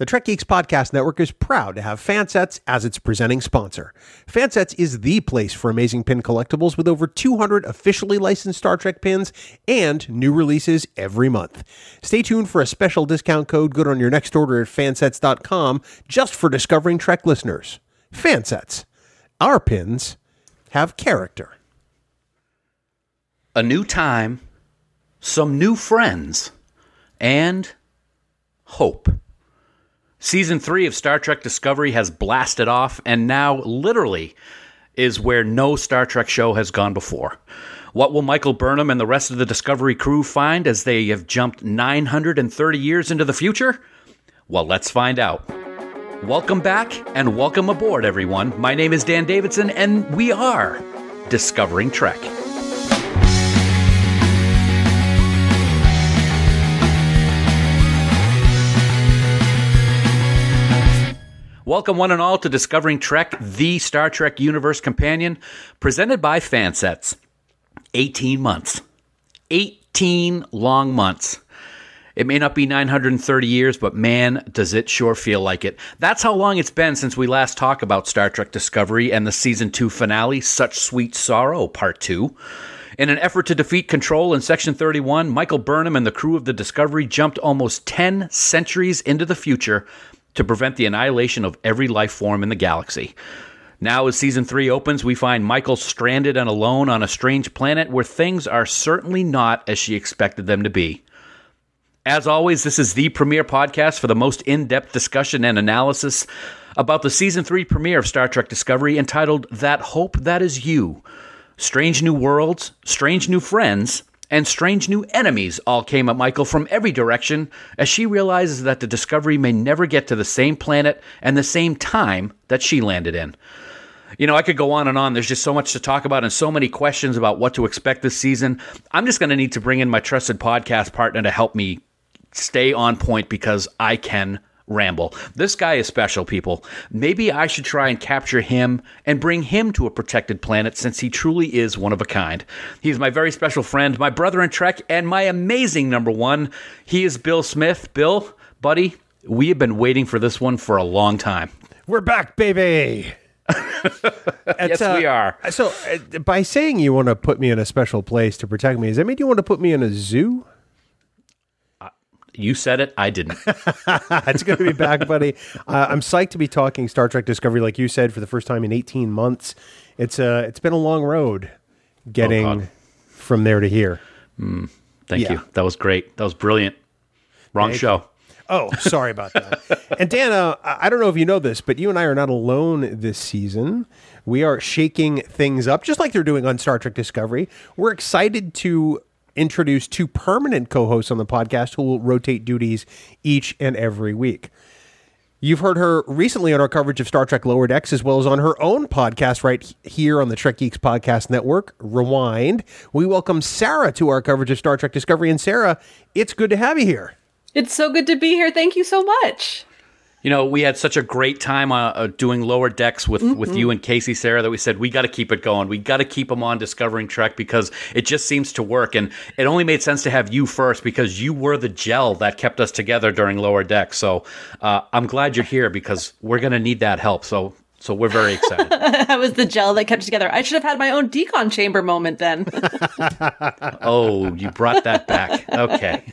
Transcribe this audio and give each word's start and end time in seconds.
The 0.00 0.06
Trek 0.06 0.24
Geeks 0.24 0.44
Podcast 0.44 0.94
Network 0.94 1.20
is 1.20 1.30
proud 1.30 1.74
to 1.74 1.82
have 1.82 2.00
Fansets 2.00 2.58
as 2.66 2.86
its 2.86 2.98
presenting 2.98 3.42
sponsor. 3.42 3.92
Fansets 4.26 4.74
is 4.78 5.00
the 5.00 5.20
place 5.20 5.52
for 5.52 5.68
amazing 5.68 6.04
pin 6.04 6.22
collectibles 6.22 6.78
with 6.78 6.88
over 6.88 7.06
200 7.06 7.66
officially 7.66 8.16
licensed 8.16 8.60
Star 8.60 8.78
Trek 8.78 9.02
pins 9.02 9.30
and 9.68 10.08
new 10.08 10.32
releases 10.32 10.86
every 10.96 11.28
month. 11.28 11.64
Stay 12.00 12.22
tuned 12.22 12.48
for 12.48 12.62
a 12.62 12.66
special 12.66 13.04
discount 13.04 13.46
code 13.46 13.74
good 13.74 13.86
on 13.86 14.00
your 14.00 14.08
next 14.08 14.34
order 14.34 14.62
at 14.62 14.68
fansets.com 14.68 15.82
just 16.08 16.34
for 16.34 16.48
Discovering 16.48 16.96
Trek 16.96 17.26
listeners. 17.26 17.78
Fansets. 18.10 18.86
Our 19.38 19.60
pins 19.60 20.16
have 20.70 20.96
character. 20.96 21.58
A 23.54 23.62
new 23.62 23.84
time, 23.84 24.40
some 25.20 25.58
new 25.58 25.76
friends, 25.76 26.52
and 27.20 27.70
hope. 28.64 29.19
Season 30.22 30.60
three 30.60 30.84
of 30.84 30.94
Star 30.94 31.18
Trek 31.18 31.42
Discovery 31.42 31.92
has 31.92 32.10
blasted 32.10 32.68
off, 32.68 33.00
and 33.06 33.26
now 33.26 33.62
literally 33.62 34.36
is 34.94 35.18
where 35.18 35.42
no 35.42 35.76
Star 35.76 36.04
Trek 36.04 36.28
show 36.28 36.52
has 36.52 36.70
gone 36.70 36.92
before. 36.92 37.38
What 37.94 38.12
will 38.12 38.20
Michael 38.20 38.52
Burnham 38.52 38.90
and 38.90 39.00
the 39.00 39.06
rest 39.06 39.30
of 39.30 39.38
the 39.38 39.46
Discovery 39.46 39.94
crew 39.94 40.22
find 40.22 40.66
as 40.66 40.84
they 40.84 41.06
have 41.06 41.26
jumped 41.26 41.64
930 41.64 42.78
years 42.78 43.10
into 43.10 43.24
the 43.24 43.32
future? 43.32 43.80
Well, 44.46 44.66
let's 44.66 44.90
find 44.90 45.18
out. 45.18 45.42
Welcome 46.22 46.60
back 46.60 46.92
and 47.16 47.34
welcome 47.34 47.70
aboard, 47.70 48.04
everyone. 48.04 48.60
My 48.60 48.74
name 48.74 48.92
is 48.92 49.04
Dan 49.04 49.24
Davidson, 49.24 49.70
and 49.70 50.14
we 50.14 50.32
are 50.32 50.82
Discovering 51.30 51.90
Trek. 51.90 52.18
Welcome, 61.70 61.98
one 61.98 62.10
and 62.10 62.20
all, 62.20 62.36
to 62.38 62.48
Discovering 62.48 62.98
Trek, 62.98 63.36
the 63.40 63.78
Star 63.78 64.10
Trek 64.10 64.40
Universe 64.40 64.80
Companion, 64.80 65.38
presented 65.78 66.20
by 66.20 66.40
Fansets. 66.40 67.14
18 67.94 68.40
months. 68.40 68.80
18 69.52 70.46
long 70.50 70.92
months. 70.92 71.38
It 72.16 72.26
may 72.26 72.40
not 72.40 72.56
be 72.56 72.66
930 72.66 73.46
years, 73.46 73.76
but 73.78 73.94
man, 73.94 74.42
does 74.50 74.74
it 74.74 74.88
sure 74.88 75.14
feel 75.14 75.42
like 75.42 75.64
it. 75.64 75.78
That's 76.00 76.24
how 76.24 76.34
long 76.34 76.58
it's 76.58 76.72
been 76.72 76.96
since 76.96 77.16
we 77.16 77.28
last 77.28 77.56
talked 77.56 77.84
about 77.84 78.08
Star 78.08 78.30
Trek 78.30 78.50
Discovery 78.50 79.12
and 79.12 79.24
the 79.24 79.30
season 79.30 79.70
2 79.70 79.90
finale, 79.90 80.40
Such 80.40 80.76
Sweet 80.76 81.14
Sorrow, 81.14 81.68
Part 81.68 82.00
2. 82.00 82.34
In 82.98 83.08
an 83.10 83.18
effort 83.18 83.46
to 83.46 83.54
defeat 83.54 83.86
Control 83.86 84.34
in 84.34 84.40
Section 84.40 84.74
31, 84.74 85.30
Michael 85.30 85.58
Burnham 85.58 85.94
and 85.94 86.04
the 86.04 86.10
crew 86.10 86.34
of 86.34 86.44
the 86.44 86.52
Discovery 86.52 87.06
jumped 87.06 87.38
almost 87.38 87.86
10 87.86 88.28
centuries 88.30 89.00
into 89.02 89.24
the 89.24 89.36
future 89.36 89.86
to 90.34 90.44
prevent 90.44 90.76
the 90.76 90.86
annihilation 90.86 91.44
of 91.44 91.58
every 91.64 91.88
life 91.88 92.12
form 92.12 92.42
in 92.42 92.48
the 92.48 92.54
galaxy. 92.54 93.14
Now, 93.80 94.06
as 94.06 94.16
season 94.16 94.44
three 94.44 94.68
opens, 94.68 95.04
we 95.04 95.14
find 95.14 95.44
Michael 95.44 95.76
stranded 95.76 96.36
and 96.36 96.48
alone 96.48 96.88
on 96.90 97.02
a 97.02 97.08
strange 97.08 97.54
planet 97.54 97.90
where 97.90 98.04
things 98.04 98.46
are 98.46 98.66
certainly 98.66 99.24
not 99.24 99.66
as 99.68 99.78
she 99.78 99.94
expected 99.94 100.46
them 100.46 100.62
to 100.64 100.70
be. 100.70 101.02
As 102.04 102.26
always, 102.26 102.62
this 102.62 102.78
is 102.78 102.94
the 102.94 103.08
premiere 103.10 103.44
podcast 103.44 103.98
for 103.98 104.06
the 104.06 104.14
most 104.14 104.42
in 104.42 104.66
depth 104.66 104.92
discussion 104.92 105.44
and 105.44 105.58
analysis 105.58 106.26
about 106.76 107.02
the 107.02 107.10
season 107.10 107.44
three 107.44 107.64
premiere 107.64 107.98
of 107.98 108.06
Star 108.06 108.28
Trek 108.28 108.48
Discovery 108.48 108.98
entitled 108.98 109.46
That 109.50 109.80
Hope 109.80 110.16
That 110.18 110.42
Is 110.42 110.66
You. 110.66 111.02
Strange 111.56 112.02
new 112.02 112.14
worlds, 112.14 112.72
strange 112.84 113.28
new 113.28 113.40
friends, 113.40 114.02
and 114.30 114.46
strange 114.46 114.88
new 114.88 115.04
enemies 115.10 115.58
all 115.66 115.82
came 115.82 116.08
at 116.08 116.16
Michael 116.16 116.44
from 116.44 116.68
every 116.70 116.92
direction 116.92 117.50
as 117.78 117.88
she 117.88 118.06
realizes 118.06 118.62
that 118.62 118.80
the 118.80 118.86
Discovery 118.86 119.36
may 119.38 119.52
never 119.52 119.86
get 119.86 120.06
to 120.08 120.16
the 120.16 120.24
same 120.24 120.56
planet 120.56 121.02
and 121.20 121.36
the 121.36 121.42
same 121.42 121.74
time 121.76 122.32
that 122.48 122.62
she 122.62 122.80
landed 122.80 123.14
in. 123.14 123.34
You 124.18 124.26
know, 124.26 124.36
I 124.36 124.42
could 124.42 124.56
go 124.56 124.72
on 124.72 124.88
and 124.88 124.98
on. 124.98 125.12
There's 125.12 125.28
just 125.28 125.42
so 125.42 125.54
much 125.54 125.72
to 125.72 125.80
talk 125.80 126.04
about 126.04 126.24
and 126.24 126.32
so 126.32 126.50
many 126.50 126.68
questions 126.68 127.16
about 127.16 127.38
what 127.38 127.54
to 127.54 127.64
expect 127.64 128.02
this 128.02 128.16
season. 128.16 128.60
I'm 128.92 129.06
just 129.06 129.20
going 129.20 129.30
to 129.30 129.36
need 129.36 129.52
to 129.52 129.60
bring 129.60 129.80
in 129.80 129.88
my 129.88 130.00
trusted 130.00 130.40
podcast 130.40 130.92
partner 130.92 131.22
to 131.22 131.30
help 131.30 131.54
me 131.54 131.80
stay 132.32 132.72
on 132.72 132.96
point 132.96 133.28
because 133.28 133.68
I 133.78 133.96
can 133.96 134.40
ramble. 134.70 135.12
This 135.34 135.54
guy 135.54 135.74
is 135.74 135.86
special, 135.86 136.24
people. 136.24 136.64
Maybe 136.90 137.30
I 137.30 137.46
should 137.46 137.64
try 137.66 137.88
and 137.88 138.00
capture 138.00 138.40
him 138.40 138.80
and 139.04 139.20
bring 139.20 139.42
him 139.42 139.72
to 139.72 139.86
a 139.86 139.90
protected 139.90 140.40
planet 140.40 140.78
since 140.78 141.00
he 141.00 141.10
truly 141.10 141.54
is 141.54 141.76
one 141.76 141.92
of 141.92 142.00
a 142.00 142.06
kind. 142.06 142.44
He's 142.80 142.98
my 142.98 143.10
very 143.10 143.32
special 143.32 143.62
friend, 143.62 143.98
my 143.98 144.10
brother 144.10 144.40
in 144.40 144.50
Trek, 144.50 144.80
and 144.88 145.06
my 145.06 145.22
amazing 145.22 145.90
number 145.90 146.10
one. 146.10 146.50
He 146.86 147.04
is 147.04 147.18
Bill 147.18 147.42
Smith. 147.42 147.92
Bill, 147.92 148.32
buddy, 148.60 148.94
we 149.26 149.48
have 149.48 149.58
been 149.58 149.76
waiting 149.76 150.06
for 150.06 150.18
this 150.18 150.40
one 150.40 150.56
for 150.56 150.76
a 150.76 150.84
long 150.84 151.18
time. 151.18 151.50
We're 151.86 152.00
back, 152.00 152.36
baby. 152.36 153.12
yes, 154.46 154.80
uh, 154.80 154.94
we 154.96 155.06
are. 155.06 155.36
So, 155.50 155.72
uh, 155.90 156.20
by 156.20 156.42
saying 156.42 156.78
you 156.78 156.92
want 156.92 157.08
to 157.08 157.16
put 157.16 157.40
me 157.40 157.50
in 157.50 157.58
a 157.58 157.64
special 157.64 158.02
place 158.02 158.36
to 158.38 158.46
protect 158.46 158.78
me, 158.78 158.88
does 158.88 158.96
that 158.96 159.06
mean 159.06 159.16
you 159.18 159.26
want 159.26 159.38
to 159.38 159.42
put 159.42 159.60
me 159.60 159.72
in 159.72 159.82
a 159.82 159.90
zoo? 159.90 160.44
You 162.34 162.54
said 162.54 162.80
it. 162.80 162.94
I 162.96 163.10
didn't. 163.10 163.38
it's 163.46 164.42
good 164.42 164.58
to 164.58 164.64
be 164.64 164.72
back, 164.72 165.06
buddy. 165.06 165.34
Uh, 165.66 165.86
I'm 165.88 166.00
psyched 166.00 166.30
to 166.30 166.38
be 166.38 166.48
talking 166.48 166.88
Star 166.88 167.08
Trek 167.08 167.24
Discovery, 167.24 167.60
like 167.60 167.78
you 167.78 167.88
said, 167.88 168.12
for 168.12 168.20
the 168.20 168.26
first 168.26 168.46
time 168.46 168.64
in 168.64 168.72
18 168.72 169.10
months. 169.10 169.54
It's 169.98 170.18
uh, 170.18 170.44
it's 170.46 170.60
been 170.60 170.72
a 170.72 170.78
long 170.78 171.02
road 171.02 171.50
getting 172.10 172.46
oh, 172.46 172.62
from 173.08 173.44
there 173.44 173.60
to 173.60 173.68
here. 173.68 174.00
Mm, 174.38 174.70
thank 175.06 175.22
yeah. 175.22 175.32
you. 175.32 175.42
That 175.52 175.64
was 175.64 175.76
great. 175.76 176.16
That 176.16 176.24
was 176.24 176.34
brilliant. 176.34 176.76
Wrong 177.52 177.70
thank 177.70 177.80
show. 177.80 177.96
You. 177.96 178.04
Oh, 178.48 178.70
sorry 178.80 179.12
about 179.12 179.32
that. 179.34 179.60
and 179.98 180.10
Dana, 180.10 180.58
I 180.64 180.90
don't 180.90 180.98
know 180.98 181.08
if 181.08 181.16
you 181.16 181.24
know 181.24 181.38
this, 181.38 181.60
but 181.60 181.78
you 181.78 181.88
and 181.88 181.98
I 181.98 182.02
are 182.02 182.16
not 182.16 182.28
alone 182.28 183.00
this 183.00 183.16
season. 183.16 183.86
We 184.24 184.42
are 184.42 184.58
shaking 184.58 185.18
things 185.18 185.68
up, 185.68 185.84
just 185.84 186.00
like 186.00 186.12
they're 186.12 186.24
doing 186.24 186.44
on 186.44 186.58
Star 186.58 186.78
Trek 186.78 186.94
Discovery. 186.94 187.48
We're 187.76 187.92
excited 187.92 188.52
to 188.54 189.00
introduce 189.36 189.88
two 189.88 190.06
permanent 190.06 190.68
co 190.68 190.86
hosts 190.86 191.10
on 191.10 191.18
the 191.18 191.26
podcast 191.26 191.76
who 191.76 191.82
will 191.82 192.00
rotate 192.00 192.44
duties 192.44 192.86
each 193.22 193.56
and 193.60 193.76
every 193.76 194.14
week. 194.14 194.50
You've 195.42 195.60
heard 195.60 195.78
her 195.78 196.04
recently 196.06 196.52
on 196.52 196.60
our 196.60 196.68
coverage 196.68 197.00
of 197.00 197.08
Star 197.08 197.24
Trek 197.24 197.46
Lower 197.46 197.66
Decks, 197.66 197.94
as 197.94 198.04
well 198.04 198.18
as 198.18 198.26
on 198.26 198.40
her 198.40 198.60
own 198.62 198.86
podcast 198.86 199.42
right 199.42 199.74
here 199.82 200.20
on 200.20 200.28
the 200.28 200.36
Trek 200.36 200.58
Geeks 200.58 200.76
Podcast 200.76 201.30
Network, 201.30 201.74
Rewind. 201.78 202.62
We 202.92 203.06
welcome 203.06 203.40
Sarah 203.40 203.90
to 203.92 204.10
our 204.10 204.20
coverage 204.20 204.50
of 204.50 204.58
Star 204.58 204.76
Trek 204.76 204.92
Discovery. 204.92 205.30
And 205.30 205.40
Sarah, 205.40 205.80
it's 206.14 206.34
good 206.34 206.50
to 206.50 206.58
have 206.58 206.78
you 206.78 206.84
here. 206.84 207.14
It's 207.54 207.72
so 207.72 207.90
good 207.90 208.06
to 208.08 208.16
be 208.16 208.32
here. 208.32 208.50
Thank 208.50 208.76
you 208.76 208.84
so 208.84 209.02
much. 209.02 209.64
You 210.22 210.30
know, 210.30 210.44
we 210.44 210.60
had 210.60 210.76
such 210.76 210.96
a 210.96 211.02
great 211.02 211.40
time 211.40 211.72
uh, 211.72 211.90
uh, 211.90 212.06
doing 212.08 212.42
lower 212.42 212.68
decks 212.68 213.08
with, 213.08 213.22
mm-hmm. 213.22 213.38
with 213.38 213.56
you 213.56 213.70
and 213.70 213.82
Casey 213.82 214.12
Sarah 214.12 214.42
that 214.42 214.50
we 214.50 214.58
said 214.58 214.78
we 214.78 214.90
got 214.90 215.02
to 215.02 215.08
keep 215.08 215.32
it 215.32 215.42
going. 215.42 215.68
We 215.68 215.78
got 215.78 215.96
to 215.98 216.04
keep 216.04 216.28
them 216.28 216.42
on 216.42 216.58
Discovering 216.58 217.08
Trek 217.08 217.36
because 217.36 217.70
it 217.94 218.02
just 218.02 218.26
seems 218.26 218.52
to 218.54 218.62
work. 218.62 218.94
And 218.94 219.10
it 219.38 219.44
only 219.44 219.64
made 219.64 219.82
sense 219.82 220.02
to 220.02 220.10
have 220.10 220.32
you 220.32 220.44
first 220.44 220.84
because 220.84 221.22
you 221.22 221.32
were 221.32 221.56
the 221.56 221.68
gel 221.68 222.14
that 222.16 222.36
kept 222.36 222.60
us 222.60 222.70
together 222.70 223.12
during 223.12 223.38
lower 223.38 223.64
decks. 223.64 223.96
So 223.96 224.24
uh, 224.60 224.82
I'm 224.92 225.06
glad 225.06 225.36
you're 225.36 225.44
here 225.44 225.70
because 225.70 226.12
we're 226.20 226.40
going 226.40 226.52
to 226.52 226.58
need 226.58 226.80
that 226.80 227.00
help. 227.00 227.24
So 227.24 227.54
so 227.80 227.94
we're 227.94 228.08
very 228.08 228.34
excited. 228.34 228.68
that 228.70 229.18
was 229.18 229.32
the 229.32 229.46
gel 229.46 229.72
that 229.74 229.86
kept 229.86 230.02
together. 230.02 230.30
I 230.32 230.42
should 230.42 230.56
have 230.56 230.70
had 230.70 230.78
my 230.78 230.90
own 230.90 231.08
decon 231.08 231.50
chamber 231.50 231.82
moment 231.82 232.18
then. 232.18 232.44
oh, 233.80 234.34
you 234.34 234.50
brought 234.50 234.84
that 234.84 235.06
back. 235.06 235.48
Okay. 235.50 236.04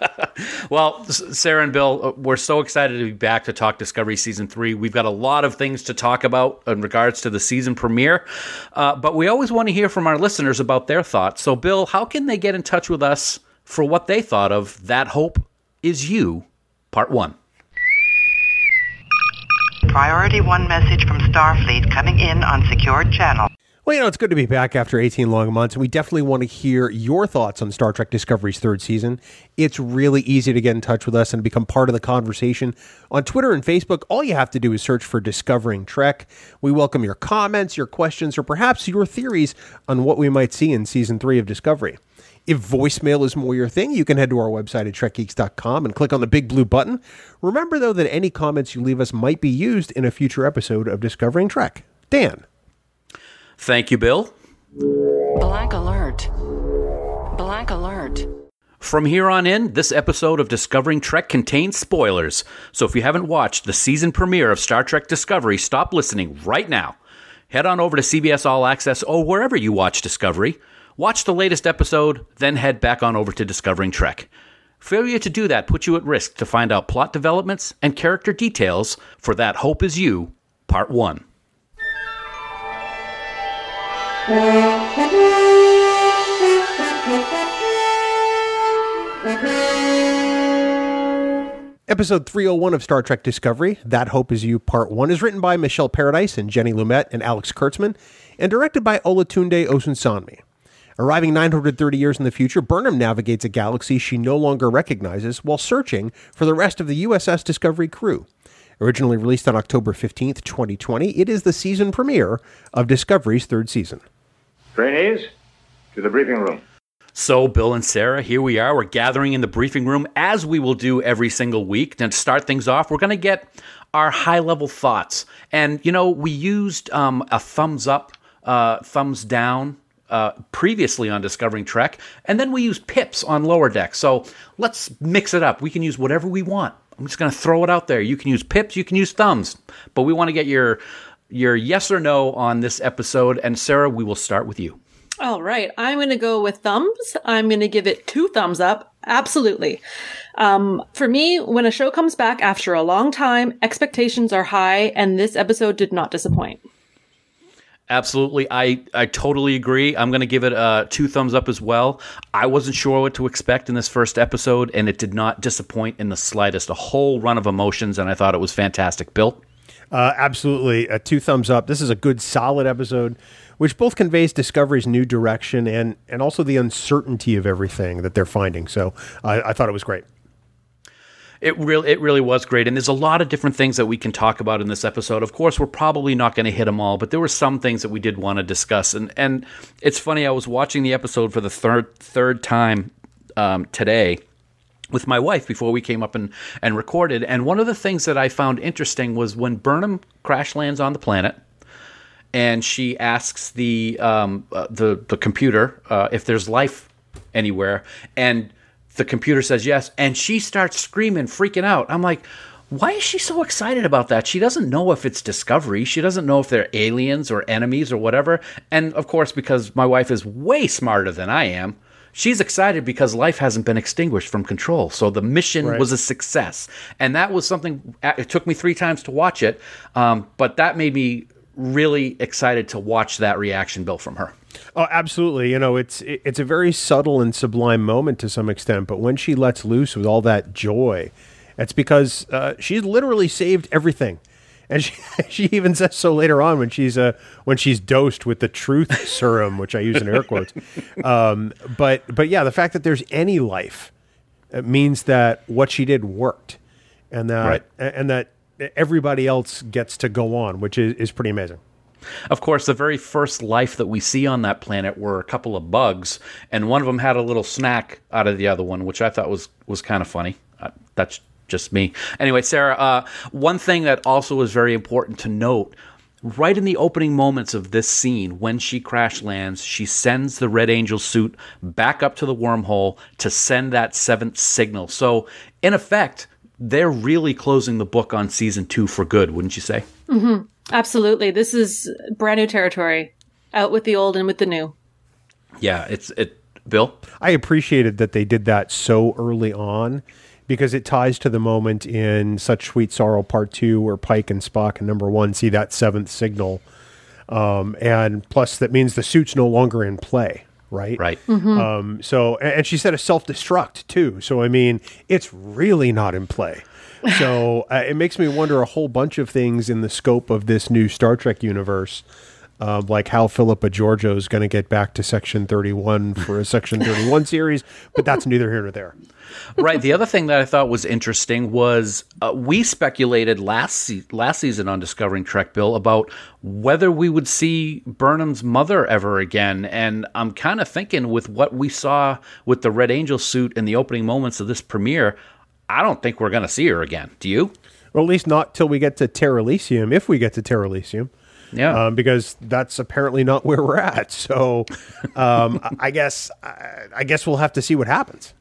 well, 0.70 1.02
Sarah 1.06 1.64
and 1.64 1.72
Bill, 1.72 2.00
uh, 2.04 2.12
we're 2.12 2.36
so 2.36 2.60
excited 2.60 2.98
to 2.98 3.04
be 3.06 3.12
back 3.12 3.44
to 3.44 3.54
talk 3.54 3.78
Discovery 3.78 4.16
Season 4.16 4.46
3. 4.46 4.74
We've 4.74 4.92
got 4.92 5.06
a 5.06 5.10
lot 5.10 5.46
of 5.46 5.54
things 5.54 5.82
to 5.84 5.94
talk 5.94 6.24
about 6.24 6.62
in 6.66 6.82
regards 6.82 7.22
to 7.22 7.30
the 7.30 7.40
season 7.40 7.74
premiere, 7.74 8.26
uh, 8.74 8.94
but 8.94 9.14
we 9.14 9.28
always 9.28 9.50
want 9.50 9.68
to 9.68 9.72
hear 9.72 9.88
from 9.88 10.06
our 10.06 10.18
listeners 10.18 10.60
about 10.60 10.88
their 10.88 11.02
thoughts. 11.02 11.40
So, 11.40 11.56
Bill, 11.56 11.86
how 11.86 12.04
can 12.04 12.26
they 12.26 12.36
get 12.36 12.54
in 12.54 12.62
touch 12.62 12.90
with 12.90 13.02
us 13.02 13.40
for 13.64 13.82
what 13.82 14.08
they 14.08 14.20
thought 14.20 14.52
of 14.52 14.86
That 14.86 15.08
Hope 15.08 15.38
Is 15.82 16.10
You, 16.10 16.44
Part 16.90 17.10
1? 17.10 17.34
Priority 19.88 20.42
1 20.42 20.68
message 20.68 21.06
from 21.08 21.18
Starfleet 21.18 21.90
coming 21.90 22.20
in 22.20 22.44
on 22.44 22.62
secured 22.68 23.10
channel. 23.10 23.48
Well, 23.86 23.96
you 23.96 24.02
know, 24.02 24.06
it's 24.06 24.18
good 24.18 24.28
to 24.28 24.36
be 24.36 24.44
back 24.44 24.76
after 24.76 25.00
18 25.00 25.30
long 25.30 25.50
months, 25.50 25.74
and 25.74 25.80
we 25.80 25.88
definitely 25.88 26.20
want 26.20 26.42
to 26.42 26.46
hear 26.46 26.90
your 26.90 27.26
thoughts 27.26 27.62
on 27.62 27.72
Star 27.72 27.94
Trek 27.94 28.10
Discovery's 28.10 28.58
third 28.58 28.82
season. 28.82 29.18
It's 29.56 29.80
really 29.80 30.20
easy 30.20 30.52
to 30.52 30.60
get 30.60 30.76
in 30.76 30.82
touch 30.82 31.06
with 31.06 31.14
us 31.14 31.32
and 31.32 31.42
become 31.42 31.64
part 31.64 31.88
of 31.88 31.94
the 31.94 32.00
conversation. 32.00 32.74
On 33.10 33.24
Twitter 33.24 33.50
and 33.50 33.64
Facebook, 33.64 34.02
all 34.10 34.22
you 34.22 34.34
have 34.34 34.50
to 34.50 34.60
do 34.60 34.74
is 34.74 34.82
search 34.82 35.02
for 35.02 35.20
Discovering 35.20 35.86
Trek. 35.86 36.28
We 36.60 36.70
welcome 36.70 37.02
your 37.02 37.14
comments, 37.14 37.78
your 37.78 37.86
questions, 37.86 38.36
or 38.36 38.42
perhaps 38.42 38.88
your 38.88 39.06
theories 39.06 39.54
on 39.88 40.04
what 40.04 40.18
we 40.18 40.28
might 40.28 40.52
see 40.52 40.70
in 40.70 40.84
season 40.84 41.18
three 41.18 41.38
of 41.38 41.46
Discovery. 41.46 41.96
If 42.48 42.60
voicemail 42.60 43.26
is 43.26 43.36
more 43.36 43.54
your 43.54 43.68
thing, 43.68 43.92
you 43.92 44.06
can 44.06 44.16
head 44.16 44.30
to 44.30 44.38
our 44.38 44.48
website 44.48 44.88
at 44.88 44.94
trekgeeks.com 44.94 45.84
and 45.84 45.94
click 45.94 46.14
on 46.14 46.22
the 46.22 46.26
big 46.26 46.48
blue 46.48 46.64
button. 46.64 47.02
Remember, 47.42 47.78
though, 47.78 47.92
that 47.92 48.10
any 48.10 48.30
comments 48.30 48.74
you 48.74 48.80
leave 48.80 49.02
us 49.02 49.12
might 49.12 49.42
be 49.42 49.50
used 49.50 49.90
in 49.90 50.06
a 50.06 50.10
future 50.10 50.46
episode 50.46 50.88
of 50.88 50.98
Discovering 50.98 51.48
Trek. 51.48 51.84
Dan. 52.08 52.46
Thank 53.58 53.90
you, 53.90 53.98
Bill. 53.98 54.32
Black 54.72 55.74
alert. 55.74 56.30
Black 57.36 57.68
alert. 57.68 58.26
From 58.78 59.04
here 59.04 59.28
on 59.28 59.46
in, 59.46 59.74
this 59.74 59.92
episode 59.92 60.40
of 60.40 60.48
Discovering 60.48 61.02
Trek 61.02 61.28
contains 61.28 61.76
spoilers. 61.76 62.44
So 62.72 62.86
if 62.86 62.94
you 62.94 63.02
haven't 63.02 63.28
watched 63.28 63.66
the 63.66 63.74
season 63.74 64.10
premiere 64.10 64.50
of 64.50 64.58
Star 64.58 64.82
Trek 64.82 65.06
Discovery, 65.06 65.58
stop 65.58 65.92
listening 65.92 66.38
right 66.46 66.70
now. 66.70 66.96
Head 67.48 67.66
on 67.66 67.78
over 67.78 67.96
to 67.96 68.02
CBS 68.02 68.46
All 68.46 68.64
Access 68.64 69.02
or 69.02 69.22
wherever 69.22 69.54
you 69.54 69.70
watch 69.70 70.00
Discovery. 70.00 70.58
Watch 70.98 71.22
the 71.22 71.32
latest 71.32 71.64
episode, 71.64 72.26
then 72.38 72.56
head 72.56 72.80
back 72.80 73.04
on 73.04 73.14
over 73.14 73.30
to 73.30 73.44
Discovering 73.44 73.92
Trek. 73.92 74.28
Failure 74.80 75.20
to 75.20 75.30
do 75.30 75.46
that 75.46 75.68
puts 75.68 75.86
you 75.86 75.94
at 75.94 76.02
risk 76.02 76.34
to 76.38 76.44
find 76.44 76.72
out 76.72 76.88
plot 76.88 77.12
developments 77.12 77.72
and 77.80 77.94
character 77.94 78.32
details 78.32 78.96
for 79.16 79.32
That 79.32 79.54
Hope 79.54 79.84
Is 79.84 79.96
You, 79.96 80.32
Part 80.66 80.90
1. 80.90 81.22
Episode 91.86 92.26
301 92.26 92.74
of 92.74 92.82
Star 92.82 93.02
Trek 93.02 93.22
Discovery, 93.22 93.78
That 93.84 94.08
Hope 94.08 94.32
Is 94.32 94.44
You 94.44 94.58
Part 94.58 94.90
1, 94.90 95.12
is 95.12 95.22
written 95.22 95.40
by 95.40 95.56
Michelle 95.56 95.88
Paradise 95.88 96.36
and 96.36 96.50
Jenny 96.50 96.72
Lumet 96.72 97.04
and 97.12 97.22
Alex 97.22 97.52
Kurtzman, 97.52 97.94
and 98.36 98.50
directed 98.50 98.82
by 98.82 98.98
Olatunde 99.04 99.68
Osunsanmi. 99.68 100.40
Arriving 101.00 101.32
930 101.32 101.96
years 101.96 102.18
in 102.18 102.24
the 102.24 102.30
future, 102.32 102.60
Burnham 102.60 102.98
navigates 102.98 103.44
a 103.44 103.48
galaxy 103.48 103.98
she 103.98 104.18
no 104.18 104.36
longer 104.36 104.68
recognizes 104.68 105.44
while 105.44 105.56
searching 105.56 106.10
for 106.34 106.44
the 106.44 106.54
rest 106.54 106.80
of 106.80 106.88
the 106.88 107.04
USS 107.04 107.44
Discovery 107.44 107.86
crew. 107.86 108.26
Originally 108.80 109.16
released 109.16 109.46
on 109.46 109.54
October 109.54 109.92
15th, 109.92 110.42
2020, 110.42 111.16
it 111.16 111.28
is 111.28 111.44
the 111.44 111.52
season 111.52 111.92
premiere 111.92 112.40
of 112.74 112.88
Discovery's 112.88 113.46
third 113.46 113.70
season. 113.70 114.00
Trainees, 114.74 115.28
to 115.94 116.02
the 116.02 116.10
briefing 116.10 116.40
room. 116.40 116.60
So, 117.12 117.46
Bill 117.46 117.74
and 117.74 117.84
Sarah, 117.84 118.20
here 118.20 118.42
we 118.42 118.58
are. 118.58 118.74
We're 118.74 118.82
gathering 118.82 119.34
in 119.34 119.40
the 119.40 119.46
briefing 119.46 119.86
room 119.86 120.08
as 120.16 120.44
we 120.44 120.58
will 120.58 120.74
do 120.74 121.00
every 121.02 121.30
single 121.30 121.64
week. 121.64 122.00
And 122.00 122.10
to 122.10 122.18
start 122.18 122.44
things 122.44 122.66
off, 122.66 122.90
we're 122.90 122.98
going 122.98 123.10
to 123.10 123.16
get 123.16 123.48
our 123.94 124.10
high 124.10 124.40
level 124.40 124.66
thoughts. 124.66 125.26
And, 125.52 125.78
you 125.84 125.92
know, 125.92 126.10
we 126.10 126.32
used 126.32 126.90
um, 126.90 127.24
a 127.30 127.38
thumbs 127.38 127.86
up, 127.86 128.12
uh, 128.42 128.82
thumbs 128.82 129.24
down 129.24 129.76
uh, 130.10 130.32
previously 130.52 131.08
on 131.08 131.20
Discovering 131.20 131.64
Trek, 131.64 131.98
and 132.24 132.38
then 132.38 132.52
we 132.52 132.62
use 132.62 132.78
pips 132.78 133.24
on 133.24 133.44
Lower 133.44 133.68
Deck. 133.68 133.94
So 133.94 134.24
let's 134.56 134.90
mix 135.00 135.34
it 135.34 135.42
up. 135.42 135.60
We 135.62 135.70
can 135.70 135.82
use 135.82 135.98
whatever 135.98 136.28
we 136.28 136.42
want. 136.42 136.74
I'm 136.98 137.06
just 137.06 137.18
going 137.18 137.30
to 137.30 137.36
throw 137.36 137.62
it 137.62 137.70
out 137.70 137.86
there. 137.86 138.00
You 138.00 138.16
can 138.16 138.30
use 138.30 138.42
pips, 138.42 138.74
you 138.76 138.84
can 138.84 138.96
use 138.96 139.12
thumbs, 139.12 139.56
but 139.94 140.02
we 140.02 140.12
want 140.12 140.28
to 140.28 140.32
get 140.32 140.46
your 140.46 140.80
your 141.30 141.54
yes 141.54 141.90
or 141.90 142.00
no 142.00 142.32
on 142.32 142.60
this 142.60 142.80
episode. 142.80 143.38
And 143.38 143.58
Sarah, 143.58 143.90
we 143.90 144.02
will 144.02 144.14
start 144.14 144.46
with 144.46 144.58
you. 144.58 144.80
All 145.20 145.42
right. 145.42 145.70
I'm 145.76 145.98
going 145.98 146.10
to 146.10 146.16
go 146.16 146.40
with 146.40 146.58
thumbs. 146.58 147.16
I'm 147.24 147.48
going 147.48 147.60
to 147.60 147.68
give 147.68 147.86
it 147.86 148.06
two 148.06 148.28
thumbs 148.28 148.60
up. 148.60 148.94
Absolutely. 149.04 149.80
Um, 150.36 150.84
for 150.92 151.08
me, 151.08 151.38
when 151.38 151.66
a 151.66 151.70
show 151.70 151.90
comes 151.90 152.14
back 152.14 152.40
after 152.40 152.72
a 152.72 152.82
long 152.82 153.10
time, 153.10 153.58
expectations 153.60 154.32
are 154.32 154.44
high, 154.44 154.92
and 154.94 155.18
this 155.18 155.34
episode 155.34 155.76
did 155.76 155.92
not 155.92 156.10
disappoint. 156.10 156.60
Absolutely, 157.90 158.46
I, 158.50 158.84
I 158.92 159.06
totally 159.06 159.54
agree. 159.56 159.96
I'm 159.96 160.10
going 160.10 160.20
to 160.20 160.26
give 160.26 160.44
it 160.44 160.52
uh, 160.52 160.86
two 160.90 161.08
thumbs 161.08 161.32
up 161.32 161.48
as 161.48 161.60
well. 161.60 162.00
I 162.34 162.44
wasn't 162.44 162.76
sure 162.76 163.00
what 163.00 163.14
to 163.14 163.24
expect 163.24 163.70
in 163.70 163.74
this 163.74 163.88
first 163.88 164.18
episode, 164.18 164.70
and 164.74 164.90
it 164.90 164.98
did 164.98 165.14
not 165.14 165.40
disappoint 165.40 165.96
in 165.98 166.10
the 166.10 166.16
slightest. 166.16 166.68
A 166.68 166.74
whole 166.74 167.18
run 167.18 167.38
of 167.38 167.46
emotions, 167.46 167.98
and 167.98 168.10
I 168.10 168.14
thought 168.14 168.34
it 168.34 168.38
was 168.38 168.52
fantastic. 168.52 169.14
Bill? 169.14 169.42
Uh, 169.90 170.12
absolutely, 170.18 170.88
uh, 170.90 170.98
two 171.02 171.18
thumbs 171.18 171.48
up. 171.48 171.66
This 171.66 171.80
is 171.80 171.88
a 171.88 171.94
good, 171.94 172.20
solid 172.20 172.66
episode, 172.66 173.16
which 173.56 173.78
both 173.78 173.96
conveys 173.96 174.34
Discovery's 174.34 174.86
new 174.86 175.06
direction 175.06 175.66
and 175.66 175.96
and 176.10 176.20
also 176.20 176.42
the 176.42 176.58
uncertainty 176.58 177.36
of 177.36 177.46
everything 177.46 178.02
that 178.02 178.14
they're 178.14 178.26
finding. 178.26 178.68
So 178.68 178.92
I 179.24 179.54
thought 179.54 179.70
it 179.70 179.72
was 179.72 179.84
great. 179.84 180.04
It 181.40 181.56
really, 181.56 181.90
it 181.90 182.00
really 182.00 182.20
was 182.20 182.44
great, 182.44 182.66
and 182.66 182.76
there's 182.76 182.88
a 182.88 182.92
lot 182.92 183.20
of 183.22 183.28
different 183.28 183.54
things 183.54 183.76
that 183.76 183.86
we 183.86 183.96
can 183.96 184.10
talk 184.10 184.40
about 184.40 184.60
in 184.60 184.66
this 184.66 184.84
episode. 184.84 185.22
Of 185.22 185.32
course, 185.32 185.60
we're 185.60 185.66
probably 185.66 186.16
not 186.16 186.34
going 186.34 186.46
to 186.46 186.50
hit 186.50 186.64
them 186.64 186.80
all, 186.80 186.98
but 186.98 187.10
there 187.10 187.20
were 187.20 187.28
some 187.28 187.60
things 187.60 187.82
that 187.82 187.90
we 187.90 188.00
did 188.00 188.18
want 188.18 188.38
to 188.38 188.42
discuss. 188.42 188.92
And 188.92 189.12
and 189.16 189.46
it's 189.80 189.98
funny, 190.00 190.26
I 190.26 190.30
was 190.30 190.48
watching 190.48 190.82
the 190.82 190.92
episode 190.92 191.32
for 191.32 191.40
the 191.40 191.50
third 191.50 191.94
third 191.96 192.42
time 192.42 192.90
um, 193.36 193.66
today 193.66 194.18
with 194.90 195.06
my 195.06 195.18
wife 195.18 195.46
before 195.46 195.70
we 195.70 195.80
came 195.80 196.02
up 196.02 196.14
and, 196.14 196.30
and 196.62 196.76
recorded. 196.76 197.22
And 197.22 197.44
one 197.44 197.60
of 197.60 197.66
the 197.66 197.74
things 197.74 198.06
that 198.06 198.16
I 198.16 198.28
found 198.28 198.58
interesting 198.58 199.14
was 199.14 199.36
when 199.36 199.56
Burnham 199.56 200.00
crash 200.22 200.56
lands 200.56 200.80
on 200.80 200.92
the 200.92 200.98
planet, 200.98 201.36
and 202.32 202.64
she 202.64 202.98
asks 202.98 203.50
the 203.50 203.98
um, 204.00 204.46
uh, 204.50 204.66
the 204.70 205.04
the 205.08 205.16
computer 205.16 205.80
uh, 205.88 206.08
if 206.10 206.24
there's 206.24 206.48
life 206.48 206.88
anywhere, 207.32 207.84
and 208.16 208.52
the 208.98 209.04
computer 209.04 209.40
says 209.40 209.64
yes, 209.64 209.90
and 209.96 210.16
she 210.16 210.38
starts 210.38 210.78
screaming, 210.78 211.24
freaking 211.26 211.64
out. 211.64 211.86
I'm 211.88 212.02
like, 212.02 212.24
why 212.68 212.90
is 212.92 213.02
she 213.02 213.18
so 213.18 213.42
excited 213.42 213.86
about 213.86 214.08
that? 214.08 214.26
She 214.26 214.38
doesn't 214.38 214.68
know 214.68 214.92
if 214.92 215.06
it's 215.06 215.22
discovery. 215.22 215.84
She 215.86 216.02
doesn't 216.02 216.26
know 216.26 216.38
if 216.40 216.50
they're 216.50 216.68
aliens 216.74 217.30
or 217.30 217.42
enemies 217.48 217.90
or 217.90 217.96
whatever. 217.96 218.40
And 218.70 218.92
of 218.92 219.06
course, 219.06 219.32
because 219.32 219.74
my 219.74 219.86
wife 219.86 220.10
is 220.10 220.26
way 220.26 220.66
smarter 220.66 221.10
than 221.10 221.30
I 221.30 221.44
am, 221.44 221.76
she's 222.12 222.42
excited 222.42 222.84
because 222.84 223.14
life 223.14 223.38
hasn't 223.38 223.64
been 223.64 223.78
extinguished 223.78 224.28
from 224.28 224.44
control. 224.44 224.90
So 224.90 225.08
the 225.08 225.22
mission 225.22 225.66
Right. 225.66 225.80
was 225.80 225.92
a 225.92 225.96
success. 225.98 226.68
And 226.98 227.16
that 227.16 227.32
was 227.32 227.46
something, 227.46 227.94
it 228.02 228.28
took 228.28 228.46
me 228.46 228.52
three 228.52 228.74
times 228.74 229.02
to 229.04 229.10
watch 229.12 229.42
it, 229.42 229.60
um, 229.94 230.26
but 230.36 230.58
that 230.58 230.76
made 230.76 230.92
me 230.92 231.26
really 231.58 232.16
excited 232.20 232.68
to 232.68 232.78
watch 232.78 233.18
that 233.18 233.38
reaction 233.38 233.84
built 233.84 234.00
from 234.00 234.16
her. 234.16 234.32
Oh, 234.74 234.86
absolutely. 234.90 235.50
You 235.50 235.58
know, 235.58 235.76
it's 235.76 236.00
it's 236.06 236.38
a 236.38 236.44
very 236.44 236.72
subtle 236.72 237.20
and 237.20 237.34
sublime 237.34 237.82
moment 237.82 238.18
to 238.20 238.28
some 238.30 238.48
extent, 238.48 238.86
but 238.86 238.98
when 239.00 239.16
she 239.16 239.34
lets 239.34 239.64
loose 239.64 239.94
with 239.96 240.06
all 240.06 240.22
that 240.22 240.54
joy, 240.54 241.10
it's 241.58 241.72
because 241.72 242.26
uh, 242.30 242.54
she's 242.58 242.84
literally 242.84 243.28
saved 243.28 243.68
everything. 243.70 244.20
And 244.70 244.84
she, 244.84 244.94
she 245.28 245.44
even 245.52 245.74
says 245.74 245.96
so 245.96 246.14
later 246.14 246.40
on 246.40 246.58
when 246.58 246.70
she's 246.70 246.96
uh, 246.96 247.12
when 247.44 247.56
she's 247.56 247.80
dosed 247.80 248.24
with 248.24 248.40
the 248.40 248.48
truth 248.48 248.96
serum, 249.08 249.58
which 249.58 249.74
I 249.74 249.80
use 249.80 250.00
in 250.00 250.08
air 250.08 250.22
quotes. 250.22 250.52
Um, 251.04 251.52
but 251.76 252.02
but 252.14 252.28
yeah, 252.28 252.44
the 252.44 252.52
fact 252.52 252.72
that 252.72 252.84
there's 252.84 253.02
any 253.10 253.38
life 253.40 253.92
means 254.64 255.02
that 255.04 255.42
what 255.46 255.70
she 255.70 255.84
did 255.84 256.04
worked, 256.04 256.58
and 257.10 257.28
that 257.30 257.46
Right. 257.46 257.62
and 257.78 258.08
that 258.10 258.28
everybody 258.76 259.26
else 259.26 259.62
gets 259.62 259.96
to 259.98 260.08
go 260.08 260.36
on, 260.36 260.60
which 260.60 260.78
is, 260.78 260.94
is 260.94 261.10
pretty 261.10 261.30
amazing. 261.30 261.58
Of 262.30 262.40
course, 262.40 262.66
the 262.66 262.74
very 262.74 262.96
first 262.96 263.42
life 263.42 263.76
that 263.76 263.86
we 263.86 264.00
see 264.00 264.26
on 264.26 264.42
that 264.42 264.60
planet 264.60 264.98
were 264.98 265.18
a 265.18 265.24
couple 265.24 265.56
of 265.56 265.70
bugs, 265.70 266.20
and 266.52 266.68
one 266.68 266.80
of 266.80 266.86
them 266.86 266.98
had 266.98 267.16
a 267.16 267.22
little 267.22 267.42
snack 267.42 268.00
out 268.12 268.26
of 268.26 268.38
the 268.38 268.48
other 268.48 268.62
one, 268.62 268.84
which 268.84 269.02
I 269.02 269.10
thought 269.10 269.28
was 269.28 269.48
was 269.66 269.82
kind 269.82 270.00
of 270.00 270.08
funny. 270.08 270.36
Uh, 270.60 270.70
that's 270.94 271.20
just 271.48 271.72
me. 271.72 271.92
Anyway, 272.20 272.42
Sarah, 272.42 272.74
uh, 272.74 273.06
one 273.32 273.58
thing 273.58 273.84
that 273.84 274.06
also 274.06 274.40
is 274.42 274.52
very 274.52 274.74
important 274.74 275.18
to 275.20 275.28
note. 275.28 275.74
Right 276.22 276.58
in 276.58 276.64
the 276.64 276.76
opening 276.76 277.14
moments 277.14 277.54
of 277.54 277.70
this 277.70 277.88
scene, 277.88 278.40
when 278.40 278.58
she 278.58 278.80
crash 278.80 279.22
lands, 279.22 279.62
she 279.62 279.86
sends 279.86 280.38
the 280.38 280.48
Red 280.48 280.68
Angel 280.68 280.98
suit 280.98 281.36
back 281.62 282.02
up 282.02 282.16
to 282.16 282.26
the 282.26 282.34
wormhole 282.34 282.98
to 283.18 283.30
send 283.30 283.72
that 283.72 283.94
seventh 283.94 284.36
signal. 284.36 284.88
So, 284.88 285.28
in 285.62 285.74
effect, 285.74 286.26
they're 286.58 286.90
really 286.90 287.34
closing 287.34 287.78
the 287.78 287.86
book 287.86 288.12
on 288.12 288.28
season 288.28 288.66
two 288.66 288.86
for 288.86 289.04
good, 289.04 289.30
wouldn't 289.30 289.56
you 289.56 289.62
say? 289.62 289.84
Absolutely. 290.72 291.30
This 291.30 291.54
is 291.54 291.90
brand 292.16 292.38
new 292.38 292.46
territory. 292.46 293.14
Out 293.54 293.72
with 293.72 293.84
the 293.84 293.96
old 293.96 294.16
and 294.16 294.26
with 294.26 294.38
the 294.38 294.46
new. 294.46 294.74
Yeah, 295.60 295.86
it's 295.88 296.10
it. 296.10 296.34
Bill. 296.68 296.94
I 297.20 297.30
appreciated 297.30 297.96
that 297.96 298.12
they 298.12 298.26
did 298.26 298.44
that 298.44 298.70
so 298.70 299.14
early 299.16 299.54
on 299.54 300.02
because 300.46 300.74
it 300.74 300.84
ties 300.84 301.18
to 301.20 301.30
the 301.30 301.40
moment 301.40 301.86
in 301.86 302.36
Such 302.36 302.66
Sweet 302.66 302.92
Sorrow 302.92 303.22
Part 303.22 303.52
Two 303.52 303.80
where 303.80 303.96
Pike 303.96 304.30
and 304.30 304.42
Spock 304.42 304.78
and 304.78 304.86
Number 304.86 305.08
One 305.08 305.32
see 305.32 305.48
that 305.48 305.72
seventh 305.72 306.10
signal, 306.10 306.60
um, 307.30 307.74
and 307.80 308.28
plus 308.28 308.58
that 308.58 308.70
means 308.70 308.96
the 308.96 309.02
suit's 309.02 309.34
no 309.34 309.46
longer 309.46 309.82
in 309.82 309.96
play, 309.96 310.44
right? 310.70 310.98
Right. 310.98 311.18
Um, 311.28 312.02
so, 312.02 312.36
and 312.36 312.52
and 312.52 312.66
she 312.66 312.76
said 312.76 312.94
a 312.94 312.98
self 312.98 313.26
destruct 313.26 313.86
too. 313.86 314.20
So, 314.20 314.42
I 314.42 314.48
mean, 314.48 314.80
it's 315.08 315.32
really 315.32 315.92
not 315.92 316.14
in 316.14 316.26
play. 316.26 316.62
So, 317.18 317.66
uh, 317.70 317.84
it 317.86 317.96
makes 317.96 318.18
me 318.18 318.28
wonder 318.28 318.60
a 318.62 318.66
whole 318.66 318.88
bunch 318.88 319.18
of 319.18 319.30
things 319.30 319.70
in 319.70 319.80
the 319.80 319.88
scope 319.88 320.30
of 320.30 320.46
this 320.46 320.70
new 320.70 320.88
Star 320.88 321.16
Trek 321.16 321.42
universe. 321.42 322.02
Like 322.60 323.08
how 323.08 323.28
Philippa 323.28 323.70
Georgiou 323.70 324.16
is 324.16 324.28
going 324.28 324.42
to 324.42 324.48
get 324.48 324.68
back 324.68 324.94
to 324.94 325.02
Section 325.02 325.46
31 325.46 326.14
for 326.14 326.40
a 326.40 326.44
Section 326.44 326.80
31 326.80 327.26
series, 327.34 327.62
but 327.94 328.04
that's 328.04 328.26
neither 328.26 328.50
here 328.50 328.62
nor 328.62 328.70
there. 328.70 328.94
right. 329.56 329.80
The 329.80 329.92
other 329.92 330.06
thing 330.06 330.26
that 330.26 330.40
I 330.40 330.44
thought 330.44 330.68
was 330.68 330.84
interesting 330.84 331.52
was 331.52 332.04
uh, 332.22 332.32
we 332.34 332.62
speculated 332.62 333.38
last 333.38 333.74
se- 333.74 334.04
last 334.12 334.40
season 334.40 334.68
on 334.68 334.80
Discovering 334.80 335.24
Trek 335.24 335.52
Bill 335.54 335.76
about 335.76 336.10
whether 336.42 336.90
we 336.90 337.08
would 337.08 337.28
see 337.28 337.82
Burnham's 337.86 338.42
mother 338.42 338.86
ever 338.86 339.18
again, 339.18 339.64
and 339.66 340.06
I'm 340.14 340.32
kind 340.32 340.60
of 340.60 340.68
thinking 340.68 341.08
with 341.08 341.28
what 341.28 341.54
we 341.54 341.68
saw 341.68 342.18
with 342.46 342.62
the 342.62 342.70
Red 342.70 342.90
Angel 342.90 343.18
suit 343.18 343.52
in 343.56 343.64
the 343.66 343.76
opening 343.76 344.06
moments 344.06 344.40
of 344.40 344.46
this 344.48 344.60
premiere, 344.62 345.16
I 345.68 345.82
don't 345.82 346.02
think 346.02 346.20
we're 346.20 346.30
going 346.30 346.42
to 346.42 346.48
see 346.48 346.66
her 346.68 346.82
again. 346.82 347.10
Do 347.20 347.28
you? 347.28 347.52
Or 347.92 348.00
at 348.00 348.06
least 348.06 348.26
not 348.26 348.54
till 348.54 348.68
we 348.68 348.78
get 348.78 348.96
to 348.98 349.08
Terralysium, 349.08 349.92
if 349.92 350.08
we 350.08 350.18
get 350.18 350.32
to 350.34 350.42
Terralysium. 350.42 351.10
Yeah. 351.52 351.86
um, 351.86 351.94
because 351.94 352.36
that's 352.40 352.78
apparently 352.78 353.24
not 353.24 353.44
where 353.44 353.62
we're 353.62 353.78
at. 353.78 354.12
So, 354.12 354.66
um, 355.16 355.60
I- 355.80 355.90
guess 355.90 356.30
I, 356.42 356.86
I 356.96 357.04
guess 357.04 357.26
we'll 357.26 357.36
have 357.38 357.52
to 357.54 357.62
see 357.62 357.74
what 357.74 357.86
happens. 357.86 358.34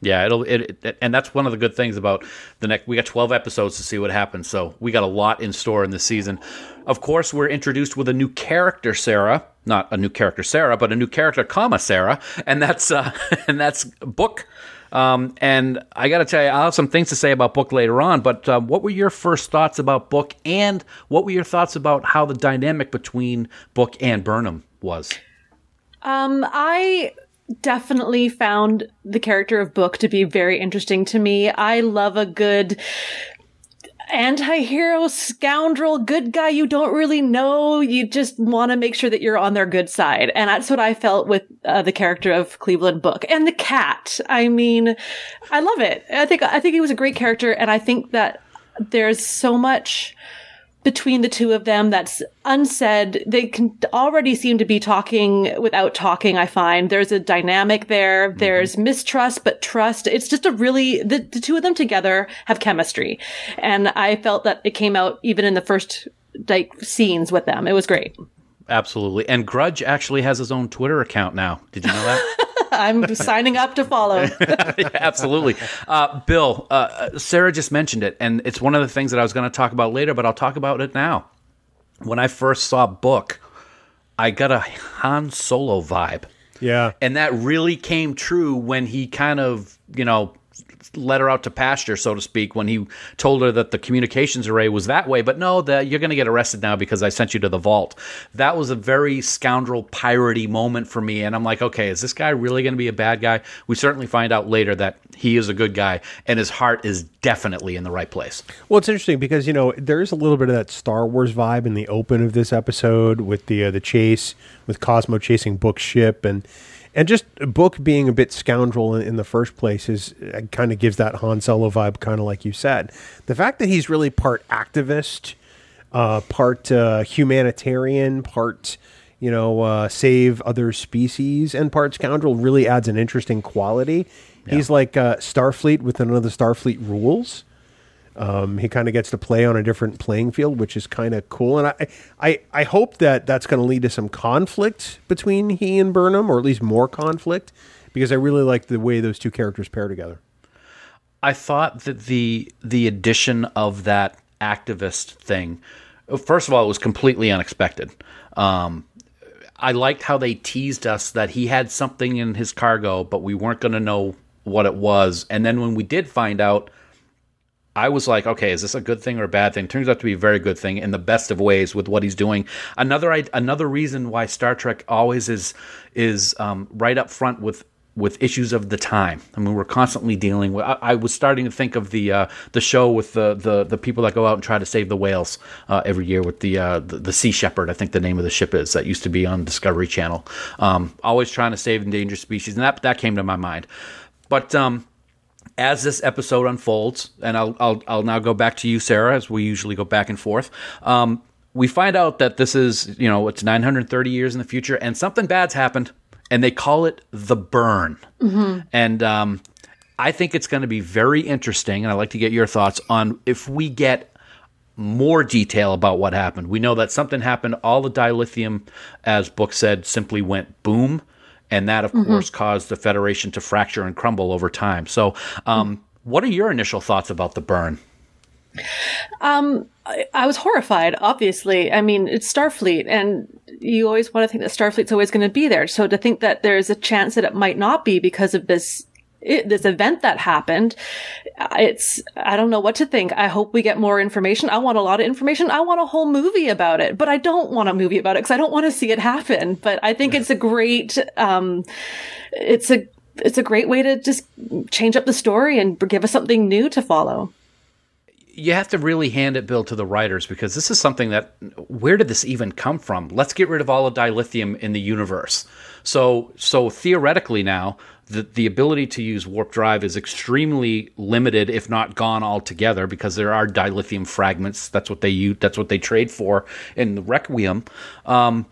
Yeah, 0.00 0.26
it'll 0.26 0.42
it, 0.42 0.78
it 0.84 0.98
and 1.00 1.14
that's 1.14 1.32
one 1.32 1.46
of 1.46 1.52
the 1.52 1.56
good 1.58 1.74
things 1.74 1.96
about 1.96 2.24
the 2.60 2.68
next. 2.68 2.86
We 2.86 2.94
got 2.96 3.06
twelve 3.06 3.32
episodes 3.32 3.78
to 3.78 3.82
see 3.82 3.98
what 3.98 4.10
happens, 4.10 4.46
so 4.48 4.74
we 4.78 4.92
got 4.92 5.02
a 5.02 5.06
lot 5.06 5.40
in 5.40 5.52
store 5.52 5.82
in 5.82 5.90
this 5.90 6.04
season. 6.04 6.38
Of 6.86 7.00
course, 7.00 7.32
we're 7.32 7.48
introduced 7.48 7.96
with 7.96 8.08
a 8.08 8.12
new 8.12 8.28
character, 8.28 8.92
Sarah. 8.92 9.44
Not 9.64 9.88
a 9.90 9.96
new 9.96 10.10
character, 10.10 10.42
Sarah, 10.42 10.76
but 10.76 10.92
a 10.92 10.96
new 10.96 11.06
character, 11.06 11.42
comma 11.42 11.78
Sarah, 11.78 12.20
and 12.46 12.60
that's 12.60 12.90
uh, 12.90 13.12
and 13.48 13.58
that's 13.58 13.84
Book. 13.84 14.46
Um, 14.94 15.34
and 15.38 15.84
I 15.94 16.08
got 16.08 16.18
to 16.18 16.24
tell 16.24 16.42
you, 16.42 16.48
I'll 16.48 16.64
have 16.64 16.74
some 16.74 16.88
things 16.88 17.08
to 17.10 17.16
say 17.16 17.32
about 17.32 17.52
Book 17.52 17.72
later 17.72 18.00
on. 18.00 18.20
But 18.20 18.48
um, 18.48 18.68
what 18.68 18.82
were 18.82 18.90
your 18.90 19.10
first 19.10 19.50
thoughts 19.50 19.78
about 19.78 20.08
Book, 20.08 20.34
and 20.44 20.82
what 21.08 21.24
were 21.24 21.32
your 21.32 21.44
thoughts 21.44 21.76
about 21.76 22.04
how 22.04 22.24
the 22.24 22.34
dynamic 22.34 22.90
between 22.90 23.48
Book 23.74 23.96
and 24.00 24.24
Burnham 24.24 24.62
was? 24.80 25.12
Um, 26.02 26.46
I 26.48 27.12
definitely 27.60 28.28
found 28.28 28.84
the 29.04 29.20
character 29.20 29.60
of 29.60 29.74
Book 29.74 29.98
to 29.98 30.08
be 30.08 30.24
very 30.24 30.58
interesting 30.58 31.04
to 31.06 31.18
me. 31.18 31.50
I 31.50 31.80
love 31.80 32.16
a 32.16 32.24
good 32.24 32.80
anti-hero 34.14 35.08
scoundrel 35.08 35.98
good 35.98 36.32
guy 36.32 36.48
you 36.48 36.66
don't 36.66 36.94
really 36.94 37.20
know. 37.20 37.80
You 37.80 38.08
just 38.08 38.38
want 38.38 38.70
to 38.70 38.76
make 38.76 38.94
sure 38.94 39.10
that 39.10 39.20
you're 39.20 39.36
on 39.36 39.54
their 39.54 39.66
good 39.66 39.90
side. 39.90 40.30
And 40.34 40.48
that's 40.48 40.70
what 40.70 40.80
i 40.80 40.94
felt 40.94 41.26
with 41.26 41.42
uh, 41.64 41.82
the 41.82 41.92
character 41.92 42.32
of 42.32 42.58
cleveland 42.60 43.02
book. 43.02 43.24
And 43.28 43.46
the 43.46 43.52
cat. 43.52 44.20
I 44.28 44.48
mean 44.48 44.96
i 45.50 45.60
love 45.60 45.80
it. 45.80 46.04
I 46.12 46.26
think 46.26 46.42
i 46.42 46.60
think 46.60 46.74
he 46.74 46.80
was 46.80 46.90
a 46.90 46.94
great 46.94 47.16
character. 47.16 47.52
And 47.52 47.70
i 47.70 47.78
think 47.78 48.12
that 48.12 48.42
there's 48.78 49.24
so 49.24 49.58
much 49.58 50.16
between 50.84 51.22
the 51.22 51.28
two 51.28 51.52
of 51.52 51.64
them 51.64 51.90
that's 51.90 52.22
unsaid. 52.44 53.24
They 53.26 53.46
can 53.46 53.76
already 53.92 54.34
seem 54.34 54.58
to 54.58 54.64
be 54.64 54.78
talking 54.78 55.60
without 55.60 55.94
talking, 55.94 56.36
I 56.36 56.46
find. 56.46 56.90
There's 56.90 57.10
a 57.10 57.18
dynamic 57.18 57.88
there. 57.88 58.28
Mm-hmm. 58.28 58.38
There's 58.38 58.76
mistrust, 58.76 59.42
but 59.42 59.62
trust. 59.62 60.06
It's 60.06 60.28
just 60.28 60.46
a 60.46 60.52
really, 60.52 61.02
the, 61.02 61.18
the 61.18 61.40
two 61.40 61.56
of 61.56 61.62
them 61.62 61.74
together 61.74 62.28
have 62.44 62.60
chemistry. 62.60 63.18
And 63.58 63.88
I 63.88 64.16
felt 64.16 64.44
that 64.44 64.60
it 64.62 64.72
came 64.72 64.94
out 64.94 65.18
even 65.22 65.44
in 65.44 65.54
the 65.54 65.62
first 65.62 66.06
like 66.48 66.72
scenes 66.80 67.32
with 67.32 67.46
them. 67.46 67.66
It 67.66 67.72
was 67.72 67.86
great. 67.86 68.16
Absolutely. 68.68 69.28
And 69.28 69.46
Grudge 69.46 69.82
actually 69.82 70.22
has 70.22 70.38
his 70.38 70.52
own 70.52 70.68
Twitter 70.68 71.00
account 71.00 71.34
now. 71.34 71.60
Did 71.72 71.84
you 71.84 71.92
know 71.92 72.04
that? 72.04 72.36
I'm 72.80 73.14
signing 73.14 73.56
up 73.56 73.74
to 73.76 73.84
follow. 73.84 74.22
yeah, 74.78 74.90
absolutely. 74.94 75.56
Uh, 75.86 76.20
Bill, 76.20 76.66
uh, 76.70 77.18
Sarah 77.18 77.52
just 77.52 77.72
mentioned 77.72 78.02
it, 78.02 78.16
and 78.20 78.42
it's 78.44 78.60
one 78.60 78.74
of 78.74 78.82
the 78.82 78.88
things 78.88 79.10
that 79.10 79.20
I 79.20 79.22
was 79.22 79.32
going 79.32 79.50
to 79.50 79.54
talk 79.54 79.72
about 79.72 79.92
later, 79.92 80.14
but 80.14 80.26
I'll 80.26 80.34
talk 80.34 80.56
about 80.56 80.80
it 80.80 80.94
now. 80.94 81.30
When 81.98 82.18
I 82.18 82.28
first 82.28 82.64
saw 82.64 82.86
Book, 82.86 83.40
I 84.18 84.30
got 84.30 84.50
a 84.52 84.60
Han 84.60 85.30
Solo 85.30 85.80
vibe. 85.80 86.24
Yeah. 86.60 86.92
And 87.00 87.16
that 87.16 87.32
really 87.32 87.76
came 87.76 88.14
true 88.14 88.54
when 88.54 88.86
he 88.86 89.06
kind 89.06 89.40
of, 89.40 89.78
you 89.94 90.04
know, 90.04 90.34
let 90.96 91.20
her 91.20 91.30
out 91.30 91.42
to 91.44 91.50
pasture, 91.50 91.96
so 91.96 92.14
to 92.14 92.20
speak, 92.20 92.54
when 92.54 92.68
he 92.68 92.86
told 93.16 93.42
her 93.42 93.52
that 93.52 93.70
the 93.70 93.78
communications 93.78 94.48
array 94.48 94.68
was 94.68 94.86
that 94.86 95.08
way. 95.08 95.22
But 95.22 95.38
no, 95.38 95.62
that 95.62 95.86
you're 95.86 96.00
going 96.00 96.10
to 96.10 96.16
get 96.16 96.28
arrested 96.28 96.62
now 96.62 96.76
because 96.76 97.02
I 97.02 97.08
sent 97.08 97.34
you 97.34 97.40
to 97.40 97.48
the 97.48 97.58
vault. 97.58 97.98
That 98.34 98.56
was 98.56 98.70
a 98.70 98.74
very 98.74 99.20
scoundrel 99.20 99.84
piratey 99.84 100.48
moment 100.48 100.88
for 100.88 101.00
me, 101.00 101.22
and 101.22 101.34
I'm 101.34 101.44
like, 101.44 101.62
okay, 101.62 101.88
is 101.88 102.00
this 102.00 102.12
guy 102.12 102.30
really 102.30 102.62
going 102.62 102.74
to 102.74 102.78
be 102.78 102.88
a 102.88 102.92
bad 102.92 103.20
guy? 103.20 103.40
We 103.66 103.76
certainly 103.76 104.06
find 104.06 104.32
out 104.32 104.48
later 104.48 104.74
that 104.76 104.98
he 105.16 105.36
is 105.36 105.48
a 105.48 105.54
good 105.54 105.74
guy, 105.74 106.00
and 106.26 106.38
his 106.38 106.50
heart 106.50 106.84
is 106.84 107.02
definitely 107.02 107.76
in 107.76 107.84
the 107.84 107.90
right 107.90 108.10
place. 108.10 108.42
Well, 108.68 108.78
it's 108.78 108.88
interesting 108.88 109.18
because 109.18 109.46
you 109.46 109.52
know 109.52 109.72
there 109.76 110.00
is 110.00 110.12
a 110.12 110.16
little 110.16 110.36
bit 110.36 110.48
of 110.48 110.54
that 110.54 110.70
Star 110.70 111.06
Wars 111.06 111.32
vibe 111.32 111.66
in 111.66 111.74
the 111.74 111.88
open 111.88 112.24
of 112.24 112.32
this 112.32 112.52
episode 112.52 113.20
with 113.20 113.46
the 113.46 113.64
uh, 113.64 113.70
the 113.70 113.80
chase 113.80 114.34
with 114.66 114.80
Cosmo 114.80 115.18
chasing 115.18 115.56
Book 115.56 115.78
ship 115.78 116.24
and 116.24 116.46
and 116.94 117.08
just 117.08 117.24
Book 117.36 117.82
being 117.82 118.08
a 118.08 118.12
bit 118.12 118.32
scoundrel 118.32 118.94
in, 118.94 119.02
in 119.06 119.16
the 119.16 119.24
first 119.24 119.56
place 119.56 119.88
is 119.88 120.14
uh, 120.32 120.42
kind 120.52 120.72
of 120.72 120.78
gives 120.78 120.96
that 120.96 121.16
Han 121.16 121.40
Solo 121.40 121.70
vibe, 121.70 122.00
kind 122.00 122.20
of 122.20 122.26
like 122.26 122.44
you 122.44 122.52
said. 122.52 122.92
The 123.26 123.34
fact 123.34 123.58
that 123.58 123.68
he's 123.68 123.88
really 123.88 124.10
part 124.10 124.46
activist, 124.48 125.34
uh, 125.92 126.20
part 126.22 126.70
uh, 126.70 127.02
humanitarian, 127.02 128.22
part 128.22 128.76
you 129.18 129.30
know 129.30 129.62
uh, 129.62 129.88
save 129.88 130.40
other 130.42 130.72
species, 130.72 131.54
and 131.54 131.72
part 131.72 131.94
scoundrel 131.94 132.36
really 132.36 132.68
adds 132.68 132.88
an 132.88 132.96
interesting 132.96 133.42
quality. 133.42 134.06
Yeah. 134.46 134.56
He's 134.56 134.70
like 134.70 134.96
uh, 134.96 135.16
Starfleet 135.16 135.82
with 135.82 136.00
another 136.00 136.28
Starfleet 136.28 136.78
rules. 136.86 137.44
Um, 138.16 138.58
he 138.58 138.68
kind 138.68 138.86
of 138.88 138.92
gets 138.92 139.10
to 139.10 139.18
play 139.18 139.44
on 139.44 139.56
a 139.56 139.62
different 139.62 139.98
playing 139.98 140.32
field, 140.32 140.60
which 140.60 140.76
is 140.76 140.86
kind 140.86 141.14
of 141.14 141.28
cool. 141.28 141.58
And 141.58 141.68
I, 141.68 141.86
I, 142.20 142.40
I 142.52 142.62
hope 142.64 142.98
that 142.98 143.26
that's 143.26 143.46
going 143.46 143.60
to 143.60 143.66
lead 143.66 143.82
to 143.82 143.90
some 143.90 144.08
conflict 144.08 145.00
between 145.08 145.50
he 145.50 145.78
and 145.78 145.92
Burnham, 145.92 146.30
or 146.30 146.38
at 146.38 146.44
least 146.44 146.62
more 146.62 146.86
conflict, 146.86 147.52
because 147.92 148.12
I 148.12 148.16
really 148.16 148.42
like 148.42 148.66
the 148.66 148.78
way 148.78 149.00
those 149.00 149.18
two 149.18 149.30
characters 149.30 149.68
pair 149.68 149.88
together. 149.88 150.20
I 151.22 151.32
thought 151.32 151.80
that 151.84 152.00
the 152.00 152.52
the 152.62 152.86
addition 152.86 153.46
of 153.56 153.84
that 153.84 154.18
activist 154.40 155.12
thing, 155.14 155.60
first 156.24 156.48
of 156.48 156.54
all, 156.54 156.64
it 156.64 156.68
was 156.68 156.78
completely 156.78 157.30
unexpected. 157.30 157.90
Um, 158.36 158.84
I 159.56 159.72
liked 159.72 160.02
how 160.02 160.18
they 160.18 160.34
teased 160.34 160.86
us 160.86 161.12
that 161.12 161.30
he 161.30 161.46
had 161.46 161.70
something 161.70 162.18
in 162.18 162.34
his 162.34 162.52
cargo, 162.52 163.04
but 163.04 163.22
we 163.22 163.34
weren't 163.34 163.60
going 163.60 163.72
to 163.72 163.80
know 163.80 164.14
what 164.42 164.66
it 164.66 164.74
was. 164.74 165.26
And 165.30 165.46
then 165.46 165.60
when 165.60 165.74
we 165.74 165.82
did 165.82 166.08
find 166.08 166.40
out 166.40 166.70
I 167.76 167.88
was 167.88 168.06
like, 168.06 168.26
okay, 168.26 168.52
is 168.52 168.62
this 168.62 168.74
a 168.74 168.80
good 168.80 169.02
thing 169.02 169.18
or 169.18 169.24
a 169.24 169.28
bad 169.28 169.54
thing? 169.54 169.66
Turns 169.66 169.88
out 169.88 169.98
to 169.98 170.04
be 170.04 170.12
a 170.12 170.18
very 170.18 170.38
good 170.38 170.58
thing 170.58 170.78
in 170.78 170.90
the 170.92 170.98
best 170.98 171.30
of 171.30 171.40
ways 171.40 171.74
with 171.74 171.88
what 171.88 172.02
he's 172.02 172.14
doing. 172.14 172.46
Another 172.76 173.12
another 173.32 173.68
reason 173.68 174.10
why 174.10 174.26
Star 174.26 174.54
Trek 174.54 174.84
always 174.88 175.28
is 175.28 175.54
is 175.94 176.34
um, 176.38 176.68
right 176.72 176.96
up 176.96 177.10
front 177.10 177.40
with 177.40 177.64
with 177.96 178.20
issues 178.20 178.52
of 178.52 178.70
the 178.70 178.76
time. 178.76 179.20
I 179.36 179.40
mean, 179.40 179.54
we're 179.54 179.64
constantly 179.64 180.16
dealing 180.16 180.52
with. 180.52 180.64
I, 180.64 180.78
I 180.80 180.94
was 180.94 181.14
starting 181.14 181.44
to 181.44 181.50
think 181.50 181.76
of 181.76 181.90
the 181.90 182.12
uh, 182.12 182.26
the 182.52 182.60
show 182.60 182.90
with 182.90 183.12
the, 183.12 183.34
the 183.34 183.64
the 183.64 183.78
people 183.78 184.02
that 184.04 184.14
go 184.14 184.26
out 184.26 184.34
and 184.34 184.42
try 184.42 184.58
to 184.58 184.66
save 184.66 184.88
the 184.88 184.96
whales 184.96 185.38
uh, 185.68 185.82
every 185.84 186.06
year 186.06 186.22
with 186.22 186.40
the, 186.40 186.58
uh, 186.58 186.80
the, 186.80 186.98
the 186.98 187.12
Sea 187.12 187.30
Shepherd. 187.30 187.70
I 187.70 187.72
think 187.72 187.92
the 187.92 188.00
name 188.00 188.18
of 188.18 188.24
the 188.24 188.30
ship 188.30 188.54
is 188.54 188.72
that 188.72 188.86
used 188.86 189.02
to 189.04 189.08
be 189.08 189.26
on 189.26 189.44
Discovery 189.44 189.86
Channel. 189.86 190.26
Um, 190.58 190.94
always 191.02 191.30
trying 191.30 191.52
to 191.52 191.56
save 191.56 191.82
endangered 191.82 192.18
species, 192.18 192.54
and 192.54 192.62
that 192.62 192.82
that 192.82 192.98
came 192.98 193.16
to 193.16 193.22
my 193.22 193.36
mind. 193.36 193.66
But 194.28 194.54
um, 194.54 194.86
as 195.56 195.82
this 195.82 196.02
episode 196.02 196.46
unfolds, 196.46 197.10
and 197.22 197.36
I'll, 197.36 197.56
I'll, 197.60 197.82
I'll 197.86 198.02
now 198.02 198.18
go 198.18 198.34
back 198.34 198.56
to 198.58 198.68
you, 198.68 198.80
Sarah, 198.80 199.14
as 199.14 199.30
we 199.30 199.42
usually 199.44 199.74
go 199.74 199.84
back 199.84 200.08
and 200.08 200.18
forth. 200.18 200.50
Um, 200.82 201.22
we 201.52 201.68
find 201.68 201.94
out 201.94 202.18
that 202.18 202.36
this 202.36 202.54
is, 202.54 202.98
you 202.98 203.08
know, 203.08 203.28
it's 203.28 203.44
930 203.44 204.10
years 204.10 204.34
in 204.34 204.38
the 204.38 204.44
future, 204.44 204.76
and 204.76 204.96
something 204.96 205.26
bad's 205.26 205.54
happened, 205.54 205.92
and 206.30 206.42
they 206.42 206.50
call 206.50 206.86
it 206.86 207.02
the 207.12 207.36
burn. 207.36 207.98
Mm-hmm. 208.20 208.60
And 208.72 209.02
um, 209.02 209.40
I 209.98 210.10
think 210.10 210.34
it's 210.34 210.48
going 210.48 210.62
to 210.62 210.66
be 210.66 210.80
very 210.80 211.20
interesting, 211.20 211.84
and 211.84 211.92
I'd 211.92 211.96
like 211.96 212.10
to 212.10 212.18
get 212.18 212.32
your 212.32 212.48
thoughts 212.48 212.80
on 212.88 213.20
if 213.24 213.48
we 213.48 213.68
get 213.68 214.10
more 214.76 215.22
detail 215.22 215.72
about 215.72 216.00
what 216.00 216.12
happened. 216.12 216.48
We 216.48 216.58
know 216.58 216.74
that 216.74 216.90
something 216.90 217.20
happened. 217.20 217.54
All 217.62 217.80
the 217.80 217.90
dilithium, 217.90 218.62
as 219.04 219.28
Book 219.28 219.52
said, 219.52 219.86
simply 219.86 220.20
went 220.20 220.60
boom 220.64 221.02
and 221.54 221.68
that, 221.68 221.84
of 221.84 221.92
mm-hmm. 221.92 222.10
course, 222.10 222.30
caused 222.30 222.68
the 222.68 222.76
Federation 222.76 223.30
to 223.30 223.40
fracture 223.40 223.84
and 223.84 223.94
crumble 223.94 224.32
over 224.32 224.50
time. 224.50 224.86
So, 224.86 225.14
um, 225.46 225.82
what 226.02 226.24
are 226.24 226.28
your 226.28 226.50
initial 226.50 226.80
thoughts 226.80 227.10
about 227.10 227.34
the 227.34 227.40
burn? 227.40 227.78
Um, 229.20 229.66
I, 229.86 230.06
I, 230.14 230.26
was 230.26 230.36
horrified. 230.36 230.96
Obviously, 231.00 231.72
I 231.72 231.80
mean 231.80 232.06
it's 232.06 232.32
Starfleet, 232.32 232.86
and 232.88 233.26
you 233.60 233.86
always 233.86 234.12
want 234.12 234.24
to 234.24 234.28
think 234.28 234.42
that 234.42 234.50
Starfleet's 234.50 234.92
always 234.92 235.10
going 235.10 235.26
to 235.26 235.32
be 235.32 235.48
there. 235.48 235.66
So 235.66 235.86
to 235.86 235.96
think 235.96 236.20
that 236.20 236.42
there's 236.42 236.70
a 236.70 236.74
chance 236.74 237.14
that 237.14 237.24
it 237.24 237.34
might 237.34 237.58
not 237.58 237.84
be 237.84 237.98
because 237.98 238.34
of 238.34 238.46
this 238.46 238.86
it, 239.24 239.48
this 239.48 239.64
event 239.64 240.02
that 240.02 240.18
happened. 240.18 240.76
It's, 241.52 242.02
I 242.16 242.36
don't 242.36 242.50
know 242.50 242.60
what 242.60 242.76
to 242.76 242.86
think. 242.86 243.12
I 243.12 243.28
hope 243.28 243.52
we 243.52 243.62
get 243.62 243.78
more 243.78 244.00
information. 244.00 244.50
I 244.50 244.58
want 244.58 244.78
a 244.78 244.82
lot 244.82 245.00
of 245.00 245.06
information. 245.06 245.50
I 245.50 245.60
want 245.60 245.80
a 245.80 245.86
whole 245.86 246.06
movie 246.06 246.48
about 246.48 246.80
it, 246.80 246.96
but 246.98 247.08
I 247.08 247.16
don't 247.16 247.50
want 247.50 247.68
a 247.68 247.74
movie 247.74 247.98
about 247.98 248.16
it 248.16 248.20
because 248.20 248.30
I 248.30 248.36
don't 248.36 248.52
want 248.52 248.66
to 248.66 248.70
see 248.70 248.90
it 248.92 248.98
happen. 248.98 249.54
But 249.54 249.80
I 249.82 249.94
think 249.94 250.14
it's 250.14 250.30
a 250.30 250.34
great, 250.34 250.98
um, 251.16 251.64
it's 252.32 252.70
a, 252.70 252.86
it's 253.16 253.38
a 253.38 253.42
great 253.42 253.68
way 253.68 253.82
to 253.82 254.00
just 254.00 254.24
change 254.70 254.96
up 254.96 255.06
the 255.06 255.12
story 255.12 255.58
and 255.58 255.78
give 255.88 256.04
us 256.04 256.10
something 256.10 256.48
new 256.48 256.68
to 256.68 256.82
follow 256.82 257.32
you 258.36 258.52
have 258.52 258.68
to 258.68 258.78
really 258.78 259.10
hand 259.10 259.36
it, 259.36 259.46
Bill, 259.46 259.64
to 259.64 259.76
the 259.76 259.86
writers 259.86 260.26
because 260.26 260.54
this 260.56 260.70
is 260.70 260.80
something 260.80 261.10
that 261.10 261.36
where 261.68 261.96
did 261.96 262.08
this 262.08 262.24
even 262.24 262.52
come 262.52 262.78
from? 262.78 263.08
Let's 263.08 263.32
get 263.32 263.48
rid 263.48 263.60
of 263.60 263.70
all 263.70 263.88
the 263.88 264.00
dilithium 264.00 264.58
in 264.58 264.72
the 264.72 264.80
universe. 264.80 265.46
So, 265.84 266.32
so 266.36 266.68
theoretically 266.70 267.42
now, 267.42 267.76
the, 268.06 268.22
the 268.22 268.46
ability 268.46 268.86
to 268.88 269.02
use 269.02 269.26
warp 269.26 269.52
drive 269.52 269.84
is 269.84 269.96
extremely 269.96 270.90
limited, 270.96 271.48
if 271.48 271.70
not 271.70 271.94
gone 271.94 272.22
altogether, 272.22 272.86
because 272.86 273.16
there 273.16 273.32
are 273.32 273.46
dilithium 273.46 274.06
fragments. 274.06 274.68
That's 274.68 274.90
what 274.90 275.00
they 275.00 275.08
use. 275.08 275.36
That's 275.40 275.56
what 275.56 275.68
they 275.68 275.78
trade 275.78 276.10
for 276.10 276.44
in 276.76 276.96
the 276.96 277.02
Requiem. 277.02 277.64
Um, 278.04 278.46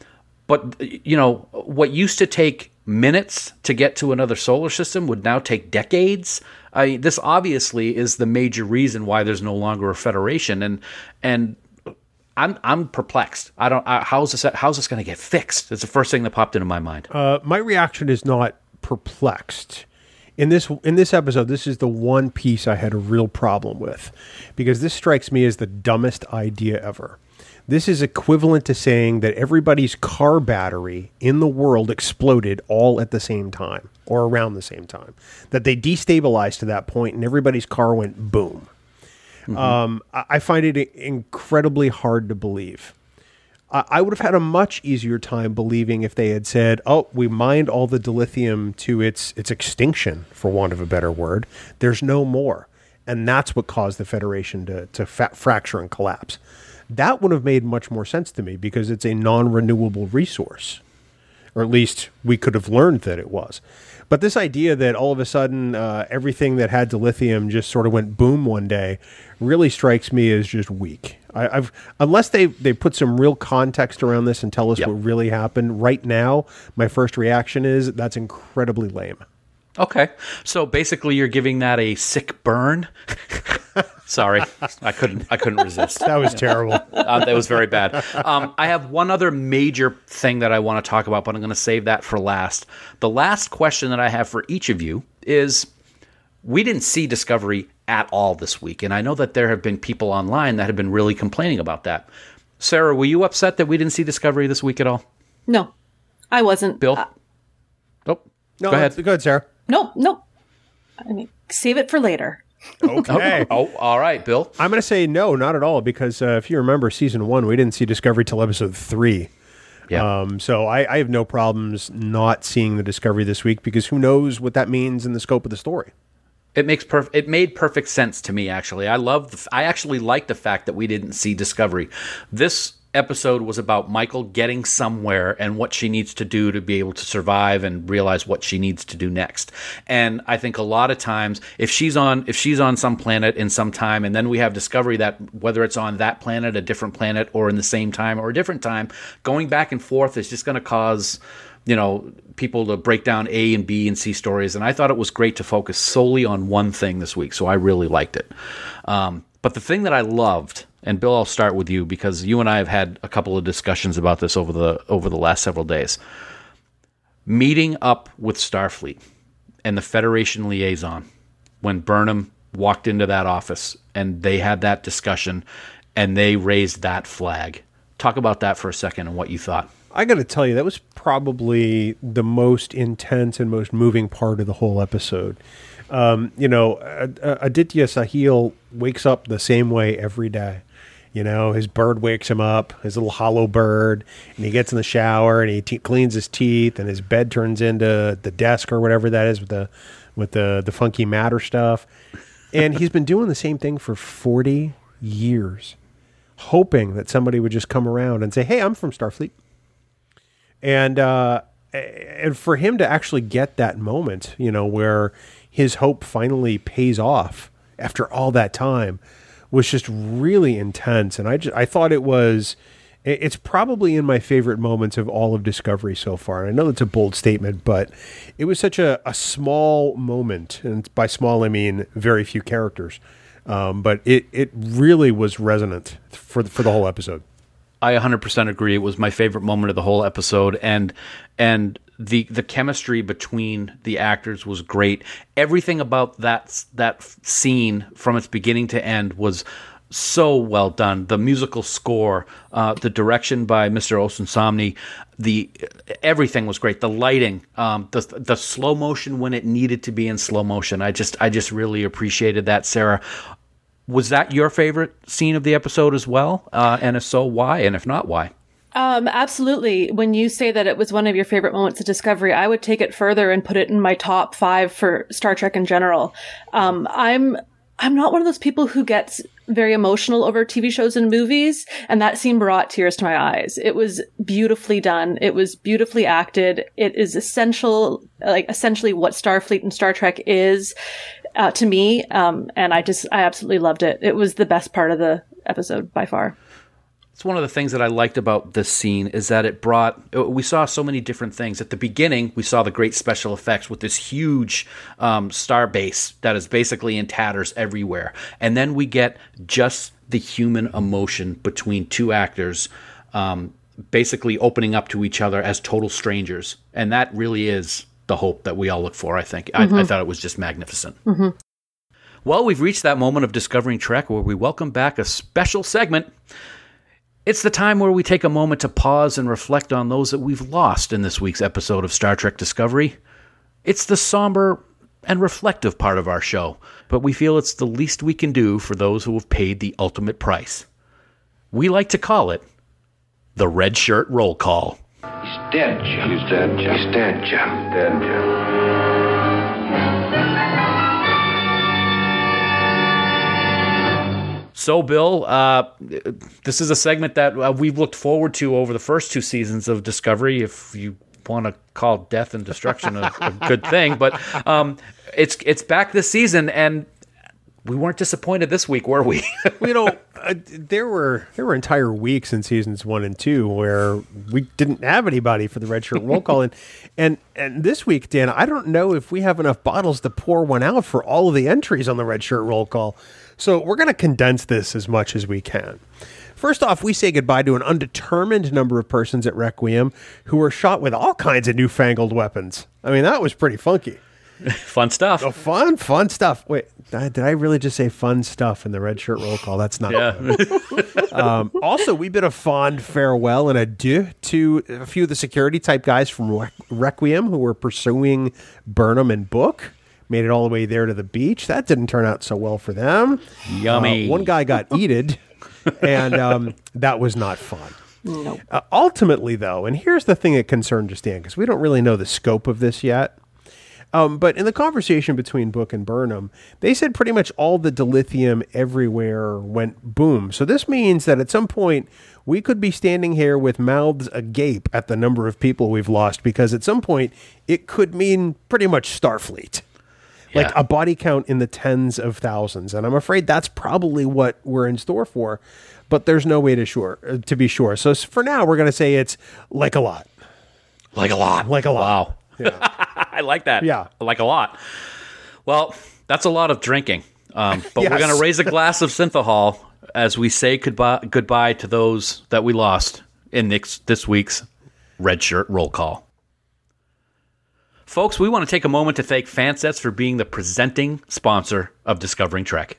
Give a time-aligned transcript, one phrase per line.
[0.46, 5.24] but you know what used to take minutes to get to another solar system would
[5.24, 6.40] now take decades.
[6.72, 10.80] I, this obviously is the major reason why there's no longer a federation, and
[11.22, 11.56] and
[12.36, 13.52] I'm I'm perplexed.
[13.58, 13.86] I don't.
[13.86, 14.42] Uh, how's this?
[14.54, 15.68] How's this going to get fixed?
[15.68, 17.08] That's the first thing that popped into my mind.
[17.10, 19.84] Uh, my reaction is not perplexed.
[20.38, 23.78] in this in this episode, this is the one piece I had a real problem
[23.78, 24.12] with
[24.56, 27.18] because this strikes me as the dumbest idea ever.
[27.68, 33.12] This is equivalent to saying that everybody's car battery in the world exploded all at
[33.12, 35.14] the same time or around the same time.
[35.50, 38.68] That they destabilized to that point and everybody's car went boom.
[39.48, 42.94] Um, I find it incredibly hard to believe.
[43.70, 47.08] I I would have had a much easier time believing if they had said, "Oh,
[47.12, 51.46] we mined all the dilithium to its its extinction, for want of a better word.
[51.78, 52.68] There's no more,"
[53.06, 56.38] and that's what caused the Federation to to fa- fracture and collapse.
[56.90, 60.80] That would have made much more sense to me because it's a non-renewable resource,
[61.54, 63.62] or at least we could have learned that it was.
[64.12, 67.86] But this idea that all of a sudden uh, everything that had dilithium just sort
[67.86, 68.98] of went boom one day
[69.40, 71.16] really strikes me as just weak.
[71.32, 74.88] I, I've unless they they put some real context around this and tell us Yep.
[74.88, 75.80] what really happened.
[75.80, 76.44] Right now,
[76.76, 79.16] my first reaction is that's incredibly lame.
[79.78, 80.10] Okay.
[80.44, 82.88] So basically, you're giving that a sick burn.
[84.06, 84.42] Sorry,
[84.82, 85.26] I couldn't.
[85.30, 86.00] I couldn't resist.
[86.00, 86.74] That was terrible.
[86.92, 88.04] Uh, that was very bad.
[88.14, 91.40] Um, I have one other major thing that I want to talk about, but I'm
[91.40, 92.66] going to save that for last.
[93.00, 95.66] The last question that I have for each of you is:
[96.42, 99.78] We didn't see Discovery at all this week, and I know that there have been
[99.78, 102.06] people online that have been really complaining about that.
[102.58, 105.02] Sarah, were you upset that we didn't see Discovery this week at all?
[105.46, 105.72] No,
[106.30, 106.78] I wasn't.
[106.80, 106.96] Bill?
[106.98, 107.06] Uh,
[108.06, 108.20] Oh,
[108.60, 108.94] No, go ahead.
[109.02, 109.46] Go ahead, Sarah.
[109.68, 110.24] No, no.
[110.98, 112.44] I mean, save it for later.
[112.82, 113.46] Okay.
[113.50, 114.52] Oh, all right, Bill.
[114.58, 117.46] I'm going to say no, not at all, because uh, if you remember season one,
[117.46, 119.28] we didn't see Discovery till episode three.
[119.90, 120.20] Yeah.
[120.20, 123.98] Um, so I, I have no problems not seeing the Discovery this week because who
[123.98, 125.92] knows what that means in the scope of the story.
[126.54, 128.86] It makes perf- it made perfect sense to me actually.
[128.86, 131.88] I love the f- I actually like the fact that we didn't see Discovery.
[132.30, 136.78] This episode was about Michael getting somewhere and what she needs to do to be
[136.78, 139.50] able to survive and realize what she needs to do next.
[139.86, 143.36] And I think a lot of times if she's on if she's on some planet
[143.36, 146.60] in some time and then we have Discovery that whether it's on that planet, a
[146.60, 148.88] different planet or in the same time or a different time,
[149.22, 151.18] going back and forth is just going to cause
[151.64, 154.90] you know people to break down A and B and C stories, and I thought
[154.90, 157.32] it was great to focus solely on one thing this week.
[157.32, 158.30] So I really liked it.
[158.86, 162.40] Um, but the thing that I loved, and Bill, I'll start with you because you
[162.40, 165.42] and I have had a couple of discussions about this over the over the last
[165.42, 165.98] several days.
[167.24, 168.98] Meeting up with Starfleet
[169.64, 171.08] and the Federation liaison
[171.60, 175.44] when Burnham walked into that office and they had that discussion
[175.94, 177.62] and they raised that flag.
[177.98, 179.70] Talk about that for a second and what you thought.
[179.94, 184.40] I got to tell you, that was probably the most intense and most moving part
[184.40, 185.36] of the whole episode.
[185.90, 190.62] Um, you know, Ad- Ad- Aditya Sahil wakes up the same way every day.
[191.12, 194.02] You know, his bird wakes him up, his little hollow bird,
[194.36, 197.30] and he gets in the shower and he te- cleans his teeth, and his bed
[197.30, 199.68] turns into the desk or whatever that is with the
[200.16, 201.86] with the the funky matter stuff.
[202.54, 205.76] And he's been doing the same thing for forty years,
[206.36, 209.30] hoping that somebody would just come around and say, "Hey, I'm from Starfleet."
[210.62, 215.12] and uh, and for him to actually get that moment, you know, where
[215.48, 219.00] his hope finally pays off after all that time,
[219.52, 221.20] was just really intense.
[221.20, 222.56] And I just, I thought it was.
[223.04, 226.44] It's probably in my favorite moments of all of Discovery so far.
[226.44, 227.90] And I know that's a bold statement, but
[228.38, 230.60] it was such a, a small moment.
[230.62, 233.00] And by small, I mean very few characters.
[233.44, 237.24] Um, but it, it really was resonant for, for the whole episode.
[237.82, 238.76] I 100% agree.
[238.76, 240.92] It was my favorite moment of the whole episode, and
[241.36, 245.04] and the the chemistry between the actors was great.
[245.36, 249.44] Everything about that that scene from its beginning to end was
[249.90, 251.06] so well done.
[251.06, 253.96] The musical score, uh, the direction by Mr.
[253.98, 254.76] Osunsanmi,
[255.18, 255.50] the
[256.02, 256.80] everything was great.
[256.80, 260.82] The lighting, um, the the slow motion when it needed to be in slow motion.
[260.82, 263.00] I just I just really appreciated that, Sarah.
[263.86, 266.48] Was that your favorite scene of the episode as well?
[266.52, 267.60] Uh, and if so, why?
[267.60, 268.30] And if not, why?
[268.74, 269.90] Um, absolutely.
[269.90, 272.62] When you say that it was one of your favorite moments of Discovery, I would
[272.62, 276.14] take it further and put it in my top five for Star Trek in general.
[276.52, 277.36] Um, I'm
[277.78, 281.66] I'm not one of those people who gets very emotional over TV shows and movies,
[281.88, 283.58] and that scene brought tears to my eyes.
[283.58, 285.18] It was beautifully done.
[285.20, 286.64] It was beautifully acted.
[286.76, 290.74] It is essential, like essentially what Starfleet and Star Trek is
[291.34, 292.04] uh, to me.
[292.04, 293.98] Um, and I just I absolutely loved it.
[294.00, 296.36] It was the best part of the episode by far.
[297.12, 300.16] It's one of the things that I liked about this scene is that it brought.
[300.16, 301.60] We saw so many different things.
[301.60, 304.66] At the beginning, we saw the great special effects with this huge
[304.98, 310.18] um, star base that is basically in tatters everywhere, and then we get just the
[310.18, 312.68] human emotion between two actors,
[313.12, 313.52] um,
[313.90, 318.42] basically opening up to each other as total strangers, and that really is the hope
[318.44, 319.18] that we all look for.
[319.18, 320.96] I think I, I thought it was just magnificent.
[322.24, 326.10] Well, we've reached that moment of discovering Trek where we welcome back a special segment.
[327.24, 330.18] It's the time where we take a moment to pause and reflect on those that
[330.18, 332.96] we've lost in this week's episode of Star Trek Discovery.
[333.62, 334.64] It's the somber
[335.04, 336.56] and reflective part of our show,
[336.88, 339.72] but we feel it's the least we can do for those who have paid the
[339.78, 340.66] ultimate price.
[341.52, 342.42] We like to call it
[343.36, 344.80] the Red Shirt Roll Call.
[345.02, 346.10] He's dead, Jim.
[346.10, 346.74] He's dead, Jim.
[346.74, 347.70] He's dead, Jim.
[347.70, 348.61] Dead, Jim.
[354.62, 355.70] So, Bill, uh,
[356.44, 359.66] this is a segment that uh, we've looked forward to over the first two seasons
[359.66, 360.40] of Discovery.
[360.40, 360.96] If you
[361.26, 364.78] want to call death and destruction a, a good thing, but um,
[365.16, 366.86] it's it's back this season, and
[367.64, 369.24] we weren't disappointed this week, were we?
[369.60, 373.96] you know, uh, there were there were entire weeks in seasons one and two where
[374.30, 376.54] we didn't have anybody for the red shirt roll call, and
[376.96, 380.44] and and this week, Dan, I don't know if we have enough bottles to pour
[380.44, 382.96] one out for all of the entries on the red shirt roll call.
[383.42, 385.80] So we're going to condense this as much as we can.
[386.36, 389.92] First off, we say goodbye to an undetermined number of persons at Requiem
[390.26, 392.68] who were shot with all kinds of newfangled weapons.
[392.84, 393.98] I mean, that was pretty funky.
[394.48, 395.24] Fun stuff.
[395.24, 396.44] Oh, fun, fun stuff.
[396.48, 399.58] Wait, did I really just say fun stuff in the red shirt roll call?
[399.58, 399.92] That's not.
[399.92, 400.14] Yeah.
[401.12, 405.60] Um, also, we bid a fond farewell and adieu to a few of the security
[405.60, 408.32] type guys from Requ- Requiem who were pursuing
[408.66, 409.72] Burnham and Book.
[410.12, 411.46] Made it all the way there to the beach.
[411.46, 413.18] That didn't turn out so well for them.
[413.48, 414.06] Yummy.
[414.06, 415.18] Uh, one guy got eated,
[415.80, 417.72] and um, that was not fun.
[418.04, 418.38] Nope.
[418.50, 421.96] Uh, ultimately, though, and here's the thing that concerned Justin, because we don't really know
[421.96, 423.16] the scope of this yet.
[423.94, 427.72] Um, but in the conversation between Book and Burnham, they said pretty much all the
[427.72, 430.30] dilithium everywhere went boom.
[430.30, 431.88] So this means that at some point
[432.26, 436.22] we could be standing here with mouths agape at the number of people we've lost,
[436.22, 437.14] because at some point
[437.48, 439.62] it could mean pretty much Starfleet.
[440.34, 444.38] Like a body count in the tens of thousands, and I'm afraid that's probably what
[444.44, 445.40] we're in store for.
[445.88, 447.76] But there's no way to sure uh, to be sure.
[447.76, 449.18] So for now, we're going to say it's
[449.50, 450.06] like a lot.
[450.94, 451.48] like a lot.
[451.48, 452.16] Like a lot.
[452.38, 452.50] Wow.
[453.12, 453.62] I like that.
[453.62, 453.88] Yeah.
[454.00, 454.58] I like a lot.
[455.44, 455.74] Well,
[456.06, 457.02] that's a lot of drinking.
[457.34, 459.58] Um, but we're going to raise a glass of synthahol
[459.94, 464.44] as we say goodbye, goodbye to those that we lost in this, this week's
[464.98, 466.06] Red Shirt Roll Call.
[467.92, 471.74] Folks, we want to take a moment to thank Fansets for being the presenting sponsor
[471.84, 472.78] of Discovering Trek.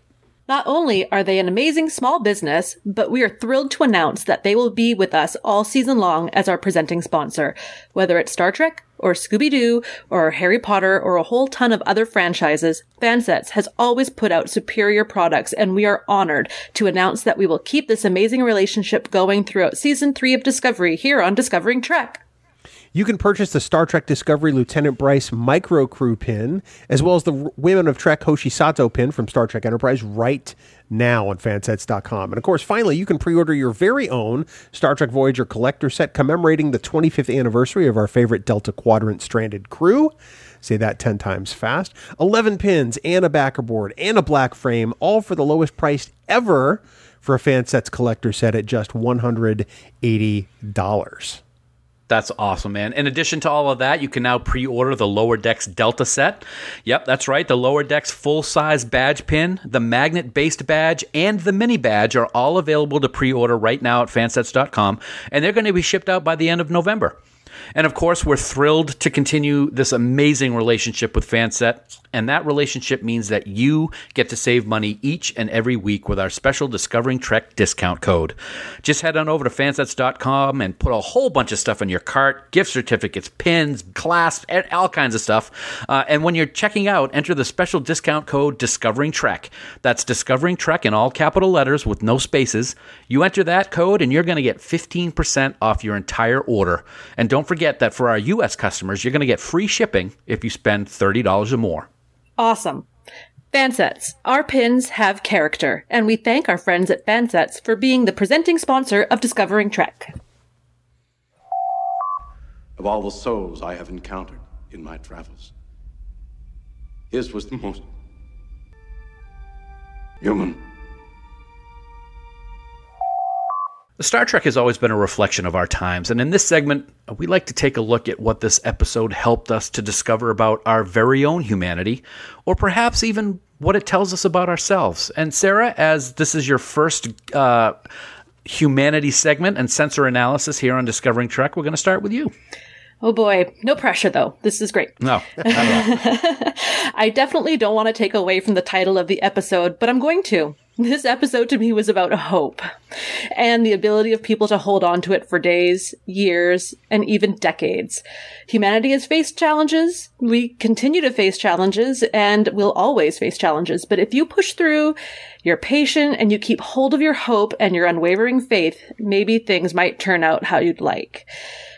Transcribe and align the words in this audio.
Not 0.49 0.65
only 0.65 1.08
are 1.12 1.23
they 1.23 1.38
an 1.38 1.47
amazing 1.47 1.91
small 1.91 2.19
business, 2.19 2.78
but 2.84 3.12
we 3.12 3.21
are 3.21 3.30
thrilled 3.30 3.69
to 3.71 3.84
announce 3.84 4.23
that 4.23 4.41
they 4.41 4.56
will 4.56 4.71
be 4.71 4.95
with 4.95 5.13
us 5.13 5.36
all 5.43 5.63
season 5.63 5.99
long 5.99 6.32
as 6.32 6.47
our 6.47 6.58
presenting 6.58 7.04
sponsor. 7.04 7.54
Whether 7.91 8.17
it's 8.17 8.32
Star 8.32 8.52
Trek, 8.52 8.84
or 8.97 9.13
Scooby 9.13 9.52
Doo, 9.52 9.84
or 10.10 10.32
Harry 10.32 10.58
Potter, 10.58 10.99
or 10.99 11.17
a 11.17 11.23
whole 11.23 11.47
ton 11.47 11.71
of 11.71 11.84
other 11.84 12.08
franchises, 12.08 12.82
Fansets 12.99 13.49
has 13.49 13.69
always 13.78 14.10
put 14.10 14.32
out 14.32 14.49
superior 14.49 15.06
products, 15.06 15.54
and 15.54 15.76
we 15.76 15.86
are 15.86 16.04
honored 16.08 16.49
to 16.73 16.88
announce 16.88 17.21
that 17.21 17.38
we 17.38 17.45
will 17.45 17.60
keep 17.60 17.88
this 17.88 18.04
amazing 18.04 18.41
relationship 18.41 19.12
going 19.12 19.43
throughout 19.43 19.78
season 19.78 20.15
three 20.15 20.34
of 20.34 20.41
Discovery 20.41 20.95
here 20.95 21.21
on 21.21 21.36
Discovering 21.36 21.82
Trek. 21.82 22.22
You 22.95 23.06
can 23.06 23.17
purchase 23.17 23.51
the 23.51 23.60
Star 23.60 23.88
Trek 23.88 24.06
Discovery 24.06 24.51
Lieutenant 24.51 24.99
Bryce 24.99 25.32
Micro 25.32 25.88
Crew 25.88 26.15
pin, 26.15 26.62
as 26.89 27.01
well 27.01 27.15
as 27.15 27.23
the 27.23 27.51
Women 27.58 27.88
of 27.88 27.97
Trek 27.97 28.21
Hoshi 28.21 28.51
Sato 28.51 28.88
pin 28.88 29.10
from 29.10 29.27
Star 29.27 29.47
Trek 29.47 29.65
Enterprise 29.65 30.03
right 30.03 30.53
now 30.91 31.27
on 31.29 31.39
fansets.com. 31.39 32.32
And 32.32 32.38
of 32.38 32.43
course, 32.43 32.62
finally, 32.62 32.95
you 32.95 33.08
can 33.08 33.17
pre 33.17 33.34
order 33.34 33.51
your 33.51 33.71
very 33.71 34.08
own 34.10 34.45
Star 34.71 34.93
Trek 34.93 35.10
Voyager 35.10 35.43
collector 35.43 35.89
set 35.89 36.13
commemorating 36.13 36.69
the 36.69 36.77
25th 36.77 37.36
anniversary 37.36 37.88
of 37.88 37.97
our 37.97 38.06
favorite 38.08 38.45
Delta 38.45 38.71
Quadrant 38.71 39.23
stranded 39.23 39.71
crew. 39.71 40.12
Say 40.62 40.77
that 40.77 40.99
10 40.99 41.17
times 41.17 41.51
fast. 41.51 41.95
11 42.19 42.60
pins 42.60 42.99
and 43.03 43.25
a 43.25 43.29
backer 43.29 43.63
board 43.63 43.95
and 43.97 44.19
a 44.19 44.21
black 44.21 44.53
frame, 44.53 44.93
all 44.99 45.23
for 45.23 45.34
the 45.34 45.43
lowest 45.43 45.75
price 45.77 46.12
ever 46.29 46.79
for 47.19 47.34
a 47.34 47.39
Fansets 47.39 47.89
collector 47.89 48.32
set 48.32 48.53
at 48.53 48.67
just 48.67 48.91
$180. 48.91 49.65
That's 52.09 52.31
awesome, 52.37 52.73
man. 52.73 52.93
In 52.93 53.07
addition 53.07 53.39
to 53.41 53.49
all 53.49 53.71
of 53.71 53.79
that, 53.79 54.01
you 54.01 54.09
can 54.09 54.23
now 54.23 54.37
pre 54.37 54.65
order 54.67 54.93
the 54.93 55.07
Lower 55.07 55.37
Decks 55.37 55.65
Delta 55.65 56.05
set. 56.05 56.43
Yep, 56.83 57.05
that's 57.05 57.27
right. 57.27 57.47
The 57.47 57.57
Lower 57.57 57.83
Decks 57.83 58.11
full 58.11 58.43
size 58.43 58.83
badge 58.83 59.25
pin, 59.25 59.59
the 59.63 59.79
magnet 59.79 60.33
based 60.33 60.67
badge, 60.67 61.05
and 61.13 61.39
the 61.39 61.53
mini 61.53 61.77
badge 61.77 62.15
are 62.15 62.27
all 62.27 62.57
available 62.57 62.99
to 62.99 63.09
pre 63.09 63.31
order 63.31 63.57
right 63.57 63.81
now 63.81 64.03
at 64.03 64.09
fansets.com, 64.09 64.99
and 65.31 65.43
they're 65.43 65.53
going 65.53 65.65
to 65.65 65.73
be 65.73 65.81
shipped 65.81 66.09
out 66.09 66.23
by 66.23 66.35
the 66.35 66.49
end 66.49 66.61
of 66.61 66.69
November. 66.69 67.17
And 67.75 67.86
of 67.86 67.93
course, 67.93 68.25
we're 68.25 68.38
thrilled 68.38 68.99
to 68.99 69.09
continue 69.09 69.69
this 69.71 69.91
amazing 69.91 70.55
relationship 70.55 71.15
with 71.15 71.29
Fanset. 71.29 71.99
And 72.13 72.29
that 72.29 72.45
relationship 72.45 73.01
means 73.01 73.29
that 73.29 73.47
you 73.47 73.89
get 74.13 74.29
to 74.29 74.36
save 74.36 74.67
money 74.67 74.99
each 75.01 75.33
and 75.36 75.49
every 75.49 75.75
week 75.75 76.07
with 76.07 76.19
our 76.19 76.29
special 76.29 76.67
Discovering 76.67 77.17
Trek 77.17 77.55
discount 77.55 78.01
code. 78.01 78.36
Just 78.83 79.01
head 79.01 79.17
on 79.17 79.27
over 79.27 79.43
to 79.43 79.49
fansets.com 79.49 80.62
and 80.62 80.77
put 80.77 80.93
a 80.93 80.99
whole 80.99 81.31
bunch 81.31 81.51
of 81.51 81.57
stuff 81.57 81.81
in 81.81 81.89
your 81.89 81.99
cart 81.99 82.51
gift 82.51 82.69
certificates, 82.69 83.29
pins, 83.39 83.83
clasps, 83.95 84.45
all 84.71 84.89
kinds 84.89 85.15
of 85.15 85.21
stuff. 85.21 85.49
Uh, 85.89 86.03
and 86.07 86.23
when 86.23 86.36
you're 86.36 86.45
checking 86.45 86.88
out, 86.88 87.09
enter 87.13 87.33
the 87.33 87.43
special 87.43 87.79
discount 87.79 88.27
code 88.27 88.59
Discovering 88.59 89.12
Trek. 89.12 89.49
That's 89.81 90.03
Discovering 90.03 90.55
Trek 90.55 90.86
in 90.86 90.93
all 90.93 91.09
capital 91.09 91.49
letters 91.49 91.83
with 91.83 92.03
no 92.03 92.19
spaces. 92.19 92.75
You 93.07 93.23
enter 93.23 93.43
that 93.45 93.71
code 93.71 94.03
and 94.03 94.13
you're 94.13 94.23
going 94.23 94.36
to 94.36 94.43
get 94.43 94.59
15% 94.59 95.55
off 95.62 95.83
your 95.83 95.95
entire 95.95 96.41
order. 96.41 96.86
And 97.17 97.27
don't 97.27 97.47
forget 97.47 97.62
that 97.80 97.93
for 97.93 98.10
our 98.10 98.17
U.S. 98.17 98.56
customers, 98.56 99.04
you're 99.04 99.12
going 99.12 99.19
to 99.21 99.26
get 99.26 99.39
free 99.39 99.67
shipping 99.67 100.13
if 100.28 100.43
you 100.43 100.49
spend 100.49 100.88
$30 100.88 101.52
or 101.52 101.58
more. 101.58 101.89
Awesome. 102.38 102.88
Fansets. 103.54 104.13
Our 104.26 104.43
pins 104.43 104.89
have 104.89 105.23
character, 105.23 105.86
and 105.89 106.06
we 106.06 106.15
thank 106.15 106.49
our 106.49 106.58
friends 106.58 106.89
at 106.89 107.06
Fansets 107.06 107.63
for 107.63 107.76
being 107.76 108.06
the 108.06 108.13
presenting 108.13 108.58
sponsor 108.58 109.04
of 109.12 109.21
Discovering 109.21 109.69
Trek. 109.69 110.15
of 112.80 112.88
all 112.88 113.02
the 113.02 113.12
souls 113.12 113.62
I 113.62 113.76
have 113.76 113.88
encountered 113.89 114.39
in 114.71 114.84
my 114.84 114.97
travels. 114.97 115.54
His 117.12 117.32
was 117.32 117.45
the 117.45 117.58
most 117.58 117.82
human. 120.19 120.62
Star 123.99 124.25
Trek 124.25 124.43
has 124.45 124.58
always 124.58 124.77
been 124.77 124.89
a 124.89 124.97
reflection 124.97 125.45
of 125.45 125.56
our 125.56 125.67
times, 125.67 126.10
and 126.10 126.19
in 126.19 126.32
this 126.32 126.45
segment, 126.45 126.89
we 127.17 127.27
like 127.27 127.45
to 127.45 127.53
take 127.53 127.77
a 127.77 127.82
look 127.82 128.10
at 128.10 128.19
what 128.19 128.39
this 128.39 128.60
episode 128.63 129.13
helped 129.13 129.51
us 129.51 129.69
to 129.69 129.84
discover 129.84 130.32
about 130.32 130.62
our 130.65 130.84
very 130.84 131.23
own 131.23 131.41
humanity, 131.41 132.03
or 132.45 132.56
perhaps 132.56 133.03
even 133.03 133.39
what 133.60 133.75
it 133.75 133.86
tells 133.86 134.12
us 134.12 134.25
about 134.25 134.49
ourselves. 134.49 135.12
And 135.12 135.32
Sarah, 135.32 135.75
as 135.77 136.13
this 136.13 136.34
is 136.34 136.47
your 136.47 136.58
first 136.58 137.08
uh, 137.36 137.73
humanity 138.45 139.12
segment 139.12 139.58
and 139.60 139.69
sensor 139.69 140.08
analysis 140.08 140.58
here 140.58 140.75
on 140.75 140.86
Discovering 140.86 141.27
Trek, 141.27 141.56
we're 141.56 141.63
going 141.63 141.73
to 141.73 141.77
start 141.77 142.01
with 142.01 142.12
you. 142.12 142.32
Oh 143.01 143.12
boy, 143.12 143.53
no 143.63 143.75
pressure 143.75 144.10
though. 144.10 144.38
This 144.43 144.62
is 144.62 144.71
great. 144.71 144.99
No, 145.01 145.21
not 145.38 145.45
at 145.45 146.45
all. 146.45 146.53
I 146.95 147.10
definitely 147.10 147.58
don't 147.58 147.75
want 147.75 147.88
to 147.88 147.93
take 147.93 148.13
away 148.13 148.39
from 148.39 148.53
the 148.53 148.62
title 148.62 148.97
of 148.97 149.08
the 149.08 149.21
episode, 149.21 149.77
but 149.77 149.89
I'm 149.89 149.99
going 149.99 150.23
to. 150.23 150.56
This 150.75 151.05
episode 151.05 151.49
to 151.49 151.59
me 151.59 151.71
was 151.71 151.88
about 151.88 152.12
hope 152.13 152.59
and 153.36 153.63
the 153.63 153.73
ability 153.73 154.12
of 154.12 154.23
people 154.23 154.47
to 154.47 154.57
hold 154.57 154.83
on 154.83 155.01
to 155.01 155.13
it 155.13 155.29
for 155.29 155.38
days, 155.38 155.93
years, 156.07 156.73
and 156.89 157.07
even 157.07 157.36
decades. 157.36 158.01
Humanity 158.47 158.89
has 158.89 159.05
faced 159.05 159.38
challenges. 159.38 160.09
We 160.17 160.49
continue 160.49 160.99
to 161.01 161.12
face 161.12 161.38
challenges 161.38 162.03
and 162.12 162.47
will 162.53 162.71
always 162.71 163.19
face 163.19 163.38
challenges. 163.38 163.86
But 163.86 163.99
if 163.99 164.15
you 164.15 164.25
push 164.25 164.53
through, 164.53 164.95
you're 165.43 165.57
patient 165.57 166.15
and 166.17 166.31
you 166.31 166.39
keep 166.39 166.59
hold 166.59 166.95
of 166.95 167.01
your 167.01 167.13
hope 167.13 167.53
and 167.59 167.75
your 167.75 167.86
unwavering 167.86 168.41
faith, 168.41 168.81
maybe 168.97 169.38
things 169.38 169.75
might 169.75 169.99
turn 169.99 170.23
out 170.23 170.45
how 170.45 170.57
you'd 170.57 170.81
like. 170.81 171.27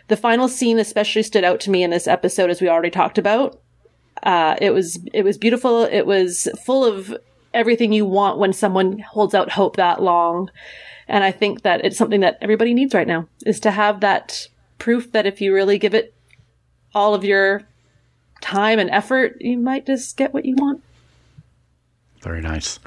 The 0.08 0.15
final 0.15 0.47
scene 0.47 0.79
especially 0.79 1.23
stood 1.23 1.43
out 1.43 1.60
to 1.62 1.69
me 1.69 1.84
in 1.84 1.89
this 1.89 2.08
episode, 2.08 2.49
as 2.49 2.62
we 2.62 2.69
already 2.69 2.91
talked 2.91 3.17
about. 3.17 3.60
Uh, 4.23 4.55
it 4.62 4.71
was 4.71 4.99
it 5.13 5.23
was 5.23 5.38
beautiful. 5.38 5.84
It 5.84 6.05
was 6.05 6.47
full 6.63 6.86
of 6.86 7.13
everything 7.55 7.93
you 7.93 8.05
want 8.05 8.37
when 8.37 8.53
someone 8.53 8.99
holds 8.99 9.33
out 9.33 9.51
hope 9.51 9.77
that 9.77 10.01
long. 10.01 10.51
And 11.07 11.23
I 11.23 11.31
think 11.31 11.61
that 11.61 11.83
it's 11.85 11.97
something 11.97 12.21
that 12.21 12.37
everybody 12.41 12.73
needs 12.73 12.93
right 12.93 13.07
now 13.07 13.27
is 13.45 13.59
to 13.61 13.71
have 13.71 14.01
that 14.01 14.47
proof 14.77 15.11
that 15.13 15.25
if 15.25 15.41
you 15.41 15.53
really 15.53 15.77
give 15.77 15.93
it 15.93 16.13
all 16.93 17.13
of 17.13 17.23
your 17.23 17.61
time 18.41 18.79
and 18.79 18.89
effort, 18.89 19.37
you 19.39 19.57
might 19.57 19.85
just 19.85 20.17
get 20.17 20.33
what 20.33 20.45
you 20.45 20.55
want. 20.55 20.83
Very 22.21 22.41
nice. 22.41 22.79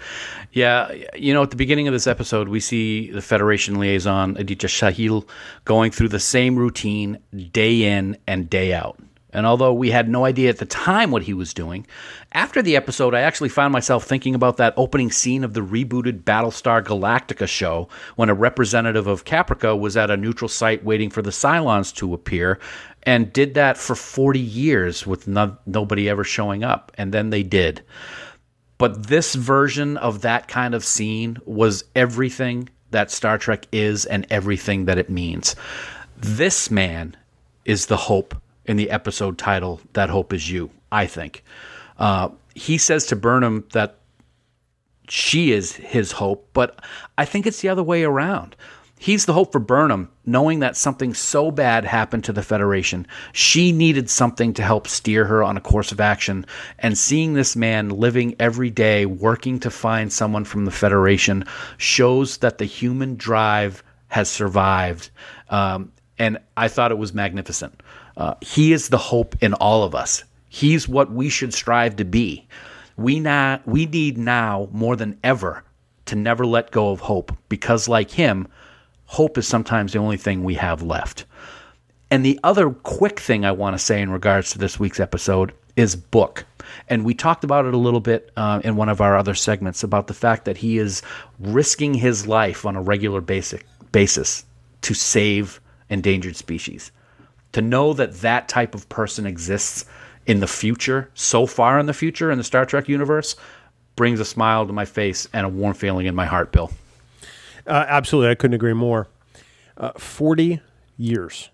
Yeah, 0.52 0.92
you 1.14 1.33
know, 1.33 1.44
at 1.44 1.50
the 1.50 1.57
beginning 1.57 1.87
of 1.87 1.92
this 1.92 2.09
episode, 2.09 2.48
we 2.48 2.59
see 2.59 3.12
the 3.12 3.22
Federation 3.22 3.78
liaison, 3.78 4.37
Aditya 4.37 4.68
Sahil, 4.68 5.28
going 5.64 5.92
through 5.92 6.09
the 6.09 6.18
same 6.18 6.57
routine 6.57 7.18
day 7.52 7.85
in 7.85 8.16
and 8.26 8.50
day 8.50 8.74
out. 8.74 8.98
And 9.33 9.45
although 9.45 9.75
we 9.75 9.91
had 9.91 10.09
no 10.09 10.25
idea 10.25 10.49
at 10.49 10.59
the 10.59 10.64
time 10.64 11.11
what 11.11 11.25
he 11.25 11.35
was 11.35 11.53
doing, 11.53 11.87
after 12.33 12.62
the 12.62 12.77
episode, 12.77 13.14
I 13.14 13.21
actually 13.21 13.51
found 13.51 13.73
myself 13.73 14.05
thinking 14.05 14.35
about 14.35 14.57
that 14.57 14.75
opening 14.77 15.11
scene 15.11 15.45
of 15.45 15.53
the 15.53 15.61
rebooted 15.61 16.23
Battlestar 16.23 16.83
Galactica 16.83 17.47
show 17.47 17.88
when 18.17 18.31
a 18.31 18.35
representative 18.35 19.07
of 19.07 19.25
Caprica 19.25 19.79
was 19.79 19.97
at 19.97 20.11
a 20.11 20.17
neutral 20.17 20.49
site 20.49 20.83
waiting 20.83 21.11
for 21.11 21.21
the 21.21 21.31
Cylons 21.31 21.95
to 21.97 22.14
appear 22.14 22.59
and 23.03 23.33
did 23.33 23.55
that 23.55 23.77
for 23.77 23.95
40 23.95 24.41
years 24.41 25.07
with 25.07 25.29
no- 25.29 25.59
nobody 25.67 26.09
ever 26.09 26.25
showing 26.25 26.64
up. 26.64 26.91
And 26.97 27.12
then 27.12 27.31
they 27.31 27.43
did. 27.43 27.83
But 28.79 29.09
this 29.09 29.35
version 29.35 29.97
of 29.97 30.23
that 30.23 30.49
kind 30.49 30.75
of 30.75 30.85
scene 30.85 31.37
was 31.45 31.85
everything 31.95 32.69
that 32.93 33.11
Star 33.11 33.37
Trek 33.37 33.67
is 33.73 34.07
and 34.07 34.27
everything 34.31 34.87
that 34.87 34.99
it 34.99 35.11
means. 35.11 35.55
This 36.17 36.71
man 36.71 37.17
is 37.64 37.87
the 37.87 37.97
hope 37.97 38.35
in 38.68 38.76
the 38.76 38.90
episode 38.90 39.38
title, 39.38 39.81
That 39.94 40.11
Hope 40.11 40.33
Is 40.33 40.48
You, 40.48 40.70
I 40.92 41.07
think. 41.07 41.42
Uh, 41.98 42.28
he 42.54 42.78
says 42.78 43.07
to 43.07 43.16
Burnham 43.16 43.64
that 43.72 43.98
she 45.09 45.52
is 45.52 45.74
his 45.74 46.12
hope, 46.12 46.50
but 46.52 46.78
I 47.16 47.24
think 47.24 47.46
it's 47.46 47.62
the 47.62 47.70
other 47.70 47.83
way 47.83 48.04
around. 48.04 48.54
He's 49.00 49.26
the 49.26 49.33
hope 49.33 49.52
for 49.52 49.61
Burnham, 49.61 50.11
knowing 50.26 50.59
that 50.59 50.76
something 50.76 51.14
so 51.14 51.50
bad 51.50 51.85
happened 51.85 52.24
to 52.24 52.33
the 52.33 52.42
Federation. 52.42 53.07
She 53.33 53.70
needed 53.70 54.11
something 54.11 54.52
to 54.54 54.62
help 54.62 54.88
steer 54.88 55.24
her 55.24 55.42
on 55.42 55.57
a 55.57 55.62
course 55.62 55.92
of 55.92 56.00
action, 56.00 56.44
and 56.81 56.98
seeing 56.98 57.33
this 57.33 57.54
man 57.57 57.90
living 57.90 58.35
every 58.40 58.70
day 58.70 59.07
working 59.07 59.61
to 59.61 59.70
find 59.70 60.12
someone 60.12 60.44
from 60.44 60.64
the 60.64 60.72
Federation 60.72 61.44
shows 61.78 62.38
that 62.38 62.59
the 62.59 62.64
human 62.64 63.14
drive 63.16 63.83
has 64.09 64.28
survived. 64.28 65.11
Um, 65.48 65.92
and 66.18 66.38
I 66.57 66.66
thought 66.66 66.90
it 66.90 66.98
was 66.98 67.14
magnificent. 67.14 67.81
Uh, 68.18 68.35
he 68.40 68.72
is 68.72 68.88
the 68.88 68.98
hope 68.98 69.37
in 69.40 69.54
all 69.54 69.85
of 69.85 69.94
us. 69.94 70.24
He's 70.48 70.88
what 70.88 71.11
we 71.11 71.28
should 71.28 71.54
strive 71.54 71.96
to 71.96 72.04
be. 72.04 72.46
We 72.96 73.20
now 73.20 73.61
we 73.64 73.87
need 73.87 74.18
now 74.18 74.68
more 74.72 74.96
than 74.96 75.18
ever 75.22 75.64
to 76.07 76.16
never 76.16 76.44
let 76.44 76.72
go 76.72 76.90
of 76.90 77.00
hope 77.00 77.35
because 77.48 77.88
like 77.88 78.11
him, 78.11 78.48
hope 79.07 79.38
is 79.38 79.46
sometimes 79.46 79.92
the 79.92 80.00
only 80.00 80.16
thing 80.16 80.42
we 80.42 80.54
have 80.54 80.83
left. 80.83 81.24
And 82.11 82.24
the 82.24 82.40
other 82.42 82.70
quick 82.70 83.20
thing 83.20 83.44
I 83.44 83.52
want 83.52 83.74
to 83.74 83.78
say 83.78 84.02
in 84.02 84.11
regards 84.11 84.50
to 84.50 84.59
this 84.59 84.81
week's 84.81 84.98
episode 84.98 85.52
is 85.76 85.94
book. 85.94 86.44
And 86.88 87.04
we 87.04 87.14
talked 87.14 87.44
about 87.44 87.66
it 87.66 87.74
a 87.74 87.78
little 87.78 88.00
bit 88.00 88.33
uh, 88.37 88.61
in 88.64 88.76
one 88.76 88.88
of 88.88 89.00
our 89.00 89.16
other 89.16 89.35
segments 89.35 89.85
about 89.85 90.07
the 90.09 90.14
fact 90.14 90.44
that 90.46 90.57
he 90.57 90.78
is 90.78 91.02
risking 91.38 91.94
his 91.94 92.26
life 92.26 92.66
on 92.66 92.74
a 92.74 92.83
regular 92.83 93.20
basic 93.20 93.64
basis 93.92 94.44
to 94.83 94.94
save 94.94 95.61
endangered 95.88 96.35
species. 96.35 96.90
To 97.53 97.63
know 97.63 97.93
that 97.95 98.15
that 98.21 98.49
type 98.49 98.75
of 98.75 98.89
person 98.89 99.27
exists 99.27 99.87
in 100.27 100.41
the 100.41 100.47
future, 100.47 101.11
so 101.15 101.47
far 101.47 101.79
in 101.79 101.87
the 101.87 101.95
future 101.95 102.31
in 102.31 102.39
the 102.39 102.45
Star 102.45 102.67
Trek 102.67 102.89
universe, 102.89 103.37
brings 103.97 104.21
a 104.21 104.25
smile 104.25 104.67
to 104.67 104.73
my 104.73 104.85
face 104.85 105.27
and 105.33 105.47
a 105.47 105.49
warm 105.49 105.75
feeling 105.75 106.07
in 106.07 106.15
my 106.15 106.27
heart, 106.27 106.53
Bill. 106.53 106.71
Uh, 107.67 107.85
absolutely, 107.89 108.31
I 108.31 108.35
couldn't 108.35 108.55
agree 108.55 108.75
more. 108.75 109.09
Uh, 109.77 109.93
Forty 109.97 110.61
years. 110.97 111.51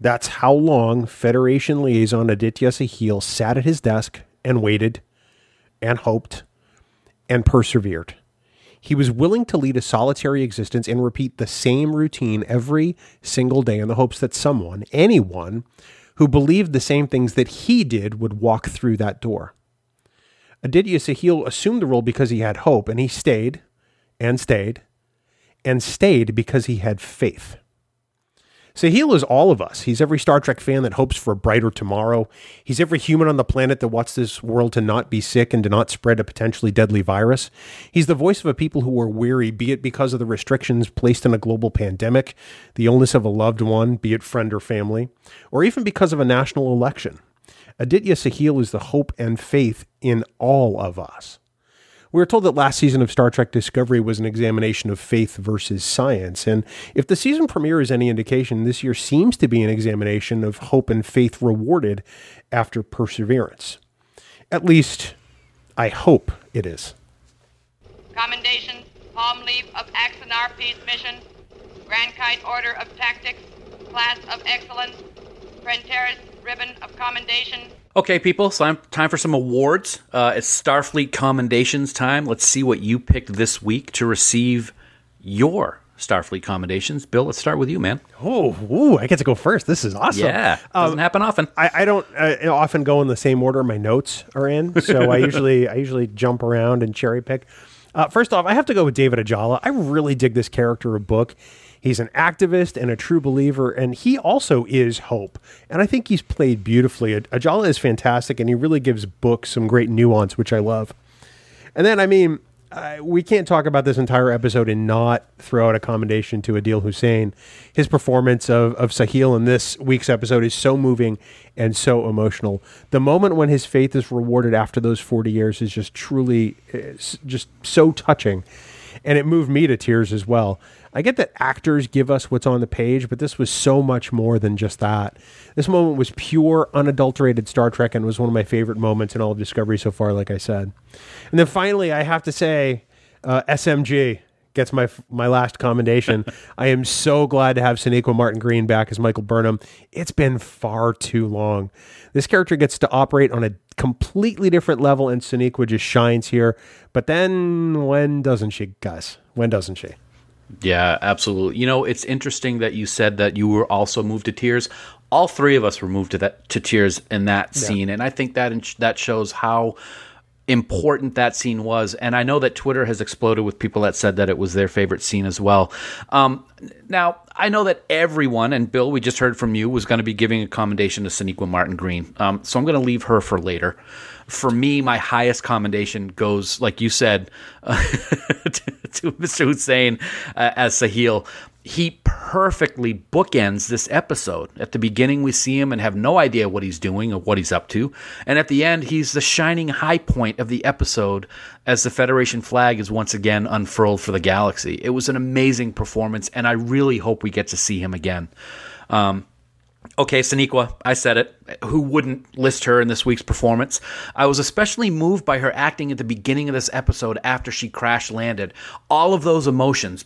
That's 0.00 0.26
how 0.26 0.52
long 0.52 1.06
Federation 1.06 1.82
liaison 1.82 2.30
Aditya 2.30 2.70
Sahil 2.70 3.22
sat 3.22 3.56
at 3.56 3.64
his 3.64 3.80
desk 3.80 4.20
and 4.44 4.60
waited, 4.62 5.00
and 5.80 5.98
hoped, 5.98 6.42
and 7.28 7.46
persevered. 7.46 8.14
He 8.84 8.96
was 8.96 9.12
willing 9.12 9.44
to 9.44 9.56
lead 9.56 9.76
a 9.76 9.80
solitary 9.80 10.42
existence 10.42 10.88
and 10.88 11.04
repeat 11.04 11.38
the 11.38 11.46
same 11.46 11.94
routine 11.94 12.44
every 12.48 12.96
single 13.22 13.62
day 13.62 13.78
in 13.78 13.86
the 13.86 13.94
hopes 13.94 14.18
that 14.18 14.34
someone, 14.34 14.82
anyone, 14.90 15.62
who 16.16 16.26
believed 16.26 16.72
the 16.72 16.80
same 16.80 17.06
things 17.06 17.34
that 17.34 17.48
he 17.48 17.84
did 17.84 18.18
would 18.18 18.40
walk 18.40 18.68
through 18.68 18.96
that 18.96 19.20
door. 19.20 19.54
Aditya 20.64 20.98
Sahil 20.98 21.46
assumed 21.46 21.80
the 21.80 21.86
role 21.86 22.02
because 22.02 22.30
he 22.30 22.40
had 22.40 22.58
hope, 22.58 22.88
and 22.88 22.98
he 22.98 23.06
stayed 23.06 23.62
and 24.18 24.40
stayed 24.40 24.82
and 25.64 25.80
stayed 25.80 26.34
because 26.34 26.66
he 26.66 26.76
had 26.78 27.00
faith. 27.00 27.56
Sahil 28.74 29.14
is 29.14 29.22
all 29.22 29.50
of 29.50 29.60
us. 29.60 29.82
He's 29.82 30.00
every 30.00 30.18
Star 30.18 30.40
Trek 30.40 30.60
fan 30.60 30.82
that 30.82 30.94
hopes 30.94 31.16
for 31.16 31.32
a 31.32 31.36
brighter 31.36 31.70
tomorrow. 31.70 32.28
He's 32.64 32.80
every 32.80 32.98
human 32.98 33.28
on 33.28 33.36
the 33.36 33.44
planet 33.44 33.80
that 33.80 33.88
wants 33.88 34.14
this 34.14 34.42
world 34.42 34.72
to 34.72 34.80
not 34.80 35.10
be 35.10 35.20
sick 35.20 35.52
and 35.52 35.62
to 35.62 35.68
not 35.68 35.90
spread 35.90 36.18
a 36.18 36.24
potentially 36.24 36.72
deadly 36.72 37.02
virus. 37.02 37.50
He's 37.90 38.06
the 38.06 38.14
voice 38.14 38.40
of 38.40 38.46
a 38.46 38.54
people 38.54 38.80
who 38.80 38.98
are 39.00 39.08
weary, 39.08 39.50
be 39.50 39.72
it 39.72 39.82
because 39.82 40.12
of 40.12 40.18
the 40.18 40.26
restrictions 40.26 40.88
placed 40.88 41.26
in 41.26 41.34
a 41.34 41.38
global 41.38 41.70
pandemic, 41.70 42.34
the 42.74 42.86
illness 42.86 43.14
of 43.14 43.24
a 43.24 43.28
loved 43.28 43.60
one, 43.60 43.96
be 43.96 44.14
it 44.14 44.22
friend 44.22 44.54
or 44.54 44.60
family, 44.60 45.10
or 45.50 45.62
even 45.64 45.84
because 45.84 46.12
of 46.12 46.20
a 46.20 46.24
national 46.24 46.72
election. 46.72 47.18
Aditya 47.78 48.14
Sahil 48.14 48.60
is 48.60 48.70
the 48.70 48.78
hope 48.78 49.12
and 49.18 49.38
faith 49.38 49.84
in 50.00 50.24
all 50.38 50.80
of 50.80 50.98
us. 50.98 51.38
We 52.12 52.18
were 52.18 52.26
told 52.26 52.44
that 52.44 52.54
last 52.54 52.78
season 52.78 53.00
of 53.00 53.10
Star 53.10 53.30
Trek 53.30 53.52
Discovery 53.52 53.98
was 53.98 54.20
an 54.20 54.26
examination 54.26 54.90
of 54.90 55.00
faith 55.00 55.36
versus 55.36 55.82
science. 55.82 56.46
And 56.46 56.62
if 56.94 57.06
the 57.06 57.16
season 57.16 57.46
premiere 57.46 57.80
is 57.80 57.90
any 57.90 58.10
indication, 58.10 58.64
this 58.64 58.82
year 58.82 58.92
seems 58.92 59.38
to 59.38 59.48
be 59.48 59.62
an 59.62 59.70
examination 59.70 60.44
of 60.44 60.58
hope 60.58 60.90
and 60.90 61.04
faith 61.04 61.40
rewarded 61.40 62.02
after 62.52 62.82
perseverance. 62.82 63.78
At 64.50 64.62
least, 64.62 65.14
I 65.74 65.88
hope 65.88 66.30
it 66.52 66.66
is. 66.66 66.92
Commendations, 68.14 68.84
palm 69.14 69.42
leaf 69.46 69.64
of 69.74 69.90
Axanar 69.94 70.54
Peace 70.58 70.76
Mission, 70.84 71.16
Grankite 71.88 72.44
Order 72.46 72.72
of 72.72 72.94
Tactics, 72.98 73.40
Class 73.88 74.18
of 74.30 74.42
Excellence, 74.44 74.96
Prantares 75.64 76.18
Ribbon 76.44 76.74
of 76.82 76.94
Commendation, 76.96 77.70
Okay, 77.94 78.18
people, 78.18 78.50
so 78.50 78.64
I'm, 78.64 78.78
time 78.90 79.10
for 79.10 79.18
some 79.18 79.34
awards. 79.34 80.00
Uh, 80.14 80.32
it's 80.34 80.62
Starfleet 80.62 81.12
Commendations 81.12 81.92
time. 81.92 82.24
Let's 82.24 82.46
see 82.46 82.62
what 82.62 82.80
you 82.80 82.98
picked 82.98 83.34
this 83.34 83.60
week 83.60 83.92
to 83.92 84.06
receive 84.06 84.72
your 85.20 85.82
Starfleet 85.98 86.42
Commendations. 86.42 87.04
Bill, 87.04 87.24
let's 87.24 87.36
start 87.36 87.58
with 87.58 87.68
you, 87.68 87.78
man. 87.78 88.00
Oh, 88.22 88.56
ooh, 88.70 88.96
I 88.96 89.06
get 89.08 89.18
to 89.18 89.24
go 89.24 89.34
first. 89.34 89.66
This 89.66 89.84
is 89.84 89.94
awesome. 89.94 90.24
Yeah, 90.24 90.58
doesn't 90.72 91.00
happen 91.00 91.20
often. 91.20 91.48
I, 91.54 91.70
I 91.74 91.84
don't 91.84 92.06
uh, 92.16 92.50
often 92.50 92.82
go 92.82 93.02
in 93.02 93.08
the 93.08 93.16
same 93.16 93.42
order 93.42 93.62
my 93.62 93.76
notes 93.76 94.24
are 94.34 94.48
in, 94.48 94.80
so 94.80 95.10
I 95.10 95.16
usually 95.18 95.68
I 95.68 95.74
usually 95.74 96.06
jump 96.06 96.42
around 96.42 96.82
and 96.82 96.94
cherry 96.94 97.22
pick. 97.22 97.44
Uh, 97.94 98.08
first 98.08 98.32
off, 98.32 98.46
I 98.46 98.54
have 98.54 98.64
to 98.66 98.74
go 98.74 98.86
with 98.86 98.94
David 98.94 99.18
Ajala. 99.18 99.60
I 99.62 99.68
really 99.68 100.14
dig 100.14 100.32
this 100.32 100.48
character 100.48 100.96
of 100.96 101.06
book. 101.06 101.36
He's 101.82 101.98
an 101.98 102.10
activist 102.14 102.80
and 102.80 102.92
a 102.92 102.96
true 102.96 103.20
believer, 103.20 103.72
and 103.72 103.92
he 103.92 104.16
also 104.16 104.64
is 104.68 105.00
hope. 105.00 105.36
And 105.68 105.82
I 105.82 105.86
think 105.86 106.06
he's 106.06 106.22
played 106.22 106.62
beautifully. 106.62 107.20
Ajala 107.20 107.66
is 107.66 107.76
fantastic, 107.76 108.38
and 108.38 108.48
he 108.48 108.54
really 108.54 108.78
gives 108.78 109.04
book 109.04 109.44
some 109.44 109.66
great 109.66 109.90
nuance, 109.90 110.38
which 110.38 110.52
I 110.52 110.60
love. 110.60 110.94
And 111.74 111.84
then, 111.84 111.98
I 111.98 112.06
mean, 112.06 112.38
uh, 112.70 112.98
we 113.02 113.20
can't 113.20 113.48
talk 113.48 113.66
about 113.66 113.84
this 113.84 113.98
entire 113.98 114.30
episode 114.30 114.68
and 114.68 114.86
not 114.86 115.24
throw 115.38 115.68
out 115.68 115.74
a 115.74 115.80
commendation 115.80 116.40
to 116.42 116.52
Adil 116.52 116.82
Hussain. 116.82 117.34
His 117.72 117.88
performance 117.88 118.48
of, 118.48 118.74
of 118.76 118.92
Sahil 118.92 119.36
in 119.36 119.44
this 119.44 119.76
week's 119.80 120.08
episode 120.08 120.44
is 120.44 120.54
so 120.54 120.76
moving 120.76 121.18
and 121.56 121.76
so 121.76 122.08
emotional. 122.08 122.62
The 122.90 123.00
moment 123.00 123.34
when 123.34 123.48
his 123.48 123.66
faith 123.66 123.96
is 123.96 124.12
rewarded 124.12 124.54
after 124.54 124.80
those 124.80 125.00
40 125.00 125.32
years 125.32 125.60
is 125.60 125.72
just 125.72 125.94
truly 125.94 126.54
just 127.26 127.48
so 127.62 127.90
touching. 127.90 128.44
And 129.04 129.18
it 129.18 129.26
moved 129.26 129.50
me 129.50 129.66
to 129.66 129.76
tears 129.76 130.12
as 130.12 130.28
well. 130.28 130.60
I 130.94 131.02
get 131.02 131.16
that 131.16 131.32
actors 131.38 131.86
give 131.86 132.10
us 132.10 132.30
what's 132.30 132.46
on 132.46 132.60
the 132.60 132.66
page, 132.66 133.08
but 133.08 133.18
this 133.18 133.38
was 133.38 133.50
so 133.50 133.82
much 133.82 134.12
more 134.12 134.38
than 134.38 134.56
just 134.56 134.78
that. 134.80 135.16
This 135.54 135.68
moment 135.68 135.96
was 135.96 136.10
pure, 136.16 136.68
unadulterated 136.74 137.48
Star 137.48 137.70
Trek 137.70 137.94
and 137.94 138.04
was 138.04 138.18
one 138.18 138.28
of 138.28 138.34
my 138.34 138.44
favorite 138.44 138.78
moments 138.78 139.14
in 139.14 139.22
all 139.22 139.32
of 139.32 139.38
Discovery 139.38 139.78
so 139.78 139.90
far, 139.90 140.12
like 140.12 140.30
I 140.30 140.38
said. 140.38 140.72
And 141.30 141.38
then 141.38 141.46
finally, 141.46 141.92
I 141.92 142.02
have 142.02 142.22
to 142.24 142.32
say, 142.32 142.84
uh, 143.24 143.42
SMG 143.48 144.20
gets 144.54 144.72
my 144.72 144.88
my 145.10 145.26
last 145.26 145.58
commendation. 145.58 146.24
I 146.58 146.66
am 146.66 146.84
so 146.84 147.26
glad 147.26 147.56
to 147.56 147.62
have 147.62 147.76
Sonequa 147.76 148.14
Martin 148.14 148.38
Green 148.38 148.66
back 148.66 148.90
as 148.90 148.98
Michael 148.98 149.22
Burnham. 149.22 149.60
It's 149.92 150.10
been 150.10 150.38
far 150.38 150.92
too 150.92 151.26
long. 151.26 151.70
This 152.12 152.26
character 152.26 152.56
gets 152.56 152.78
to 152.80 152.90
operate 152.90 153.32
on 153.32 153.44
a 153.44 153.54
completely 153.76 154.50
different 154.50 154.80
level, 154.80 155.08
and 155.08 155.22
Sonequa 155.22 155.66
just 155.66 155.84
shines 155.84 156.28
here. 156.28 156.56
But 156.92 157.06
then, 157.06 157.86
when 157.86 158.20
doesn't 158.22 158.50
she, 158.50 158.74
Gus? 158.80 159.18
When 159.34 159.48
doesn't 159.48 159.76
she? 159.76 159.94
Yeah, 160.60 160.98
absolutely. 161.00 161.58
You 161.58 161.66
know, 161.66 161.84
it's 161.84 162.04
interesting 162.04 162.58
that 162.58 162.74
you 162.74 162.86
said 162.86 163.16
that 163.18 163.36
you 163.36 163.48
were 163.48 163.70
also 163.70 164.02
moved 164.02 164.26
to 164.26 164.32
tears. 164.32 164.68
All 165.10 165.28
three 165.28 165.56
of 165.56 165.64
us 165.64 165.80
were 165.82 165.88
moved 165.88 166.12
to 166.12 166.18
that 166.18 166.48
to 166.50 166.60
tears 166.60 167.02
in 167.10 167.26
that 167.26 167.54
scene, 167.54 167.88
and 167.88 168.02
I 168.02 168.10
think 168.10 168.34
that 168.34 168.52
that 168.78 168.98
shows 168.98 169.32
how 169.32 169.76
important 170.48 171.14
that 171.14 171.36
scene 171.36 171.62
was. 171.64 171.94
And 171.94 172.16
I 172.16 172.22
know 172.22 172.38
that 172.40 172.54
Twitter 172.54 172.84
has 172.84 173.00
exploded 173.00 173.44
with 173.44 173.58
people 173.58 173.82
that 173.82 173.94
said 173.94 174.16
that 174.16 174.28
it 174.28 174.38
was 174.38 174.54
their 174.54 174.68
favorite 174.68 175.02
scene 175.02 175.24
as 175.24 175.40
well. 175.40 175.72
Um, 176.10 176.44
now, 176.88 177.18
I 177.34 177.48
know 177.48 177.64
that 177.64 177.84
everyone, 177.88 178.52
and 178.52 178.70
Bill, 178.70 178.90
we 178.90 179.00
just 179.00 179.18
heard 179.18 179.36
from 179.36 179.54
you, 179.54 179.68
was 179.68 179.84
going 179.84 179.98
to 179.98 180.04
be 180.04 180.14
giving 180.14 180.42
a 180.42 180.48
commendation 180.48 181.04
to 181.04 181.10
Sonequa 181.10 181.48
Martin 181.48 181.76
Green. 181.76 182.14
Um, 182.18 182.40
so 182.42 182.58
I'm 182.58 182.64
going 182.64 182.74
to 182.78 182.84
leave 182.84 183.04
her 183.04 183.20
for 183.20 183.38
later. 183.38 183.76
For 184.26 184.50
me, 184.50 184.80
my 184.80 184.98
highest 184.98 185.42
commendation 185.42 186.08
goes, 186.08 186.60
like 186.60 186.80
you 186.80 186.88
said, 186.88 187.30
uh, 187.62 187.80
to, 188.44 188.72
to, 188.92 189.12
Mr. 189.12 189.44
Hussain 189.44 189.98
uh, 190.36 190.52
as 190.56 190.74
Sahil 190.74 191.26
he 191.64 192.00
perfectly 192.04 193.04
bookends 193.12 193.68
this 193.68 193.88
episode. 193.90 194.50
At 194.58 194.72
the 194.72 194.78
beginning, 194.78 195.22
we 195.22 195.30
see 195.30 195.58
him 195.58 195.70
and 195.70 195.80
have 195.80 195.94
no 195.94 196.18
idea 196.18 196.48
what 196.48 196.62
he's 196.62 196.78
doing 196.78 197.12
or 197.12 197.20
what 197.20 197.38
he's 197.38 197.52
up 197.52 197.68
to. 197.68 197.92
And 198.26 198.38
at 198.38 198.48
the 198.48 198.64
end, 198.64 198.84
he's 198.84 199.12
the 199.12 199.20
shining 199.20 199.68
high 199.68 199.98
point 199.98 200.40
of 200.40 200.48
the 200.48 200.64
episode 200.64 201.28
as 201.64 201.84
the 201.84 201.90
Federation 201.90 202.40
flag 202.40 202.80
is 202.80 202.90
once 202.90 203.14
again 203.14 203.46
unfurled 203.46 204.00
for 204.00 204.10
the 204.10 204.20
galaxy. 204.20 204.80
It 204.82 204.90
was 204.90 205.08
an 205.08 205.14
amazing 205.14 205.72
performance, 205.72 206.28
and 206.30 206.48
I 206.48 206.52
really 206.52 206.98
hope 206.98 207.22
we 207.22 207.30
get 207.30 207.48
to 207.48 207.56
see 207.56 207.78
him 207.78 207.94
again. 207.94 208.28
Um, 208.90 209.26
Okay, 209.98 210.20
Sonequa, 210.20 210.74
I 210.84 210.94
said 210.94 211.16
it. 211.18 211.34
Who 211.64 211.80
wouldn't 211.80 212.38
list 212.38 212.64
her 212.64 212.80
in 212.80 212.88
this 212.88 213.06
week's 213.06 213.22
performance? 213.22 213.80
I 214.14 214.26
was 214.26 214.38
especially 214.38 214.90
moved 214.90 215.24
by 215.24 215.38
her 215.38 215.54
acting 215.54 215.90
at 215.92 215.98
the 215.98 216.04
beginning 216.04 216.48
of 216.48 216.54
this 216.54 216.70
episode 216.72 217.18
after 217.24 217.50
she 217.50 217.68
crash 217.68 218.10
landed. 218.10 218.54
All 218.90 219.14
of 219.14 219.22
those 219.22 219.46
emotions, 219.46 220.04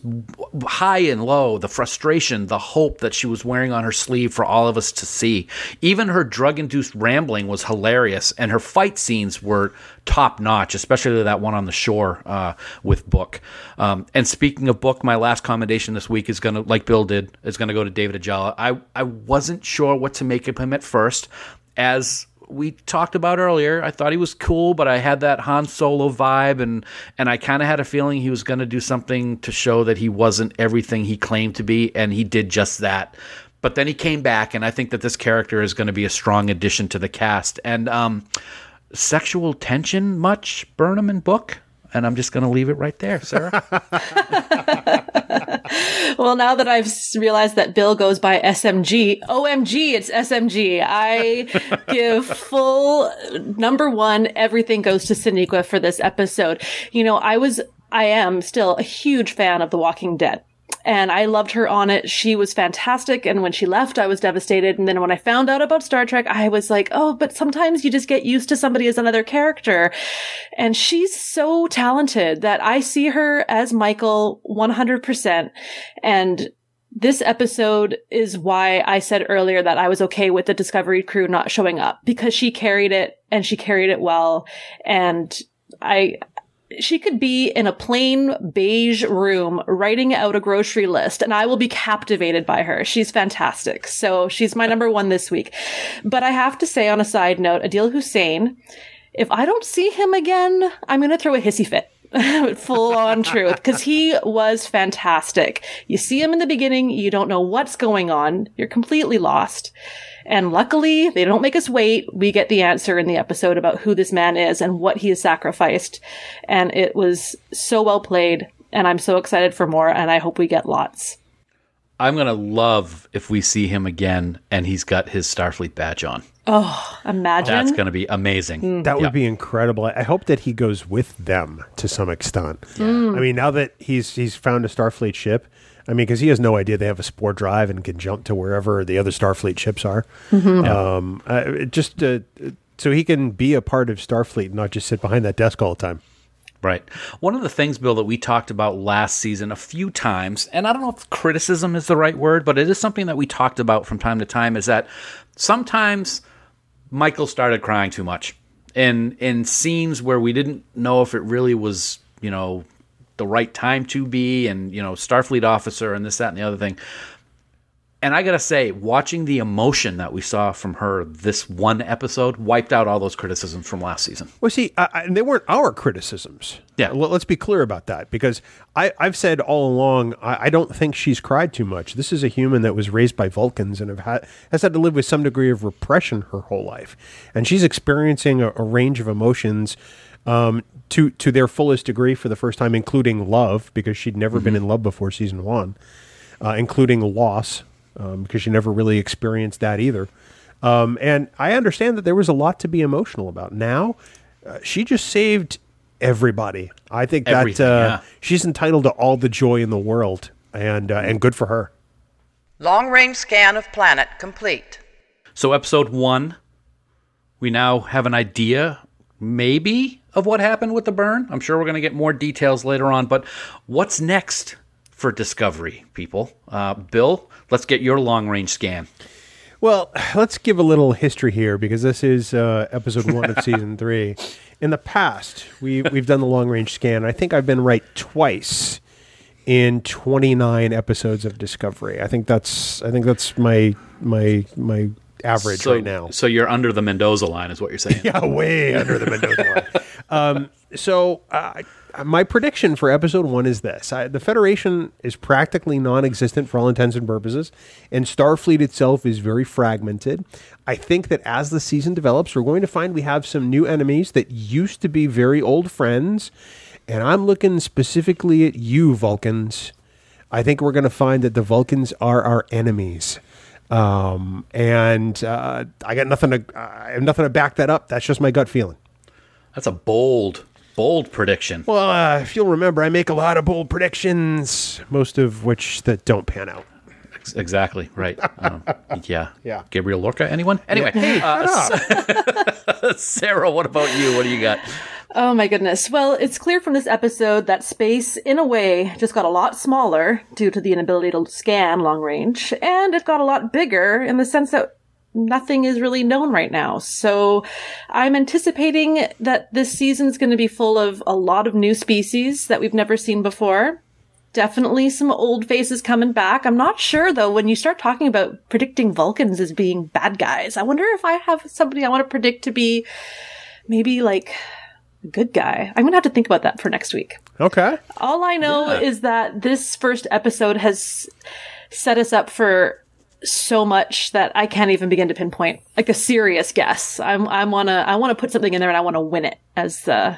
high 0.63 0.99
and 0.99 1.23
low, 1.23 1.57
the 1.57 1.67
frustration, 1.67 2.47
the 2.47 2.59
hope 2.59 2.99
that 2.99 3.13
she 3.13 3.27
was 3.27 3.45
wearing 3.45 3.71
on 3.71 3.83
her 3.83 3.91
sleeve 3.91 4.33
for 4.33 4.45
all 4.45 4.67
of 4.67 4.77
us 4.77 4.91
to 4.93 5.05
see. 5.05 5.47
Even 5.81 6.07
her 6.07 6.23
drug 6.23 6.59
induced 6.59 6.95
rambling 6.95 7.47
was 7.47 7.63
hilarious, 7.63 8.31
and 8.33 8.51
her 8.51 8.59
fight 8.59 8.97
scenes 8.97 9.41
were 9.41 9.73
top 10.05 10.39
notch, 10.39 10.73
especially 10.73 11.23
that 11.23 11.41
one 11.41 11.53
on 11.53 11.65
the 11.65 11.71
shore 11.71 12.21
uh, 12.25 12.53
with 12.81 13.07
Book. 13.07 13.41
Um, 13.77 14.05
and 14.13 14.27
speaking 14.27 14.69
of 14.69 14.79
Book, 14.79 15.03
my 15.03 15.15
last 15.15 15.43
commendation 15.43 15.93
this 15.93 16.09
week 16.09 16.29
is 16.29 16.39
going 16.39 16.55
to, 16.55 16.61
like 16.61 16.85
Bill 16.85 17.03
did, 17.03 17.37
is 17.43 17.57
going 17.57 17.67
to 17.67 17.73
go 17.73 17.83
to 17.83 17.89
David 17.89 18.21
Ajala. 18.21 18.55
I, 18.57 18.79
I 18.95 19.03
wasn't 19.03 19.65
sure 19.65 19.95
what 19.95 20.15
to 20.15 20.23
make 20.23 20.47
of 20.47 20.57
him 20.57 20.73
at 20.73 20.83
first. 20.83 21.27
As 21.77 22.27
we 22.49 22.71
talked 22.71 23.15
about 23.15 23.39
earlier, 23.39 23.83
I 23.83 23.91
thought 23.91 24.11
he 24.11 24.17
was 24.17 24.33
cool, 24.33 24.73
but 24.73 24.87
I 24.87 24.97
had 24.97 25.19
that 25.19 25.39
Han 25.41 25.65
Solo 25.65 26.09
vibe, 26.09 26.59
and 26.59 26.85
and 27.17 27.29
I 27.29 27.37
kind 27.37 27.61
of 27.61 27.67
had 27.67 27.79
a 27.79 27.85
feeling 27.85 28.21
he 28.21 28.29
was 28.29 28.43
going 28.43 28.59
to 28.59 28.65
do 28.65 28.79
something 28.79 29.39
to 29.39 29.51
show 29.51 29.83
that 29.83 29.97
he 29.97 30.09
wasn't 30.09 30.53
everything 30.57 31.05
he 31.05 31.17
claimed 31.17 31.55
to 31.55 31.63
be, 31.63 31.95
and 31.95 32.13
he 32.13 32.23
did 32.23 32.49
just 32.49 32.79
that. 32.79 33.15
But 33.61 33.75
then 33.75 33.87
he 33.87 33.93
came 33.93 34.21
back, 34.21 34.53
and 34.53 34.63
I 34.63 34.71
think 34.71 34.91
that 34.91 35.01
this 35.01 35.15
character 35.15 35.61
is 35.61 35.73
going 35.73 35.87
to 35.87 35.93
be 35.93 36.05
a 36.05 36.09
strong 36.09 36.49
addition 36.49 36.87
to 36.89 36.99
the 36.99 37.09
cast. 37.09 37.59
And 37.63 37.89
um, 37.89 38.23
sexual 38.93 39.53
tension 39.53 40.17
much, 40.17 40.65
Burnham 40.77 41.09
and 41.09 41.23
Book? 41.23 41.59
And 41.93 42.05
I'm 42.05 42.15
just 42.15 42.31
going 42.31 42.43
to 42.43 42.49
leave 42.49 42.69
it 42.69 42.73
right 42.73 42.97
there, 42.99 43.21
Sarah. 43.21 43.63
well, 46.23 46.35
now 46.35 46.55
that 46.55 46.67
I've 46.67 46.91
realized 47.15 47.55
that 47.55 47.73
Bill 47.73 47.95
goes 47.95 48.19
by 48.19 48.39
SMG, 48.39 49.19
OMG, 49.29 49.93
it's 49.93 50.09
SMG. 50.09 50.83
I 50.85 51.47
give 51.93 52.25
full 52.25 53.11
number 53.57 53.89
one, 53.89 54.27
everything 54.35 54.81
goes 54.81 55.05
to 55.05 55.13
Sonequa 55.13 55.65
for 55.65 55.79
this 55.79 55.99
episode. 55.99 56.61
You 56.91 57.03
know, 57.03 57.17
I 57.17 57.37
was, 57.37 57.61
I 57.91 58.05
am 58.05 58.41
still 58.41 58.75
a 58.75 58.83
huge 58.83 59.33
fan 59.33 59.61
of 59.61 59.69
The 59.69 59.77
Walking 59.77 60.17
Dead 60.17 60.43
and 60.87 61.11
I 61.11 61.25
loved 61.25 61.51
her 61.51 61.67
on 61.67 61.89
it. 61.89 62.09
She 62.09 62.37
was 62.37 62.53
fantastic. 62.53 63.25
And 63.25 63.41
when 63.41 63.51
she 63.51 63.65
left, 63.65 63.99
I 63.99 64.07
was 64.07 64.21
devastated. 64.21 64.79
And 64.79 64.87
then 64.87 65.01
when 65.01 65.11
I 65.11 65.17
found 65.17 65.49
out 65.49 65.61
about 65.61 65.83
Star 65.83 66.05
Trek, 66.05 66.25
I 66.27 66.47
was 66.47 66.69
like, 66.69 66.87
oh, 66.93 67.13
but 67.13 67.35
sometimes 67.35 67.83
you 67.83 67.91
just 67.91 68.07
get 68.07 68.23
used 68.23 68.47
to 68.47 68.55
somebody 68.55 68.87
as 68.87 68.97
another 68.97 69.21
character. 69.21 69.91
And 70.57 70.77
she's 70.77 71.13
so 71.13 71.67
talented 71.67 72.41
that 72.41 72.63
I 72.63 72.79
see 72.79 73.09
her 73.09 73.43
as 73.49 73.73
Michael 73.73 74.41
100%. 74.49 75.49
And 76.03 76.49
this 76.89 77.21
episode 77.21 77.97
is 78.09 78.37
why 78.37 78.81
I 78.87 78.99
said 78.99 79.25
earlier 79.27 79.61
that 79.61 79.77
I 79.77 79.89
was 79.89 80.01
okay 80.03 80.31
with 80.31 80.45
the 80.45 80.53
Discovery 80.53 81.03
crew 81.03 81.27
not 81.27 81.51
showing 81.51 81.79
up 81.79 81.99
because 82.05 82.33
she 82.33 82.49
carried 82.49 82.93
it 82.93 83.17
and 83.29 83.45
she 83.45 83.57
carried 83.57 83.89
it 83.89 83.99
well. 83.99 84.47
And 84.85 85.37
I, 85.81 86.19
she 86.79 86.99
could 86.99 87.19
be 87.19 87.49
in 87.49 87.65
a 87.65 87.73
plain 87.73 88.35
beige 88.51 89.03
room 89.05 89.61
writing 89.67 90.13
out 90.13 90.35
a 90.35 90.39
grocery 90.39 90.85
list 90.85 91.21
and 91.21 91.33
I 91.33 91.45
will 91.45 91.57
be 91.57 91.69
captivated 91.69 92.45
by 92.45 92.63
her. 92.63 92.83
She's 92.83 93.11
fantastic. 93.11 93.87
So 93.87 94.27
she's 94.27 94.55
my 94.55 94.67
number 94.67 94.89
one 94.89 95.09
this 95.09 95.31
week. 95.31 95.53
But 96.03 96.23
I 96.23 96.31
have 96.31 96.57
to 96.59 96.67
say 96.67 96.89
on 96.89 96.99
a 96.99 97.05
side 97.05 97.39
note, 97.39 97.63
Adil 97.63 97.91
Hussain, 97.91 98.57
if 99.13 99.31
I 99.31 99.45
don't 99.45 99.63
see 99.63 99.89
him 99.89 100.13
again, 100.13 100.71
I'm 100.87 100.99
going 100.99 101.09
to 101.11 101.17
throw 101.17 101.35
a 101.35 101.41
hissy 101.41 101.65
fit. 101.65 101.89
Full 102.57 102.93
on 102.93 103.23
truth. 103.23 103.55
Because 103.55 103.81
he 103.81 104.15
was 104.23 104.67
fantastic. 104.67 105.63
You 105.87 105.97
see 105.97 106.21
him 106.21 106.33
in 106.33 106.39
the 106.39 106.47
beginning, 106.47 106.89
you 106.89 107.11
don't 107.11 107.27
know 107.27 107.41
what's 107.41 107.75
going 107.75 108.11
on, 108.11 108.49
you're 108.55 108.67
completely 108.67 109.17
lost. 109.17 109.71
And 110.27 110.51
luckily, 110.51 111.09
they 111.09 111.23
don't 111.23 111.41
make 111.41 111.55
us 111.55 111.69
wait. 111.69 112.13
We 112.13 112.33
get 112.33 112.49
the 112.49 112.61
answer 112.61 112.99
in 112.99 113.07
the 113.07 113.15
episode 113.15 113.57
about 113.57 113.79
who 113.79 113.95
this 113.95 114.11
man 114.11 114.35
is 114.35 114.61
and 114.61 114.79
what 114.79 114.97
he 114.97 115.09
has 115.09 115.21
sacrificed. 115.21 116.01
And 116.49 116.75
it 116.75 116.95
was 116.95 117.35
so 117.53 117.81
well 117.81 118.01
played. 118.01 118.47
And 118.73 118.87
I'm 118.87 118.99
so 118.99 119.17
excited 119.17 119.55
for 119.55 119.65
more. 119.65 119.87
And 119.87 120.11
I 120.11 120.17
hope 120.17 120.37
we 120.37 120.47
get 120.47 120.67
lots. 120.67 121.17
I'm 121.99 122.15
going 122.15 122.27
to 122.27 122.33
love 122.33 123.07
if 123.13 123.29
we 123.29 123.41
see 123.41 123.67
him 123.67 123.85
again 123.85 124.39
and 124.51 124.67
he's 124.67 124.83
got 124.83 125.09
his 125.09 125.25
Starfleet 125.27 125.73
badge 125.73 126.03
on. 126.03 126.23
Oh, 126.45 126.99
imagine. 127.03 127.55
That's 127.55 127.71
going 127.71 127.87
to 127.87 127.91
be 127.91 128.05
amazing. 128.05 128.61
Mm. 128.61 128.83
That 128.83 128.99
would 128.99 129.11
be 129.11 129.25
incredible. 129.25 129.85
I 129.85 130.03
hope 130.03 130.25
that 130.25 130.41
he 130.41 130.53
goes 130.53 130.87
with 130.87 131.17
them 131.17 131.63
to 131.77 131.87
some 131.87 132.09
extent. 132.09 132.63
Yeah. 132.77 132.85
Mm. 132.85 133.17
I 133.17 133.19
mean, 133.19 133.35
now 133.35 133.51
that 133.51 133.73
he's 133.79 134.15
he's 134.15 134.35
found 134.35 134.63
a 134.63 134.69
Starfleet 134.69 135.15
ship, 135.15 135.47
I 135.87 135.91
mean, 135.91 136.05
because 136.05 136.19
he 136.19 136.27
has 136.27 136.39
no 136.39 136.57
idea 136.57 136.77
they 136.77 136.85
have 136.85 136.99
a 136.99 137.03
spore 137.03 137.33
drive 137.33 137.69
and 137.69 137.83
can 137.83 137.97
jump 137.97 138.25
to 138.25 138.35
wherever 138.35 138.83
the 138.83 138.97
other 138.97 139.11
Starfleet 139.11 139.57
ships 139.57 139.85
are. 139.85 140.05
Mm-hmm. 140.31 140.65
Um, 140.65 141.21
uh, 141.25 141.65
just 141.65 142.03
uh, 142.03 142.19
so 142.77 142.91
he 142.91 143.03
can 143.03 143.31
be 143.31 143.53
a 143.53 143.61
part 143.61 143.89
of 143.89 143.97
Starfleet, 143.97 144.47
and 144.47 144.55
not 144.55 144.71
just 144.71 144.87
sit 144.87 145.01
behind 145.01 145.23
that 145.25 145.37
desk 145.37 145.61
all 145.61 145.75
the 145.75 145.81
time. 145.81 146.01
Right. 146.61 146.83
One 147.19 147.35
of 147.35 147.41
the 147.41 147.49
things, 147.49 147.77
Bill, 147.77 147.95
that 147.95 148.03
we 148.03 148.17
talked 148.17 148.49
about 148.49 148.77
last 148.77 149.19
season 149.19 149.51
a 149.51 149.55
few 149.55 149.89
times, 149.91 150.47
and 150.47 150.67
I 150.67 150.73
don't 150.73 150.81
know 150.81 150.89
if 150.89 151.09
criticism 151.09 151.75
is 151.75 151.87
the 151.87 151.95
right 151.95 152.17
word, 152.17 152.43
but 152.43 152.57
it 152.57 152.69
is 152.69 152.79
something 152.79 153.05
that 153.05 153.15
we 153.15 153.27
talked 153.27 153.59
about 153.59 153.85
from 153.85 153.99
time 153.99 154.19
to 154.19 154.25
time, 154.25 154.57
is 154.57 154.65
that 154.65 154.87
sometimes 155.35 156.21
Michael 156.89 157.27
started 157.27 157.61
crying 157.61 157.91
too 157.91 158.03
much. 158.03 158.35
In 158.75 159.17
in 159.19 159.45
scenes 159.45 160.03
where 160.03 160.19
we 160.19 160.33
didn't 160.33 160.63
know 160.75 161.01
if 161.01 161.15
it 161.15 161.21
really 161.21 161.55
was, 161.55 161.99
you 162.21 162.29
know, 162.29 162.63
the 163.17 163.27
right 163.27 163.53
time 163.53 163.85
to 163.85 164.05
be 164.05 164.47
and 164.47 164.73
you 164.73 164.81
know 164.81 164.93
starfleet 164.93 165.43
officer 165.43 165.93
and 165.93 166.05
this 166.05 166.17
that 166.17 166.29
and 166.29 166.37
the 166.37 166.41
other 166.41 166.57
thing 166.57 166.77
and 168.01 168.15
I 168.15 168.21
gotta 168.21 168.39
say, 168.39 168.71
watching 168.71 169.25
the 169.25 169.39
emotion 169.39 169.97
that 169.97 170.13
we 170.13 170.21
saw 170.21 170.51
from 170.51 170.75
her 170.75 171.03
this 171.03 171.49
one 171.49 171.81
episode 171.81 172.37
wiped 172.37 172.71
out 172.71 172.87
all 172.87 172.99
those 172.99 173.15
criticisms 173.15 173.67
from 173.67 173.81
last 173.81 174.05
season. 174.05 174.29
Well, 174.39 174.51
see, 174.51 174.71
I, 174.77 174.89
I, 174.93 175.07
they 175.09 175.23
weren't 175.23 175.43
our 175.47 175.73
criticisms. 175.73 176.59
Yeah, 176.77 176.91
well, 176.91 177.09
let's 177.09 177.25
be 177.25 177.35
clear 177.35 177.63
about 177.63 177.87
that 177.87 178.11
because 178.11 178.43
I, 178.75 178.93
have 178.99 179.17
said 179.17 179.39
all 179.39 179.67
along 179.73 180.13
I, 180.21 180.45
I, 180.45 180.49
don't 180.51 180.75
think 180.75 180.93
she's 180.93 181.19
cried 181.19 181.53
too 181.53 181.65
much. 181.65 181.95
This 181.95 182.13
is 182.13 182.23
a 182.23 182.27
human 182.27 182.61
that 182.61 182.75
was 182.75 182.91
raised 182.91 183.15
by 183.15 183.29
Vulcans 183.29 183.81
and 183.81 183.89
have 183.89 184.01
had, 184.01 184.27
has 184.51 184.61
had 184.61 184.73
to 184.73 184.79
live 184.79 184.93
with 184.93 185.05
some 185.05 185.23
degree 185.23 185.49
of 185.49 185.63
repression 185.63 186.21
her 186.31 186.41
whole 186.41 186.63
life, 186.63 186.95
and 187.33 187.47
she's 187.47 187.63
experiencing 187.63 188.43
a, 188.43 188.53
a 188.57 188.63
range 188.63 188.99
of 188.99 189.07
emotions 189.07 189.75
um, 190.27 190.63
to 190.89 191.09
to 191.11 191.31
their 191.31 191.47
fullest 191.47 191.85
degree 191.85 192.13
for 192.13 192.29
the 192.29 192.35
first 192.35 192.59
time, 192.59 192.75
including 192.75 193.29
love 193.29 193.71
because 193.73 193.97
she'd 193.97 194.15
never 194.15 194.37
mm-hmm. 194.37 194.45
been 194.45 194.55
in 194.55 194.67
love 194.67 194.83
before 194.83 195.09
season 195.09 195.43
one, 195.43 195.75
uh, 196.43 196.51
including 196.51 197.01
loss 197.01 197.63
um, 197.97 198.23
because 198.23 198.41
she 198.41 198.49
never 198.49 198.71
really 198.71 198.99
experienced 198.99 199.59
that 199.61 199.79
either. 199.79 200.07
Um, 200.61 200.97
and 201.01 201.27
I 201.37 201.53
understand 201.53 201.97
that 201.97 202.05
there 202.05 202.15
was 202.15 202.27
a 202.27 202.33
lot 202.33 202.59
to 202.61 202.67
be 202.67 202.81
emotional 202.81 203.29
about. 203.29 203.51
Now, 203.51 203.95
uh, 204.45 204.59
she 204.63 204.83
just 204.83 205.07
saved 205.07 205.59
everybody. 206.01 206.71
I 206.89 207.05
think 207.05 207.27
Everything, 207.27 207.65
that 207.65 207.71
uh, 207.71 207.87
yeah. 207.87 208.01
she's 208.21 208.45
entitled 208.45 208.83
to 208.83 208.91
all 208.91 209.17
the 209.17 209.29
joy 209.29 209.61
in 209.61 209.69
the 209.69 209.77
world 209.77 210.31
and 210.53 210.91
uh, 210.91 210.99
and 210.99 211.19
good 211.19 211.35
for 211.35 211.47
her. 211.47 211.71
Long 212.59 212.89
range 212.89 213.17
scan 213.17 213.55
of 213.55 213.71
planet 213.71 214.07
complete. 214.19 214.79
So, 215.35 215.53
episode 215.53 215.89
one, 215.89 216.35
we 217.39 217.51
now 217.51 217.81
have 217.81 218.07
an 218.07 218.15
idea, 218.15 218.79
maybe, 219.19 220.01
of 220.17 220.25
what 220.25 220.39
happened 220.39 220.73
with 220.73 220.85
the 220.85 220.91
burn. 220.91 221.27
I'm 221.29 221.39
sure 221.39 221.59
we're 221.59 221.65
going 221.65 221.75
to 221.75 221.81
get 221.81 221.93
more 221.93 222.11
details 222.11 222.65
later 222.65 222.91
on. 222.91 223.05
But 223.05 223.23
what's 223.67 224.01
next 224.01 224.55
for 224.89 225.11
Discovery, 225.11 225.85
people? 225.93 226.31
Uh, 226.47 226.73
Bill, 226.73 227.29
let's 227.51 227.65
get 227.65 227.81
your 227.81 227.99
long 227.99 228.27
range 228.27 228.49
scan. 228.49 228.87
Well, 229.61 229.91
let's 230.15 230.39
give 230.39 230.57
a 230.57 230.63
little 230.63 230.93
history 230.93 231.31
here 231.31 231.59
because 231.59 231.83
this 231.83 232.03
is 232.03 232.33
uh, 232.33 232.67
episode 232.71 233.11
one 233.11 233.29
of 233.29 233.37
season 233.43 233.77
three. 233.77 234.15
In 234.59 234.71
the 234.71 234.77
past, 234.79 235.45
we 235.61 235.83
we've 235.83 236.07
done 236.07 236.19
the 236.19 236.25
long 236.25 236.49
range 236.49 236.73
scan. 236.73 237.05
I 237.05 237.11
think 237.11 237.31
I've 237.31 237.45
been 237.45 237.61
right 237.61 237.83
twice 237.93 238.81
in 239.45 239.81
29 239.81 240.73
episodes 240.73 241.25
of 241.25 241.37
Discovery. 241.37 242.01
I 242.01 242.07
think 242.07 242.25
that's 242.25 242.81
I 242.81 242.89
think 242.89 243.05
that's 243.05 243.37
my 243.37 243.75
my 244.01 244.45
my 244.55 244.89
average 245.23 245.61
so, 245.61 245.73
right 245.73 245.83
now. 245.83 246.09
So 246.09 246.27
you're 246.27 246.49
under 246.49 246.71
the 246.71 246.81
Mendoza 246.81 247.25
line, 247.25 247.51
is 247.51 247.61
what 247.61 247.71
you're 247.71 247.79
saying? 247.79 248.01
Yeah, 248.03 248.25
way 248.25 248.75
under 248.75 248.97
the 248.97 249.09
Mendoza 249.09 249.43
line. 249.43 249.83
Um, 250.09 250.49
so 250.75 251.21
uh, 251.31 251.63
my 252.03 252.23
prediction 252.23 252.75
for 252.75 252.89
episode 252.89 253.25
one 253.25 253.45
is 253.45 253.61
this: 253.61 253.91
I, 253.91 254.07
the 254.07 254.19
Federation 254.19 254.91
is 255.03 255.15
practically 255.15 255.79
non-existent 255.79 256.49
for 256.49 256.59
all 256.59 256.69
intents 256.69 256.95
and 256.95 257.07
purposes, 257.07 257.51
and 257.91 258.05
Starfleet 258.05 258.61
itself 258.61 259.05
is 259.05 259.19
very 259.19 259.43
fragmented. 259.43 260.25
I 260.65 260.75
think 260.75 261.07
that 261.07 261.21
as 261.25 261.49
the 261.49 261.59
season 261.59 261.93
develops, 261.93 262.35
we're 262.35 262.43
going 262.43 262.61
to 262.61 262.67
find 262.67 262.93
we 262.93 263.01
have 263.01 263.25
some 263.25 263.49
new 263.49 263.65
enemies 263.65 264.11
that 264.11 264.31
used 264.31 264.81
to 264.81 264.89
be 264.89 265.07
very 265.07 265.41
old 265.41 265.71
friends, 265.71 266.31
and 266.87 267.03
I'm 267.03 267.25
looking 267.25 267.59
specifically 267.59 268.45
at 268.45 268.55
you, 268.55 268.95
Vulcans. 268.95 269.73
I 270.31 270.43
think 270.43 270.61
we're 270.61 270.73
going 270.73 270.83
to 270.83 270.89
find 270.89 271.23
that 271.23 271.33
the 271.33 271.41
Vulcans 271.41 271.93
are 272.01 272.21
our 272.21 272.45
enemies. 272.51 273.19
Um, 273.69 274.45
and 274.51 275.21
uh, 275.23 275.65
I 275.85 275.95
got 275.95 276.07
nothing 276.07 276.31
to, 276.31 276.45
I 276.55 276.91
have 276.91 277.03
nothing 277.03 277.23
to 277.23 277.29
back 277.29 277.55
that 277.55 277.69
up. 277.69 277.87
That's 277.87 278.05
just 278.05 278.21
my 278.21 278.31
gut 278.31 278.49
feeling. 278.49 278.77
That's 279.57 279.65
a 279.65 279.71
bold, 279.71 280.45
bold 280.75 281.11
prediction. 281.11 281.63
Well, 281.65 281.89
uh, 281.89 282.19
if 282.19 282.35
you'll 282.35 282.45
remember, 282.45 282.83
I 282.83 282.89
make 282.89 283.09
a 283.09 283.15
lot 283.15 283.37
of 283.37 283.45
bold 283.45 283.71
predictions, 283.71 284.81
most 284.91 285.17
of 285.17 285.45
which 285.45 285.81
that 285.81 286.05
don't 286.05 286.27
pan 286.27 286.47
out. 286.47 286.63
Ex- 287.15 287.33
Exactly 287.33 287.89
right. 287.95 288.19
Um, 288.37 288.63
yeah. 289.05 289.29
Yeah. 289.43 289.63
Gabriel 289.71 289.99
Lorca. 289.99 290.31
Anyone? 290.31 290.59
Anyway, 290.69 290.91
uh, 290.95 292.93
Sarah, 292.97 293.49
what 293.49 293.65
about 293.65 293.97
you? 293.97 294.15
What 294.15 294.23
do 294.23 294.29
you 294.29 294.39
got? 294.39 294.59
Oh 295.15 295.33
my 295.33 295.47
goodness. 295.47 295.89
Well, 295.89 296.13
it's 296.13 296.37
clear 296.37 296.61
from 296.61 296.73
this 296.73 296.85
episode 296.85 297.47
that 297.47 297.63
space, 297.63 298.15
in 298.17 298.37
a 298.37 298.45
way, 298.45 298.93
just 298.99 299.15
got 299.15 299.25
a 299.25 299.29
lot 299.29 299.57
smaller 299.57 300.21
due 300.35 300.51
to 300.51 300.61
the 300.61 300.71
inability 300.71 301.09
to 301.09 301.25
scan 301.25 301.79
long 301.79 301.99
range, 301.99 302.53
and 302.61 302.93
it 302.93 303.05
got 303.05 303.21
a 303.21 303.25
lot 303.25 303.51
bigger 303.51 304.03
in 304.03 304.17
the 304.17 304.25
sense 304.25 304.51
that 304.51 304.76
nothing 305.17 305.65
is 305.65 305.81
really 305.81 306.03
known 306.03 306.31
right 306.31 306.51
now. 306.51 306.77
So 306.77 307.43
I'm 307.89 308.15
anticipating 308.15 309.07
that 309.19 309.51
this 309.53 309.71
season's 309.71 310.17
going 310.17 310.29
to 310.29 310.37
be 310.37 310.47
full 310.47 310.77
of 310.77 311.01
a 311.07 311.15
lot 311.15 311.47
of 311.47 311.55
new 311.55 311.73
species 311.73 312.47
that 312.47 312.61
we've 312.61 312.73
never 312.73 312.95
seen 312.95 313.23
before. 313.23 313.81
Definitely 314.33 314.91
some 314.91 315.09
old 315.11 315.47
faces 315.47 315.81
coming 315.81 316.11
back. 316.11 316.45
I'm 316.45 316.57
not 316.57 316.79
sure 316.79 317.11
though, 317.11 317.31
when 317.31 317.47
you 317.47 317.55
start 317.55 317.79
talking 317.79 318.07
about 318.07 318.37
predicting 318.49 318.93
Vulcans 318.93 319.39
as 319.39 319.51
being 319.51 319.85
bad 319.85 320.19
guys, 320.19 320.55
I 320.55 320.61
wonder 320.61 320.83
if 320.85 321.03
I 321.03 321.13
have 321.13 321.41
somebody 321.47 321.83
I 321.83 321.89
want 321.89 322.05
to 322.05 322.09
predict 322.09 322.43
to 322.43 322.51
be 322.51 322.85
maybe 323.67 324.01
like 324.03 324.29
a 325.03 325.07
good 325.07 325.33
guy. 325.33 325.73
I'm 325.75 325.83
going 325.83 325.93
to 325.93 325.97
have 325.97 326.03
to 326.03 326.09
think 326.11 326.27
about 326.27 326.43
that 326.43 326.61
for 326.61 326.69
next 326.69 326.93
week. 326.93 327.15
Okay. 327.39 327.77
All 327.97 328.23
I 328.23 328.35
know 328.37 328.67
Yeah. 328.73 328.81
is 328.81 329.01
that 329.01 329.41
this 329.41 329.75
first 329.75 330.05
episode 330.11 330.57
has 330.57 331.09
set 331.71 331.97
us 331.97 332.13
up 332.13 332.29
for 332.29 332.83
so 333.23 333.65
much 333.65 334.11
that 334.11 334.31
I 334.35 334.45
can't 334.47 334.71
even 334.71 334.89
begin 334.89 335.07
to 335.07 335.13
pinpoint 335.13 335.61
like 335.75 335.89
a 335.89 335.93
serious 335.93 336.51
guess. 336.51 336.99
I'm 336.99 337.27
I 337.27 337.43
want 337.45 337.69
to 337.69 337.73
I 337.73 337.95
want 337.95 338.11
to 338.11 338.15
put 338.19 338.31
something 338.31 338.53
in 338.53 338.59
there 338.59 338.69
and 338.69 338.77
I 338.77 338.81
want 338.81 338.95
to 338.95 339.01
win 339.01 339.25
it 339.25 339.37
as 339.55 339.87
uh, 339.87 340.17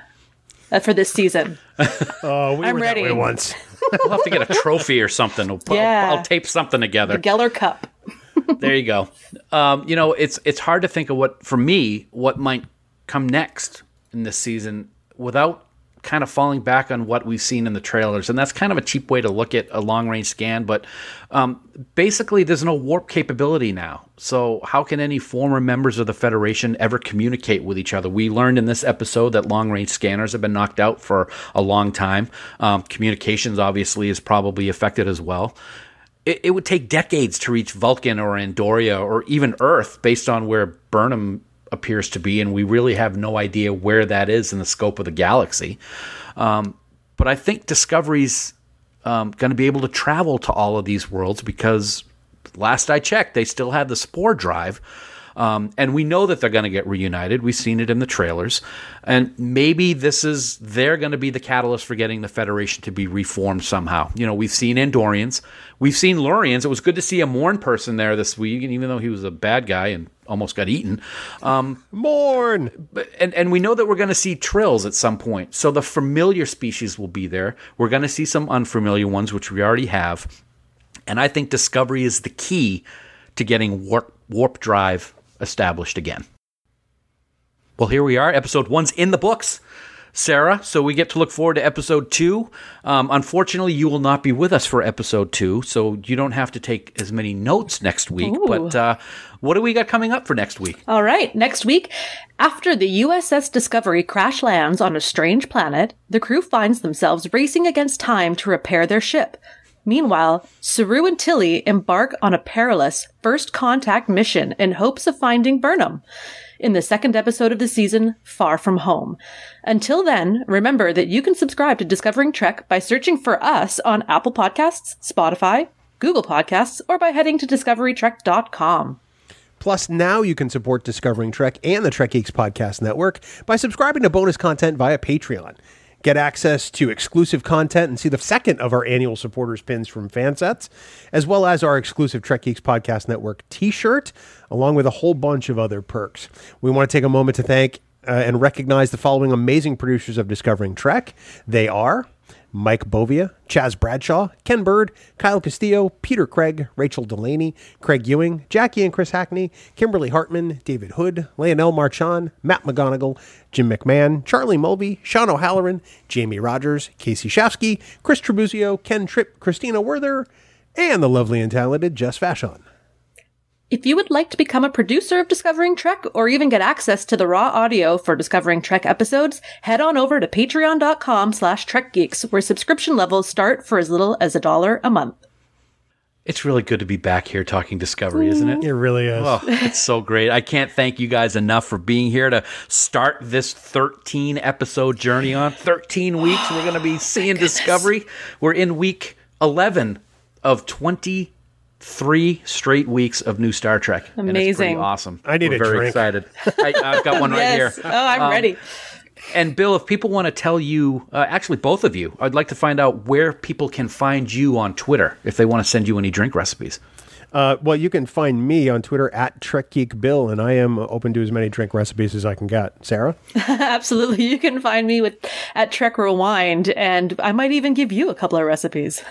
uh, 0.72 0.80
for 0.80 0.94
this 0.94 1.12
season. 1.12 1.58
Oh, 2.22 2.56
we 2.56 2.66
I'm 2.68 2.76
were 2.76 2.82
ready. 2.82 3.04
that 3.04 3.12
way 3.14 3.18
once. 3.18 3.54
We'll 4.04 4.12
have 4.12 4.24
to 4.26 4.30
get 4.30 4.48
a 4.48 4.54
trophy 4.54 5.02
or 5.02 5.08
something. 5.08 5.48
We'll, 5.48 5.60
I'll- 5.70 5.76
Yeah. 5.76 6.12
I'll, 6.12 6.22
tape 6.22 6.46
something 6.46 6.80
together. 6.82 7.18
The 7.18 7.24
Geller 7.24 7.52
Cup. 7.52 7.88
there 8.60 8.76
you 8.76 8.84
go. 8.84 9.10
Um, 9.52 9.88
you 9.88 9.96
know, 9.96 10.12
it's 10.14 10.38
it's 10.46 10.60
hard 10.60 10.82
to 10.84 10.88
think 10.88 11.10
of 11.10 11.18
what 11.18 11.44
for 11.46 11.58
me 11.58 12.08
what 12.12 12.38
might 12.38 12.66
come 13.08 13.28
next 13.28 13.82
in 14.14 14.24
this 14.24 14.38
season 14.38 14.90
without 15.18 15.66
kind 16.02 16.24
of 16.24 16.30
falling 16.30 16.62
back 16.62 16.92
on 16.92 17.06
what 17.06 17.26
we've 17.26 17.42
seen 17.42 17.68
in 17.68 17.74
the 17.74 17.82
trailers, 17.82 18.30
and 18.30 18.38
that's 18.38 18.52
kind 18.52 18.72
of 18.72 18.78
a 18.78 18.82
cheap 18.82 19.12
way 19.12 19.22
to 19.22 19.30
look 19.30 19.54
at 19.54 19.68
a 19.72 19.82
long 19.82 20.10
range 20.10 20.28
scan. 20.28 20.64
But 20.64 20.86
um, 21.32 21.62
basically, 21.96 22.44
there's 22.44 22.64
no 22.64 22.74
warp 22.74 23.10
capability 23.10 23.72
now. 23.72 24.06
So 24.18 24.62
how 24.64 24.84
can 24.84 25.00
any 25.00 25.20
former 25.20 25.60
members 25.60 26.00
of 26.00 26.08
the 26.08 26.14
Federation 26.14 26.78
ever 26.80 26.98
communicate 26.98 27.64
with 27.64 27.78
each 27.78 27.94
other? 27.94 28.10
We 28.10 28.30
learned 28.30 28.58
in 28.58 28.66
this 28.66 28.84
episode 28.84 29.30
that 29.32 29.48
long 29.48 29.72
range 29.72 29.90
scanners 29.90 30.32
have 30.32 30.42
been 30.42 30.54
knocked 30.54 30.80
out 30.80 31.02
for 31.02 31.30
a 31.56 31.62
long 31.62 31.92
time. 31.92 32.30
Um, 32.60 32.84
communications 32.84 33.60
obviously 33.60 34.10
is 34.10 34.20
probably 34.20 34.70
affected 34.70 35.08
as 35.08 35.22
well 35.22 35.56
it, 36.26 36.42
it 36.44 36.52
would 36.52 36.66
take 36.66 36.90
decades 36.90 37.40
to 37.40 37.52
reach 37.52 37.72
Vulcan 37.72 38.20
or 38.20 38.38
Andoria 38.38 39.02
or 39.02 39.24
even 39.24 39.56
Earth 39.60 40.02
based 40.02 40.30
on 40.30 40.48
where 40.48 40.68
Burnham 40.92 41.44
appears 41.72 42.10
to 42.12 42.20
be, 42.20 42.42
and 42.42 42.54
we 42.54 42.64
really 42.64 42.96
have 42.96 43.18
no 43.18 43.38
idea 43.38 43.74
where 43.74 44.06
that 44.06 44.30
is 44.30 44.54
in 44.54 44.60
the 44.60 44.66
scope 44.66 45.00
of 45.00 45.06
the 45.06 45.12
galaxy. 45.12 45.78
Um, 46.36 46.78
but 47.18 47.28
I 47.28 47.36
think 47.36 47.66
Discovery's 47.66 48.54
um, 49.06 49.32
going 49.32 49.52
to 49.52 49.56
be 49.56 49.68
able 49.68 49.82
to 49.82 49.88
travel 49.88 50.38
to 50.40 50.52
all 50.52 50.78
of 50.78 50.86
these 50.86 51.10
worlds 51.10 51.42
because 51.42 52.04
last 52.56 52.90
I 52.90 53.00
checked, 53.00 53.34
they 53.34 53.46
still 53.46 53.72
have 53.72 53.88
the 53.88 53.96
spore 53.96 54.34
drive. 54.34 54.82
Um, 55.40 55.70
and 55.78 55.94
we 55.94 56.04
know 56.04 56.26
that 56.26 56.42
they're 56.42 56.50
going 56.50 56.66
to 56.66 56.70
get 56.70 56.86
reunited. 56.86 57.42
We've 57.42 57.56
seen 57.56 57.80
it 57.80 57.90
in 57.90 58.00
the 58.00 58.06
trailers. 58.06 58.62
And 59.06 59.34
maybe 59.40 59.94
this 59.94 60.26
is, 60.26 60.58
they're 60.58 60.98
going 60.98 61.14
to 61.14 61.18
be 61.18 61.30
the 61.30 61.40
catalyst 61.40 61.86
for 61.86 61.96
getting 61.96 62.20
the 62.20 62.28
Federation 62.28 62.84
to 62.84 62.92
be 62.92 63.08
reformed 63.08 63.64
somehow. 63.64 64.12
You 64.16 64.26
know, 64.26 64.34
we've 64.34 64.52
seen 64.52 64.76
Andorians, 64.76 65.42
we've 65.80 65.96
seen 65.96 66.18
Lurians. 66.18 66.66
It 66.66 66.68
was 66.68 66.82
good 66.82 66.96
to 66.96 67.02
see 67.02 67.22
a 67.22 67.26
Morn 67.26 67.58
person 67.58 67.96
there 67.96 68.18
this 68.18 68.38
week, 68.38 68.64
and 68.64 68.74
even 68.74 68.90
though 68.90 68.98
he 68.98 69.08
was 69.08 69.24
a 69.24 69.32
bad 69.32 69.66
guy 69.66 69.88
and 69.88 70.10
almost 70.28 70.58
got 70.58 70.68
eaten. 70.68 71.02
Um, 71.42 71.86
Morn. 71.94 72.90
but, 72.92 73.10
and, 73.18 73.34
and 73.34 73.50
we 73.50 73.62
know 73.62 73.74
that 73.76 73.86
we're 73.86 73.96
going 73.96 74.10
to 74.10 74.16
see 74.16 74.36
trills 74.36 74.86
at 74.86 74.94
some 74.94 75.18
point. 75.18 75.56
So 75.56 75.72
the 75.72 75.82
familiar 75.82 76.46
species 76.46 77.00
will 77.00 77.08
be 77.08 77.28
there. 77.28 77.56
We're 77.78 77.90
going 77.90 78.02
to 78.02 78.10
see 78.10 78.26
some 78.26 78.50
unfamiliar 78.50 79.08
ones, 79.08 79.32
which 79.32 79.52
we 79.54 79.64
already 79.64 79.86
have. 79.86 80.44
And 81.08 81.18
I 81.18 81.30
think 81.30 81.50
Discovery 81.50 82.04
is 82.04 82.22
the 82.22 82.30
key 82.30 82.84
to 83.38 83.46
getting 83.46 83.86
warp, 83.86 84.14
warp 84.28 84.60
drive 84.60 85.14
established 85.40 85.98
again. 85.98 86.26
Well, 87.78 87.90
here 87.90 88.04
we 88.04 88.18
are. 88.18 88.32
Episode 88.34 88.68
one's 88.68 88.92
in 88.92 89.12
the 89.12 89.18
books. 89.18 89.62
Sarah, 90.12 90.60
so 90.64 90.82
we 90.82 90.96
get 90.96 91.12
to 91.12 91.20
look 91.20 91.32
forward 91.32 91.54
to 91.54 91.66
episode 91.66 92.12
two. 92.12 92.50
Um, 92.84 93.10
unfortunately, 93.12 93.74
you 93.74 93.88
will 93.88 94.00
not 94.00 94.24
be 94.24 94.32
with 94.32 94.52
us 94.52 94.66
for 94.66 94.82
episode 94.82 95.32
two, 95.32 95.62
so 95.62 96.00
you 96.06 96.16
don't 96.16 96.32
have 96.32 96.52
to 96.52 96.60
take 96.60 97.00
as 97.00 97.12
many 97.12 97.34
notes 97.34 97.82
next 97.82 98.10
week. 98.10 98.36
Ooh. 98.36 98.46
But 98.48 98.76
uh, 98.76 98.98
what 99.40 99.54
do 99.54 99.62
we 99.62 99.74
got 99.74 99.88
coming 99.88 100.12
up 100.12 100.28
for 100.28 100.34
next 100.34 100.60
week? 100.60 100.82
All 100.88 101.04
right, 101.04 101.34
next 101.36 101.64
week, 101.64 101.92
after 102.40 102.76
the 102.76 103.02
USS 103.02 103.52
Discovery 103.52 104.04
crash 104.04 104.42
lands 104.42 104.82
on 104.82 104.96
a 104.96 105.02
strange 105.02 105.48
planet, 105.48 105.94
the 106.10 106.20
crew 106.20 106.42
finds 106.42 106.82
themselves 106.82 107.32
racing 107.32 107.68
against 107.68 108.00
time 108.00 108.36
to 108.38 108.50
repair 108.50 108.88
their 108.88 109.02
ship. 109.02 109.38
Meanwhile, 109.86 110.46
Saru 110.62 111.06
and 111.06 111.18
Tilly 111.18 111.68
embark 111.68 112.16
on 112.22 112.34
a 112.34 112.40
perilous 112.40 113.08
first 113.22 113.54
contact 113.54 114.10
mission 114.10 114.54
in 114.60 114.74
hopes 114.74 115.08
of 115.08 115.18
finding 115.18 115.60
Burnham 115.60 116.02
in 116.60 116.74
the 116.74 116.82
second 116.82 117.16
episode 117.16 117.52
of 117.52 117.60
the 117.60 117.68
season, 117.68 118.16
Far 118.24 118.58
From 118.58 118.78
Home. 118.78 119.18
Until 119.64 120.04
then, 120.04 120.44
remember 120.48 120.92
that 120.94 121.08
you 121.08 121.22
can 121.22 121.36
subscribe 121.36 121.78
to 121.80 121.86
Discovering 121.86 122.32
Trek 122.32 122.68
by 122.68 122.80
searching 122.80 123.18
for 123.18 123.42
us 123.44 123.80
on 123.82 124.04
Apple 124.08 124.34
Podcasts, 124.34 124.96
Spotify, 125.02 125.70
Google 126.00 126.24
Podcasts, 126.24 126.82
or 126.88 126.98
by 126.98 127.10
heading 127.10 127.38
to 127.38 127.48
discoverytrek.com. 127.48 129.00
Plus, 129.60 129.90
now 129.90 130.22
you 130.22 130.36
can 130.36 130.50
support 130.50 130.86
Discovering 130.86 131.32
Trek 131.32 131.60
and 131.64 131.84
the 131.86 131.90
Trek 131.90 132.12
Geeks 132.12 132.32
Podcast 132.32 132.82
Network 132.82 133.20
by 133.46 133.58
subscribing 133.58 134.04
to 134.04 134.10
bonus 134.10 134.38
content 134.38 134.78
via 134.78 134.98
Patreon. 134.98 135.58
Get 136.02 136.16
access 136.16 136.72
to 136.72 136.90
exclusive 136.90 137.44
content 137.44 137.90
and 137.90 138.00
see 138.00 138.10
the 138.10 138.18
second 138.18 138.60
of 138.62 138.72
our 138.72 138.86
annual 138.86 139.16
supporters 139.16 139.62
pins 139.62 139.88
from 139.88 140.10
Fansets, 140.10 140.70
as 141.12 141.28
well 141.28 141.46
as 141.46 141.62
our 141.62 141.78
exclusive 141.78 142.22
Trek 142.22 142.44
Geeks 142.44 142.62
Podcast 142.62 143.08
Network 143.10 143.48
t 143.50 143.70
shirt, 143.70 144.14
along 144.50 144.76
with 144.76 144.86
a 144.86 144.92
whole 144.92 145.14
bunch 145.14 145.50
of 145.50 145.60
other 145.60 145.82
perks. 145.82 146.30
We 146.62 146.72
want 146.72 146.90
to 146.90 146.98
take 146.98 147.04
a 147.04 147.10
moment 147.10 147.36
to 147.36 147.44
thank 147.44 147.80
uh, 148.08 148.12
and 148.12 148.40
recognize 148.40 148.92
the 148.92 148.98
following 148.98 149.32
amazing 149.32 149.76
producers 149.76 150.18
of 150.18 150.28
Discovering 150.28 150.74
Trek. 150.74 151.14
They 151.48 151.68
are 151.68 152.08
Mike 152.52 152.90
Bovia, 152.90 153.32
Chaz 153.48 153.80
Bradshaw, 153.80 154.30
Ken 154.44 154.64
Bird, 154.64 154.92
Kyle 155.18 155.42
Castillo, 155.42 155.90
Peter 156.02 156.26
Craig, 156.26 156.68
Rachel 156.76 157.06
Delaney, 157.06 157.54
Craig 157.82 158.08
Ewing, 158.08 158.46
Jackie 158.50 158.84
and 158.84 158.94
Chris 158.94 159.12
Hackney, 159.12 159.52
Kimberly 159.76 160.10
Hartman, 160.10 160.62
David 160.66 160.92
Hood, 160.92 161.28
Leonel 161.38 161.72
Marchand, 161.72 162.32
Matt 162.44 162.64
McGonigal, 162.64 163.18
Jim 163.52 163.70
McMahon, 163.70 164.26
Charlie 164.26 164.58
Mulvey, 164.58 165.00
Sean 165.04 165.30
O'Halloran, 165.30 165.82
Jamie 166.08 166.40
Rogers, 166.40 166.90
Casey 166.98 167.30
Shafsky, 167.30 167.80
Chris 168.04 168.22
Tribuzio, 168.22 168.82
Ken 168.84 169.06
Tripp, 169.06 169.40
Christina 169.40 169.82
Werther, 169.82 170.26
and 170.76 171.04
the 171.04 171.10
lovely 171.10 171.42
and 171.42 171.52
talented 171.52 171.96
Jess 171.96 172.18
Vashon. 172.20 172.62
If 173.72 173.86
you 173.86 173.96
would 173.98 174.10
like 174.10 174.32
to 174.32 174.38
become 174.38 174.64
a 174.64 174.70
producer 174.72 175.20
of 175.20 175.28
Discovering 175.28 175.76
Trek 175.76 176.04
or 176.16 176.28
even 176.28 176.50
get 176.50 176.60
access 176.60 177.06
to 177.06 177.16
the 177.16 177.28
raw 177.28 177.50
audio 177.50 178.00
for 178.00 178.16
Discovering 178.16 178.64
Trek 178.64 178.84
episodes, 178.84 179.44
head 179.62 179.80
on 179.80 179.96
over 179.96 180.20
to 180.20 180.28
patreon.com 180.28 181.34
slash 181.34 181.68
trekgeeks 181.68 182.32
where 182.32 182.42
subscription 182.42 182.96
levels 182.96 183.30
start 183.30 183.68
for 183.68 183.78
as 183.78 183.92
little 183.92 184.18
as 184.20 184.36
a 184.36 184.40
dollar 184.40 184.82
a 184.84 184.90
month. 184.90 185.14
It's 186.26 186.44
really 186.44 186.64
good 186.64 186.80
to 186.80 186.86
be 186.88 186.98
back 186.98 187.28
here 187.28 187.44
talking 187.44 187.78
Discovery, 187.78 188.28
isn't 188.30 188.50
it? 188.50 188.64
It 188.64 188.74
really 188.74 189.06
is. 189.06 189.24
Oh, 189.24 189.40
it's 189.44 189.80
so 189.80 190.02
great. 190.02 190.32
I 190.32 190.42
can't 190.42 190.72
thank 190.72 191.00
you 191.00 191.08
guys 191.08 191.36
enough 191.36 191.66
for 191.66 191.78
being 191.78 192.10
here 192.10 192.32
to 192.32 192.44
start 192.70 193.18
this 193.22 193.54
13 193.54 194.40
episode 194.40 194.98
journey 194.98 195.36
on 195.36 195.52
13 195.52 196.20
weeks. 196.20 196.50
We're 196.50 196.64
going 196.64 196.74
to 196.74 196.80
be 196.80 196.98
seeing 196.98 197.38
oh 197.38 197.40
Discovery. 197.40 198.08
We're 198.42 198.54
in 198.54 198.78
week 198.78 199.16
11 199.40 200.00
of 200.44 200.66
23 201.80 202.42
straight 202.46 202.88
weeks 202.88 203.22
of 203.22 203.40
new 203.40 203.52
Star 203.52 203.80
Trek. 203.80 204.10
And 204.18 204.30
it's 204.30 204.34
pretty 204.58 204.72
Amazing. 204.74 204.78
awesome. 204.80 205.20
I 205.26 205.38
need 205.38 205.50
We're 205.50 205.56
a 205.56 205.60
very 205.60 205.78
drink. 205.78 205.90
excited. 205.90 206.26
I, 206.46 206.74
I've 206.84 207.04
got 207.04 207.22
one 207.22 207.32
right 207.32 207.38
yes. 207.40 207.76
here. 207.78 207.84
Oh, 207.86 207.90
I'm 208.06 208.22
Um, 208.24 208.32
ready. 208.32 208.58
And 209.36 209.56
Bill, 209.56 209.76
if 209.76 209.86
people 209.86 210.10
want 210.10 210.26
to 210.26 210.32
tell 210.32 210.60
you, 210.60 211.06
uh, 211.12 211.26
actually 211.28 211.58
both 211.58 211.84
of 211.84 211.96
you, 211.96 212.16
I'd 212.20 212.34
like 212.34 212.48
to 212.50 212.56
find 212.56 212.80
out 212.80 213.06
where 213.06 213.34
people 213.34 213.70
can 213.70 213.88
find 213.88 214.32
you 214.32 214.58
on 214.58 214.74
Twitter 214.76 215.18
if 215.24 215.38
they 215.38 215.46
want 215.46 215.64
to 215.64 215.70
send 215.70 215.88
you 215.88 215.98
any 216.00 216.10
drink 216.10 216.36
recipes. 216.36 216.80
Uh, 217.32 217.58
well, 217.62 217.76
you 217.76 217.92
can 217.92 218.08
find 218.08 218.48
me 218.48 218.70
on 218.70 218.82
Twitter 218.82 219.14
at 219.14 219.40
Trek 219.40 219.70
Geek 219.70 220.02
Bill, 220.02 220.30
and 220.30 220.42
I 220.42 220.54
am 220.54 220.80
open 220.80 221.14
to 221.14 221.22
as 221.22 221.32
many 221.32 221.48
drink 221.48 221.76
recipes 221.76 222.16
as 222.16 222.26
I 222.26 222.34
can 222.34 222.48
get. 222.48 222.84
Sarah? 222.84 223.16
Absolutely. 223.36 224.24
You 224.26 224.40
can 224.40 224.60
find 224.62 224.88
me 224.88 225.00
with 225.00 225.16
at 225.54 225.72
Trek 225.72 225.98
Rewind, 226.00 226.70
and 226.70 227.14
I 227.20 227.32
might 227.32 227.52
even 227.52 227.76
give 227.76 227.92
you 227.92 228.10
a 228.10 228.16
couple 228.16 228.40
of 228.40 228.46
recipes. 228.46 229.04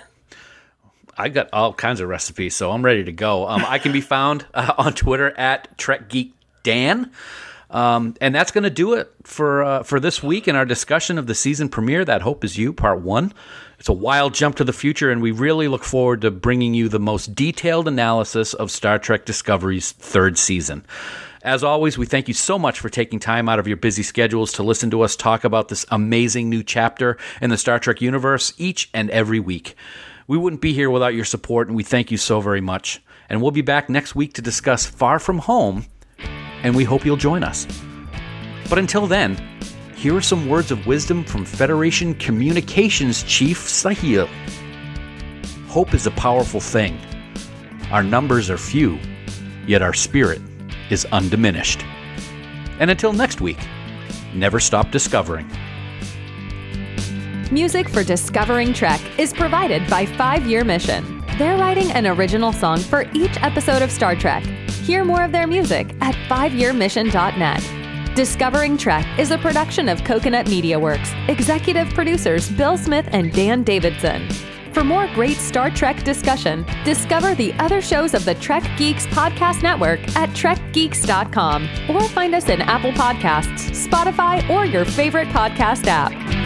I 1.19 1.29
got 1.29 1.49
all 1.53 1.75
kinds 1.75 2.01
of 2.01 2.09
recipes, 2.09 2.55
so 2.55 2.71
I'm 2.71 2.85
ready 2.85 3.05
to 3.05 3.13
go. 3.13 3.49
Um, 3.49 3.65
I 3.67 3.79
can 3.79 3.93
be 3.93 4.01
found 4.01 4.47
uh, 4.55 4.73
on 4.79 4.95
Twitter 4.95 5.37
at 5.37 5.77
TrekGeekDan. 5.77 7.11
Um, 7.71 8.15
and 8.21 8.35
that's 8.35 8.51
going 8.51 8.65
to 8.65 8.71
do 8.71 8.95
it 8.95 9.13
for 9.25 9.63
uh, 9.63 9.83
for 9.83 10.01
this 10.01 10.23
week 10.23 10.49
in 10.49 10.57
our 10.57 10.65
discussion 10.65 11.19
of 11.19 11.27
the 11.27 11.35
season 11.35 11.69
premiere. 11.69 12.03
That 12.05 12.23
Hope 12.23 12.43
is 12.45 12.57
You, 12.57 12.73
Part 12.73 13.01
One. 13.01 13.35
It's 13.79 13.89
a 13.89 13.93
wild 13.93 14.33
jump 14.33 14.57
to 14.57 14.65
the 14.65 14.73
future, 14.73 15.11
and 15.11 15.21
we 15.21 15.33
really 15.33 15.69
look 15.69 15.85
forward 15.85 16.23
to 16.23 16.31
bringing 16.31 16.73
you 16.73 16.89
the 16.89 16.99
most 16.99 17.35
detailed 17.35 17.87
analysis 17.87 18.55
of 18.55 18.71
Star 18.71 18.99
Trek 18.99 19.27
Discovery's 19.27 19.93
third 19.93 20.39
season. 20.39 20.85
As 21.43 21.63
always, 21.63 21.97
we 21.97 22.07
thank 22.07 22.27
you 22.27 22.35
so 22.35 22.59
much 22.59 22.81
for 22.81 22.89
taking 22.89 23.21
time 23.21 23.49
out 23.49 23.59
of 23.59 23.69
your 23.69 23.77
busy 23.77 24.03
schedules 24.03 24.53
to 24.55 24.63
listen 24.63 24.91
to 24.91 25.03
us 25.03 25.15
talk 25.15 25.45
about 25.45 25.69
this 25.69 25.87
amazing 25.91 26.49
new 26.51 26.63
chapter 26.63 27.17
in 27.41 27.51
the 27.51 27.59
Star 27.59 27.79
Trek 27.79 28.01
universe 28.01 28.53
each 28.59 28.91
and 28.93 29.11
every 29.11 29.39
week. 29.39 29.77
We 30.29 30.37
wouldn't 30.37 30.61
be 30.61 30.75
here 30.75 30.91
without 30.91 31.15
your 31.15 31.25
support, 31.25 31.69
and 31.69 31.77
we 31.77 31.83
thank 31.83 32.11
you 32.11 32.19
so 32.19 32.43
very 32.43 32.61
much. 32.61 33.03
And 33.31 33.41
we'll 33.41 33.51
be 33.51 33.63
back 33.63 33.89
next 33.89 34.15
week 34.15 34.35
to 34.35 34.43
discuss 34.43 34.85
Far 34.85 35.19
From 35.19 35.39
Home, 35.39 35.87
and 36.63 36.77
we 36.77 36.85
hope 36.85 37.07
you'll 37.07 37.17
join 37.17 37.43
us. 37.43 37.67
But 38.69 38.79
until 38.79 39.07
then, 39.07 39.37
here 39.97 40.15
are 40.15 40.21
some 40.21 40.47
words 40.47 40.71
of 40.71 40.87
wisdom 40.87 41.25
from 41.25 41.47
Federation 41.47 42.13
Communications 42.13 43.23
Chief 43.23 43.59
Sahil. 43.59 44.29
Hope 45.67 45.95
is 45.95 46.07
a 46.07 46.11
powerful 46.11 46.61
thing. 46.61 47.01
Our 47.91 48.03
numbers 48.03 48.51
are 48.51 48.59
few, 48.59 48.99
yet 49.67 49.81
our 49.81 49.95
spirit 49.95 50.43
is 50.91 51.07
undiminished. 51.07 51.83
And 52.81 52.91
until 52.91 53.15
next 53.15 53.41
week, 53.41 53.67
never 54.35 54.61
stop 54.61 54.91
discovering. 54.91 55.51
Music 57.51 57.89
for 57.89 58.05
Discovering 58.05 58.75
Trek 58.75 59.01
is 59.19 59.33
provided 59.33 59.89
by 59.89 60.05
Five 60.05 60.47
Year 60.47 60.65
Mission. 60.65 61.25
They're 61.39 61.57
writing 61.57 61.91
an 61.93 62.07
original 62.07 62.53
song 62.53 62.79
for 62.79 63.07
each 63.15 63.43
episode 63.43 63.81
of 63.81 63.91
Star 63.91 64.15
Trek. 64.15 64.43
Hear 64.85 65.03
more 65.03 65.23
of 65.23 65.33
their 65.33 65.47
music 65.47 65.95
at 66.03 66.15
fiveyearmission.net. 66.29 68.15
Discovering 68.15 68.77
Trek 68.77 69.07
is 69.19 69.31
a 69.31 69.39
production 69.39 69.89
of 69.89 70.05
Coconut 70.05 70.47
Media 70.49 70.79
Works. 70.79 71.11
Executive 71.29 71.89
producers 71.95 72.51
Bill 72.51 72.77
Smith 72.77 73.09
and 73.13 73.33
Dan 73.33 73.63
Davidson. 73.63 74.29
For 74.75 74.85
more 74.85 75.07
great 75.15 75.39
Star 75.39 75.71
Trek 75.71 76.05
discussion, 76.05 76.67
discover 76.85 77.35
the 77.35 77.55
other 77.55 77.81
shows 77.81 78.13
of 78.13 78.27
the 78.27 78.35
Trek 78.35 78.63
Geeks 78.77 79.07
Podcast 79.07 79.63
Network 79.63 80.01
at 80.17 80.29
trekgeeks.com 80.31 81.67
or 81.89 82.03
find 82.09 82.35
us 82.35 82.51
in 82.51 82.61
Apple 82.61 82.93
Podcasts, 82.93 83.89
Spotify, 83.89 84.47
or 84.51 84.67
your 84.67 84.85
favorite 84.85 85.29
podcast 85.29 85.87
app. 85.87 86.38